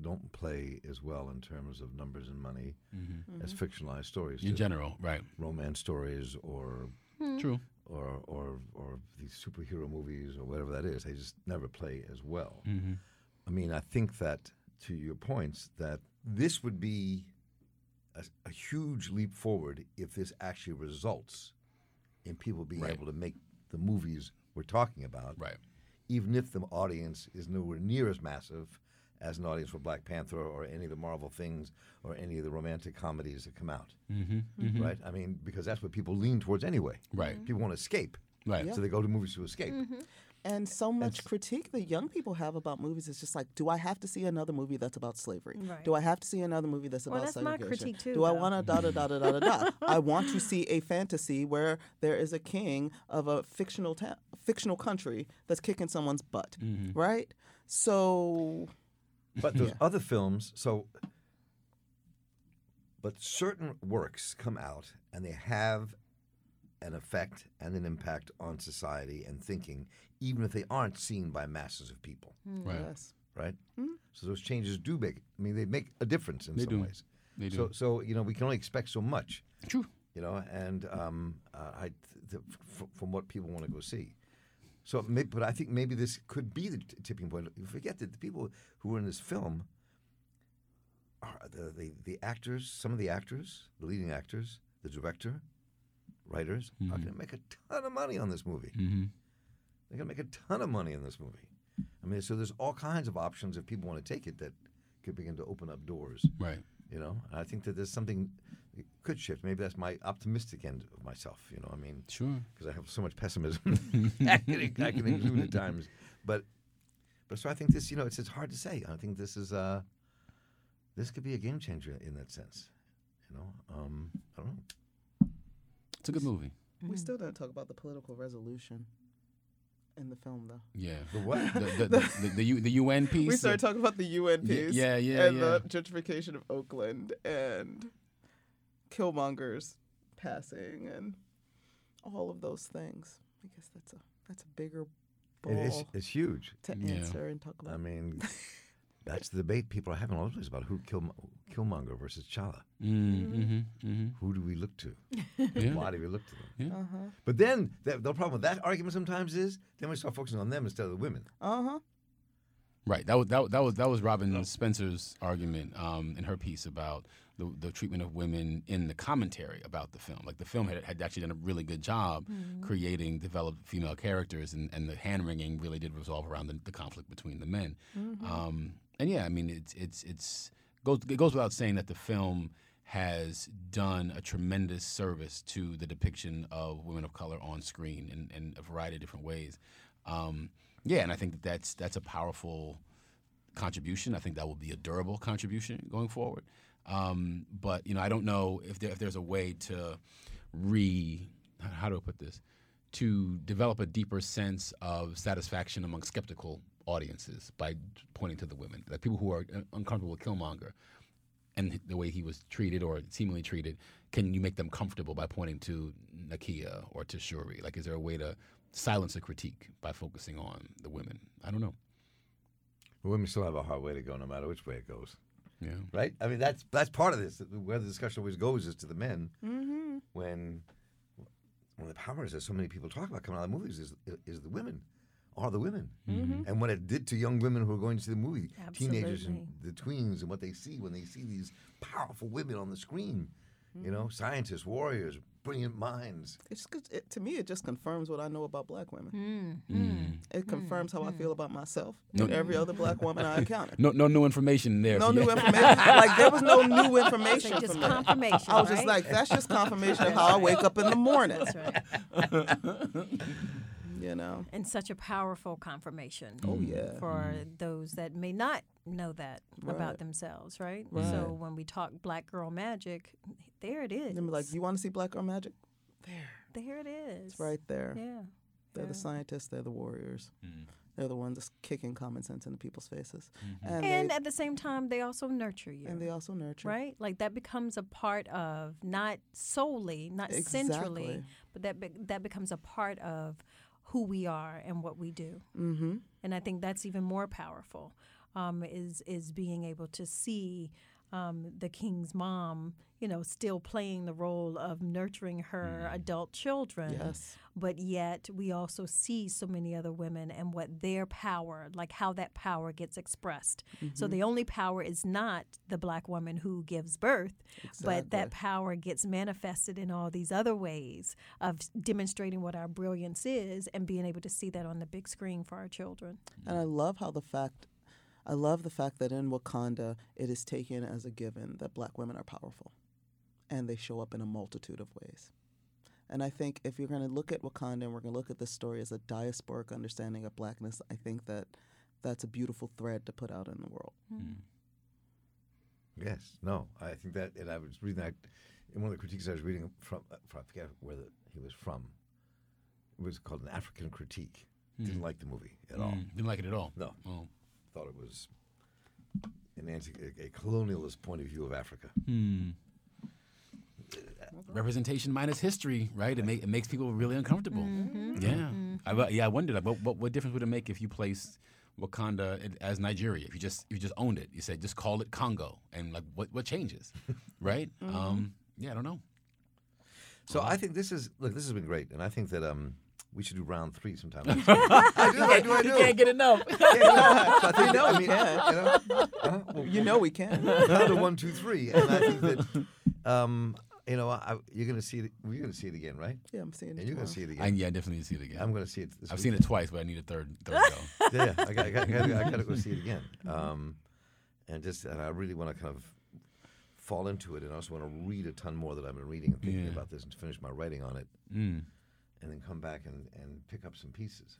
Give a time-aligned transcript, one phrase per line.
[0.00, 3.32] don't play as well in terms of numbers and money mm-hmm.
[3.32, 3.44] Mm-hmm.
[3.44, 4.42] as fictionalized stories.
[4.42, 4.56] In do.
[4.56, 5.20] general, right?
[5.38, 7.38] romance stories or hmm.
[7.38, 7.60] True.
[7.86, 12.22] or or or these superhero movies or whatever that is, they just never play as
[12.22, 12.62] well.
[12.66, 12.94] Mm-hmm.
[13.46, 14.50] I mean, I think that
[14.86, 17.24] to your points, that this would be
[18.16, 21.52] a, a huge leap forward if this actually results
[22.24, 22.92] in people being Right.
[22.92, 23.34] able to make
[23.70, 25.38] the movies we're talking about.
[25.38, 25.56] Right.
[26.08, 28.78] even if the audience is nowhere near as massive
[29.22, 31.72] as an audience for Black Panther or any of the Marvel things
[32.02, 33.94] or any of the romantic comedies that come out.
[34.12, 34.34] Mm-hmm.
[34.36, 34.66] mm-hmm.
[34.66, 34.82] mm-hmm.
[34.82, 34.98] Right?
[35.02, 36.96] I mean, because that's what people lean towards anyway.
[37.14, 37.36] Right.
[37.36, 37.44] Mm-hmm.
[37.44, 38.18] People want to escape.
[38.44, 38.74] Right.
[38.74, 39.72] So they go to movies to escape.
[40.46, 43.78] And so much critique that young people have about movies is just like, do I
[43.78, 45.58] have to see another movie that's about slavery?
[45.58, 45.82] Right.
[45.84, 47.84] Do I have to see another movie that's Well, about that's my segregation?
[47.94, 49.70] critique too, Do I want to da da da da da da da?
[49.86, 54.16] I want to see a fantasy where there is a king of a fictional ta-
[54.42, 56.92] fictional country that's kicking someone's butt, mm-hmm.
[56.98, 57.32] right?
[57.66, 58.68] So
[59.40, 60.52] But there's other films.
[60.54, 60.86] So,
[63.00, 65.94] but certain works come out and they have
[66.82, 69.86] an effect and an impact on society and thinking,
[70.24, 72.34] even if they aren't seen by masses of people.
[72.46, 72.80] Right.
[72.88, 73.54] yes, Right.
[74.12, 75.16] So those changes do make.
[75.38, 76.82] I mean, they make a difference in They some do.
[76.82, 77.02] ways.
[77.36, 77.56] They do.
[77.56, 79.42] So, so you know, we can only expect so much.
[79.68, 79.86] True.
[80.14, 81.90] You know, and um, uh, I,
[82.30, 82.42] th-
[82.80, 84.14] f- from what people want to go see.
[84.84, 87.48] So, may but I think maybe this could be the t- tipping point.
[87.56, 89.64] You forget that the people who were in this film
[91.22, 95.40] are the, the, the actors, some of the actors, the leading actors, the director,
[96.26, 98.70] writers, are going to make a ton of money on this movie.
[98.78, 99.04] Mm-hmm.
[99.94, 101.46] They're going to make a ton of money in this movie.
[102.02, 104.52] I mean, so there's all kinds of options if people want to take it that
[105.04, 106.26] could begin to open up doors.
[106.40, 106.58] Right.
[106.90, 108.28] You know, and I think that there's something
[108.76, 109.44] it could shift.
[109.44, 111.38] Maybe that's my optimistic end of myself.
[111.52, 112.40] You know, I mean, Sure.
[112.52, 113.62] because I have so much pessimism
[114.28, 115.86] I, can, I can exude at times.
[116.24, 116.42] But,
[117.28, 118.82] but so I think this, you know, it's it's hard to say.
[118.88, 119.80] I think this is uh,
[120.96, 122.64] this could be a game changer in that sense.
[123.30, 125.28] You know, um, I don't know.
[126.00, 126.50] It's a good movie.
[126.82, 128.86] we still don't talk about the political resolution
[129.96, 130.60] in the film, though.
[130.74, 130.94] Yeah.
[131.12, 131.38] The what?
[131.54, 133.28] The the, the, the, the, U, the UN piece.
[133.28, 135.58] We started talking about the UN Yeah, piece, yeah, yeah, and yeah.
[135.58, 137.90] the gentrification of Oakland, and
[138.90, 139.76] Killmonger's
[140.16, 141.14] passing, and
[142.02, 143.18] all of those things.
[143.44, 143.96] I guess that's a
[144.28, 144.86] that's a bigger
[145.42, 145.84] ball It is.
[145.92, 146.54] It's huge.
[146.64, 146.94] to Yeah.
[146.94, 147.74] answer and talk about.
[147.74, 148.20] I mean,
[149.04, 151.02] that's the debate people are having all over the place about who kill
[151.54, 152.60] Killmonger versus Chala.
[152.82, 153.34] Mm-hmm.
[153.86, 154.06] Mm-hmm.
[154.20, 154.94] Who do we look to?
[155.54, 155.72] Yeah.
[155.74, 156.48] Why do we look to them?
[156.58, 156.78] Yeah.
[156.78, 157.10] uh-huh.
[157.24, 160.50] But then the, the problem with that argument sometimes is then we start focusing on
[160.50, 161.26] them instead of the women.
[161.40, 161.78] Uh huh.
[162.86, 163.06] Right.
[163.06, 167.06] That was that, that was that was Robyn Spencer's argument um, in her piece about
[167.38, 170.20] the, the treatment of women in the commentary about the film.
[170.24, 172.26] Like the film had, had actually done a really good job
[172.62, 176.72] creating developed female characters, and, and the hand wringing really did resolve around the, the
[176.72, 177.76] conflict between the men.
[178.30, 180.50] Um, and yeah, I mean, it's it's it's
[180.84, 182.50] goes it goes without saying that the film
[182.84, 188.30] has done a tremendous service to the depiction of women of color on screen in,
[188.36, 189.58] in a variety of different ways.
[190.06, 190.50] Um,
[190.84, 192.78] yeah, and I think that that's that's a powerful
[193.54, 194.14] contribution.
[194.14, 196.44] I think that will be a durable contribution going forward.
[196.86, 199.98] Um, but you know, I don't know if there, if there's a way to
[200.52, 201.28] re
[201.60, 202.40] how do I put this
[202.92, 207.74] to develop a deeper sense of satisfaction among skeptical audiences by
[208.14, 210.72] pointing to the women, like people who are uncomfortable with Killmonger
[211.56, 213.76] and the way he was treated or seemingly treated.
[214.12, 215.92] Can you make them comfortable by pointing to
[216.28, 217.60] Nakia or to Shuri?
[217.62, 218.36] Like, is there a way to
[218.72, 221.20] silence a critique by focusing on the women?
[221.44, 221.74] I don't know.
[223.02, 225.16] But women still have a hard way to go, no matter which way it goes.
[225.60, 225.70] Yeah.
[225.92, 226.12] Right?
[226.20, 227.40] I mean, that's that's part of this.
[227.52, 229.30] Where the discussion always goes is to the men.
[229.44, 229.98] Mm-hmm.
[230.12, 230.60] When
[231.76, 233.78] one of the powers that so many people talk about coming out of the movies
[233.78, 233.94] is
[234.26, 234.80] is the women,
[235.36, 236.48] are the women, mm-hmm.
[236.48, 239.26] and what it did to young women who are going to see the movie, teenagers
[239.26, 242.76] and the tweens, and what they see when they see these powerful women on the
[242.76, 243.28] screen.
[243.82, 244.10] You know, mm-hmm.
[244.10, 246.38] scientists, warriors, brilliant minds.
[246.50, 249.60] It's just, it, to me, it just confirms what I know about black women.
[249.70, 250.18] Mm.
[250.36, 253.78] It confirms how I feel about myself No- and every other black woman I encountered.
[253.78, 254.98] No, no new information there.
[254.98, 255.62] No new information.
[255.62, 257.90] like there was no new information So just from that.
[258.06, 258.46] confirmation.
[258.48, 261.38] I was just like, that's just confirmation of how I wake up in the morning.
[261.44, 263.08] That's right.
[264.04, 264.44] You know.
[264.52, 266.36] And such a powerful confirmation.
[266.46, 266.98] Oh yeah.
[266.98, 269.74] for those that may not know that Right.
[269.76, 270.86] about themselves, right?
[270.90, 271.04] Right.
[271.10, 273.14] So when we talk black girl magic,
[273.60, 274.14] there it is.
[274.14, 275.52] Then be like, you want to see black girl magic?
[276.06, 276.28] There.
[276.52, 277.32] there it is.
[277.32, 277.94] It's right there.
[277.96, 278.20] Yeah.
[278.74, 279.46] They're the scientists.
[279.48, 280.30] They're the warriors.
[280.96, 283.28] They're the ones that's kicking common sense into people's faces.
[283.44, 283.66] Mm-hmm.
[283.74, 285.88] And, And they, at the same time, they also nurture you.
[285.88, 286.68] and they also nurture.
[286.68, 286.94] right?
[287.00, 292.52] Like that becomes a part of not solely, not centrally, but that be- that becomes
[292.52, 293.36] a part of
[293.94, 295.40] who we are and what we do.
[295.56, 295.98] Mm-hmm.
[296.24, 297.94] And I think that's even more powerful.
[298.34, 300.72] Um, is is being able to see
[301.12, 302.74] um, the king's mom,
[303.04, 305.94] you know, still playing the role of nurturing her mm.
[305.94, 306.96] adult children.
[306.98, 307.36] Yes.
[307.54, 312.14] But yet we also see so many other women and what their power, like how
[312.14, 313.62] that power gets expressed.
[313.92, 314.12] So mm-hmm.
[314.12, 317.34] the only power is not the black woman who gives birth,
[317.84, 323.26] but that power gets manifested in all these other ways of demonstrating what our brilliance
[323.26, 326.16] is and being able to see that on the big screen for our children.
[326.46, 327.66] And I love how the fact,
[328.26, 331.98] I love the fact that in Wakanda, it is taken as a given that black
[331.98, 332.72] women are powerful.
[333.54, 335.30] And they show up in a multitude of ways.
[336.10, 338.30] And I think if you're going to look at Wakanda and we're going to look
[338.30, 341.46] at this story as a diasporic understanding of blackness, I think that
[342.02, 343.92] that's a beautiful thread to put out in the world.
[346.02, 348.14] Yes, no, I think that, and I was reading that
[348.74, 351.06] in one of the critiques I was reading from, uh, from I forget where the,
[351.32, 351.84] he was from.
[352.98, 354.46] It was called an African critique.
[354.78, 355.92] Didn't like the movie at all.
[355.92, 356.72] Mm, didn't like it at all.
[356.76, 356.94] No.
[357.06, 357.28] Oh.
[357.72, 358.26] Thought it was
[359.56, 361.90] an anti, a, a colonialist point of view of Africa.
[364.52, 366.18] Representation minus history, right?
[366.18, 367.62] It, make, it makes people really uncomfortable.
[367.62, 368.16] Mm-hmm.
[368.20, 368.48] Yeah,
[368.86, 369.24] I, but- yeah.
[369.24, 371.38] I wondered, like, what, what, what difference would it make if you placed
[371.80, 373.24] Wakanda as Nigeria?
[373.26, 375.92] If you just if you just owned it, you said just call it Congo, and
[375.92, 376.92] like, what what changes,
[377.40, 377.70] right?
[377.82, 377.96] Mm-hmm.
[377.96, 379.00] Um, yeah, I don't know.
[380.26, 381.34] So I think this is look.
[381.34, 382.74] This has been great, and I think that um
[383.14, 384.24] we should do round three sometime.
[384.46, 385.68] I do, I do, I do.
[385.68, 386.42] You can't get enough.
[386.48, 387.40] Yeah, yeah.
[387.40, 390.44] So I think that, I mean, you know, uh, well, You know we can.
[390.44, 392.66] count to one, two, three, and I think that
[393.04, 393.56] um
[393.86, 395.12] you know I, you're going to see it.
[395.24, 396.16] We're going to see it again, right?
[396.32, 396.78] yeah, I'm seeing it.
[396.78, 397.56] And you're going to see it I, again.
[397.56, 398.38] yeah, I definitely see it again.
[398.40, 398.90] I'm going to see it.
[399.00, 399.22] This I've week.
[399.24, 401.06] seen it twice, but I need a third third go.
[401.12, 403.02] yeah, yeah, I got, I got, I got, I got to go see it again.
[403.28, 403.76] Um,
[404.48, 405.84] and just, and I really want to kind of
[406.76, 409.08] fall into it, and I also want to read a ton more that I've been
[409.08, 409.70] reading and thinking Yeah.
[409.70, 411.62] about this, and finish my writing on it, Mm.
[412.20, 414.38] and then come back and, and pick up some pieces.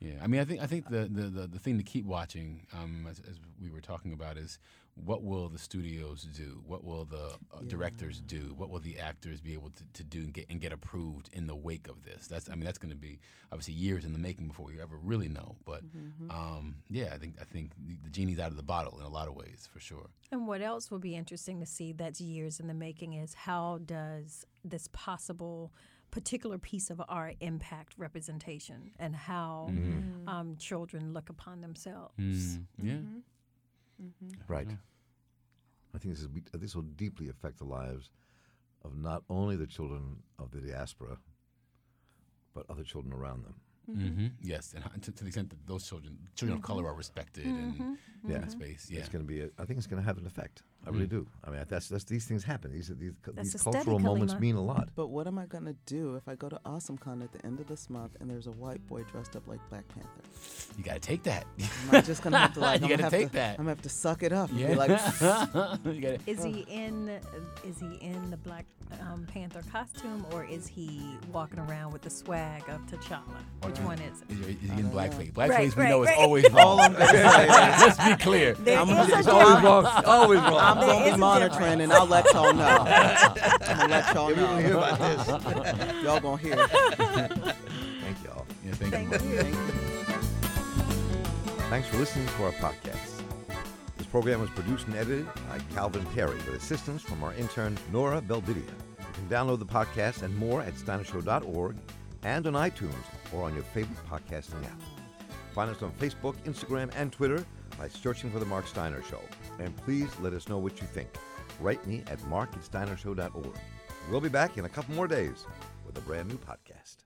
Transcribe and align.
Yeah, 0.00 0.14
I 0.22 0.26
mean, 0.28 0.40
I 0.40 0.44
think 0.44 0.60
I 0.60 0.66
think 0.66 0.88
the 0.88 1.08
the, 1.10 1.22
the, 1.22 1.46
the 1.46 1.58
thing 1.58 1.78
to 1.78 1.82
keep 1.84 2.04
watching, 2.04 2.66
um, 2.72 3.06
as, 3.10 3.20
as 3.28 3.38
we 3.60 3.70
were 3.70 3.80
talking 3.80 4.12
about, 4.12 4.36
is 4.36 4.58
what 4.96 5.22
will 5.22 5.48
the 5.48 5.58
studios 5.58 6.22
do? 6.36 6.62
What 6.66 6.84
will 6.84 7.04
the 7.04 7.36
uh, 7.52 7.60
directors 7.66 8.20
do? 8.20 8.54
What 8.56 8.70
will 8.70 8.78
the 8.78 8.98
actors 9.00 9.40
be 9.40 9.52
able 9.52 9.70
to, 9.70 9.82
to 9.94 10.04
do 10.04 10.20
and 10.20 10.32
get 10.32 10.46
and 10.48 10.60
get 10.60 10.72
approved 10.72 11.30
in 11.32 11.46
the 11.46 11.54
wake 11.54 11.88
of 11.88 12.04
this? 12.04 12.26
That's 12.26 12.48
I 12.48 12.54
mean, 12.54 12.64
that's 12.64 12.78
going 12.78 12.92
to 12.92 12.96
be 12.96 13.18
obviously 13.50 13.74
years 13.74 14.04
in 14.04 14.12
the 14.12 14.18
making 14.18 14.48
before 14.48 14.72
you 14.72 14.80
ever 14.80 14.96
really 14.96 15.28
know. 15.28 15.56
But 15.64 15.82
um, 16.30 16.76
yeah, 16.88 17.10
I 17.12 17.18
think 17.18 17.34
I 17.40 17.44
think 17.44 17.72
the, 17.86 17.96
the 18.04 18.10
genie's 18.10 18.38
out 18.38 18.50
of 18.50 18.56
the 18.56 18.62
bottle 18.62 18.98
in 18.98 19.04
a 19.04 19.08
lot 19.10 19.26
of 19.28 19.34
ways 19.34 19.68
for 19.72 19.80
sure. 19.80 20.10
And 20.30 20.46
what 20.46 20.62
else 20.62 20.90
will 20.90 21.00
be 21.00 21.16
interesting 21.16 21.60
to 21.60 21.66
see 21.66 21.92
that's 21.92 22.20
years 22.20 22.60
in 22.60 22.68
the 22.68 22.74
making 22.74 23.14
is 23.14 23.34
how 23.34 23.80
does 23.84 24.44
this 24.64 24.88
possible 24.92 25.72
particular 26.10 26.58
piece 26.58 26.90
of 26.90 27.02
art 27.08 27.34
impact 27.40 27.94
representation 27.98 28.92
and 29.00 29.16
how 29.16 29.68
um, 30.28 30.54
children 30.58 31.12
look 31.12 31.28
upon 31.28 31.60
themselves. 31.60 32.14
Mm, 32.16 32.64
Yeah, 32.80 32.92
Mm-hmm. 34.02 34.52
Right. 34.52 34.68
I 35.94 35.98
think 35.98 36.14
this 36.14 36.22
is 36.22 36.28
this 36.52 36.74
will 36.74 36.82
deeply 36.82 37.28
affect 37.28 37.58
the 37.58 37.64
lives 37.64 38.10
of 38.84 38.96
not 38.96 39.22
only 39.30 39.56
the 39.56 39.66
children 39.66 40.22
of 40.38 40.50
the 40.50 40.60
diaspora, 40.60 41.18
but 42.54 42.66
other 42.68 42.82
children 42.84 43.12
around 43.14 43.44
them. 43.44 43.54
hmm 43.86 44.26
yes, 44.42 44.74
and 44.74 45.02
to, 45.02 45.12
to 45.12 45.24
the 45.24 45.28
extent 45.28 45.50
that 45.50 45.66
those 45.66 45.86
children, 45.86 46.18
children 46.34 46.58
of 46.58 46.62
color, 46.64 46.84
are 46.84 46.88
mm-hmm. 46.90 46.98
respected 46.98 47.44
and 47.46 47.74
Yeah. 47.78 48.34
in 48.34 48.40
that 48.40 48.50
space. 48.50 48.88
Yeah, 48.90 49.00
It's 49.00 49.08
going 49.08 49.22
to 49.24 49.28
be. 49.28 49.42
A, 49.42 49.50
I 49.58 49.64
think 49.66 49.78
it's 49.78 49.86
going 49.86 50.02
to 50.02 50.06
have 50.06 50.18
an 50.18 50.26
effect. 50.26 50.62
I 50.86 50.90
really 50.90 51.06
do. 51.06 51.26
I 51.44 51.50
mean, 51.50 51.64
that's 51.68 51.88
that's 51.88 52.04
these 52.04 52.26
things 52.26 52.44
happen. 52.44 52.72
These 52.72 52.88
these 52.98 53.12
That's 53.34 53.52
these 53.52 53.62
cultural 53.62 53.98
moments 53.98 54.34
Kalima. 54.34 54.40
mean 54.40 54.56
a 54.56 54.62
lot. 54.62 54.88
But 54.94 55.08
what 55.08 55.26
am 55.26 55.38
I 55.38 55.46
going 55.46 55.64
to 55.64 55.74
do 55.86 56.16
if 56.16 56.28
I 56.28 56.34
go 56.34 56.48
to 56.48 56.60
AwesomeCon 56.66 57.22
at 57.22 57.32
the 57.32 57.44
end 57.46 57.58
of 57.60 57.66
this 57.66 57.88
month 57.88 58.16
and 58.20 58.28
there's 58.30 58.46
a 58.46 58.52
white 58.52 58.86
boy 58.86 59.02
dressed 59.04 59.34
up 59.36 59.46
like 59.46 59.60
Black 59.70 59.86
Panther? 59.88 60.08
you 60.76 60.84
got 60.84 60.94
to 60.94 61.00
take 61.00 61.22
that. 61.24 61.46
Am 61.60 61.68
I 61.96 62.00
just 62.00 62.22
going 62.22 62.32
to 62.32 62.38
have 62.38 62.54
to 62.54 62.60
like, 62.60 62.80
You 62.80 62.86
I'm 62.86 62.90
gotta 62.90 63.02
gonna 63.02 63.02
have 63.04 63.12
take 63.12 63.26
to, 63.28 63.32
that. 63.34 63.58
I'm 63.58 63.64
going 63.64 63.76
to 63.76 63.80
have 63.80 63.82
to 63.82 63.88
suck 63.88 64.22
it 64.22 64.32
up 64.32 64.50
and 64.50 64.58
Yeah. 64.60 64.68
be 64.68 64.74
like, 64.74 64.90
you 65.84 66.00
gotta, 66.00 66.18
Is 66.26 66.42
he 66.44 66.66
in? 66.68 67.08
Is 67.64 67.78
he 67.80 67.94
in 68.06 68.30
the 68.30 68.36
Black 68.36 68.66
um, 69.00 69.26
Panther 69.32 69.62
costume, 69.72 70.24
or 70.32 70.44
is 70.44 70.66
he 70.66 71.16
walking 71.32 71.58
around 71.58 71.92
with 71.92 72.02
the 72.02 72.10
swag 72.10 72.62
of 72.68 72.80
T'Challa? 72.86 73.22
Which 73.62 73.78
one 73.80 73.98
is 74.00 74.22
it? 74.22 74.30
Is, 74.30 74.46
he- 74.46 74.52
is 74.52 74.58
he 74.72 74.80
in 74.80 74.84
know. 74.90 74.96
blackface? 74.96 75.32
Blackface, 75.32 75.48
Right, 75.48 75.76
we 75.76 75.82
right, 75.82 75.88
know 75.88 76.02
is 76.02 76.08
right. 76.10 76.18
always 76.18 76.44
all 76.46 76.76
wrong. 76.76 76.80
I'm 76.80 76.92
going 76.92 77.06
to 77.10 77.30
say 77.30 77.48
Let's 77.48 78.04
be 78.04 78.22
clear. 78.22 78.52
There 78.54 78.78
I'm- 78.78 78.88
is 78.90 79.12
a 79.12 79.18
it's 79.18 79.26
wrong. 79.28 79.86
Always 80.04 80.40
wrong. 80.40 80.73
I'm 80.78 80.86
going 80.86 81.04
to 81.06 81.12
be 81.12 81.18
monitoring 81.20 81.78
difference. 81.78 81.82
and 81.82 81.92
I'll 81.92 82.06
let 82.06 82.32
y'all 82.32 82.52
know. 82.54 82.64
I'm 82.86 83.76
going 83.76 83.78
to 83.78 83.86
let 83.88 84.14
y'all 84.14 84.26
We're 84.28 84.34
going 84.34 84.56
to 84.56 84.62
hear 84.62 84.72
know. 84.74 84.78
about 84.82 84.98
this. 84.98 85.26
Y'all 86.04 86.20
going 86.20 86.38
to 86.38 86.44
hear. 86.44 86.56
Thank 86.66 88.24
y'all. 88.24 88.46
Yeah, 88.64 88.72
thank, 88.74 88.92
Thank 88.92 89.22
you. 89.22 89.28
you. 89.30 89.36
Thank 89.42 89.54
you. 89.54 89.60
Thanks 91.70 91.88
for 91.88 91.96
listening 91.98 92.26
to 92.26 92.44
our 92.44 92.52
podcast. 92.52 93.22
This 93.96 94.06
program 94.06 94.40
was 94.40 94.50
produced 94.50 94.86
and 94.86 94.96
edited 94.96 95.26
by 95.48 95.58
Calvin 95.74 96.04
Perry 96.14 96.36
with 96.36 96.54
assistance 96.54 97.02
from 97.02 97.22
our 97.24 97.32
intern 97.34 97.76
Nora 97.92 98.20
Belvidia. 98.20 98.56
You 98.56 99.04
can 99.14 99.28
download 99.28 99.58
the 99.60 99.66
podcast 99.66 100.22
and 100.22 100.36
more 100.36 100.60
at 100.62 100.74
steinershow.org 100.74 101.76
and 102.22 102.46
on 102.46 102.52
iTunes 102.54 102.94
or 103.32 103.44
on 103.44 103.54
your 103.54 103.64
favorite 103.64 103.98
podcasting 104.08 104.62
app. 104.64 104.80
Find 105.54 105.70
us 105.70 105.82
on 105.82 105.90
Facebook, 105.92 106.34
Instagram, 106.44 106.90
and 106.96 107.12
Twitter 107.12 107.44
by 107.78 107.88
searching 107.88 108.30
for 108.30 108.38
The 108.38 108.46
Marc 108.46 108.66
Steiner 108.66 109.02
Show. 109.02 109.20
And 109.58 109.76
please 109.76 110.10
let 110.20 110.32
us 110.32 110.48
know 110.48 110.58
what 110.58 110.80
you 110.80 110.86
think. 110.86 111.08
Write 111.60 111.86
me 111.86 112.02
at 112.10 112.22
mark. 112.26 112.50
We'll 114.10 114.20
be 114.20 114.28
back 114.28 114.58
in 114.58 114.64
a 114.64 114.68
couple 114.68 114.94
more 114.94 115.08
days 115.08 115.46
with 115.86 115.96
a 115.96 116.00
brand 116.02 116.28
new 116.28 116.38
podcast. 116.38 117.03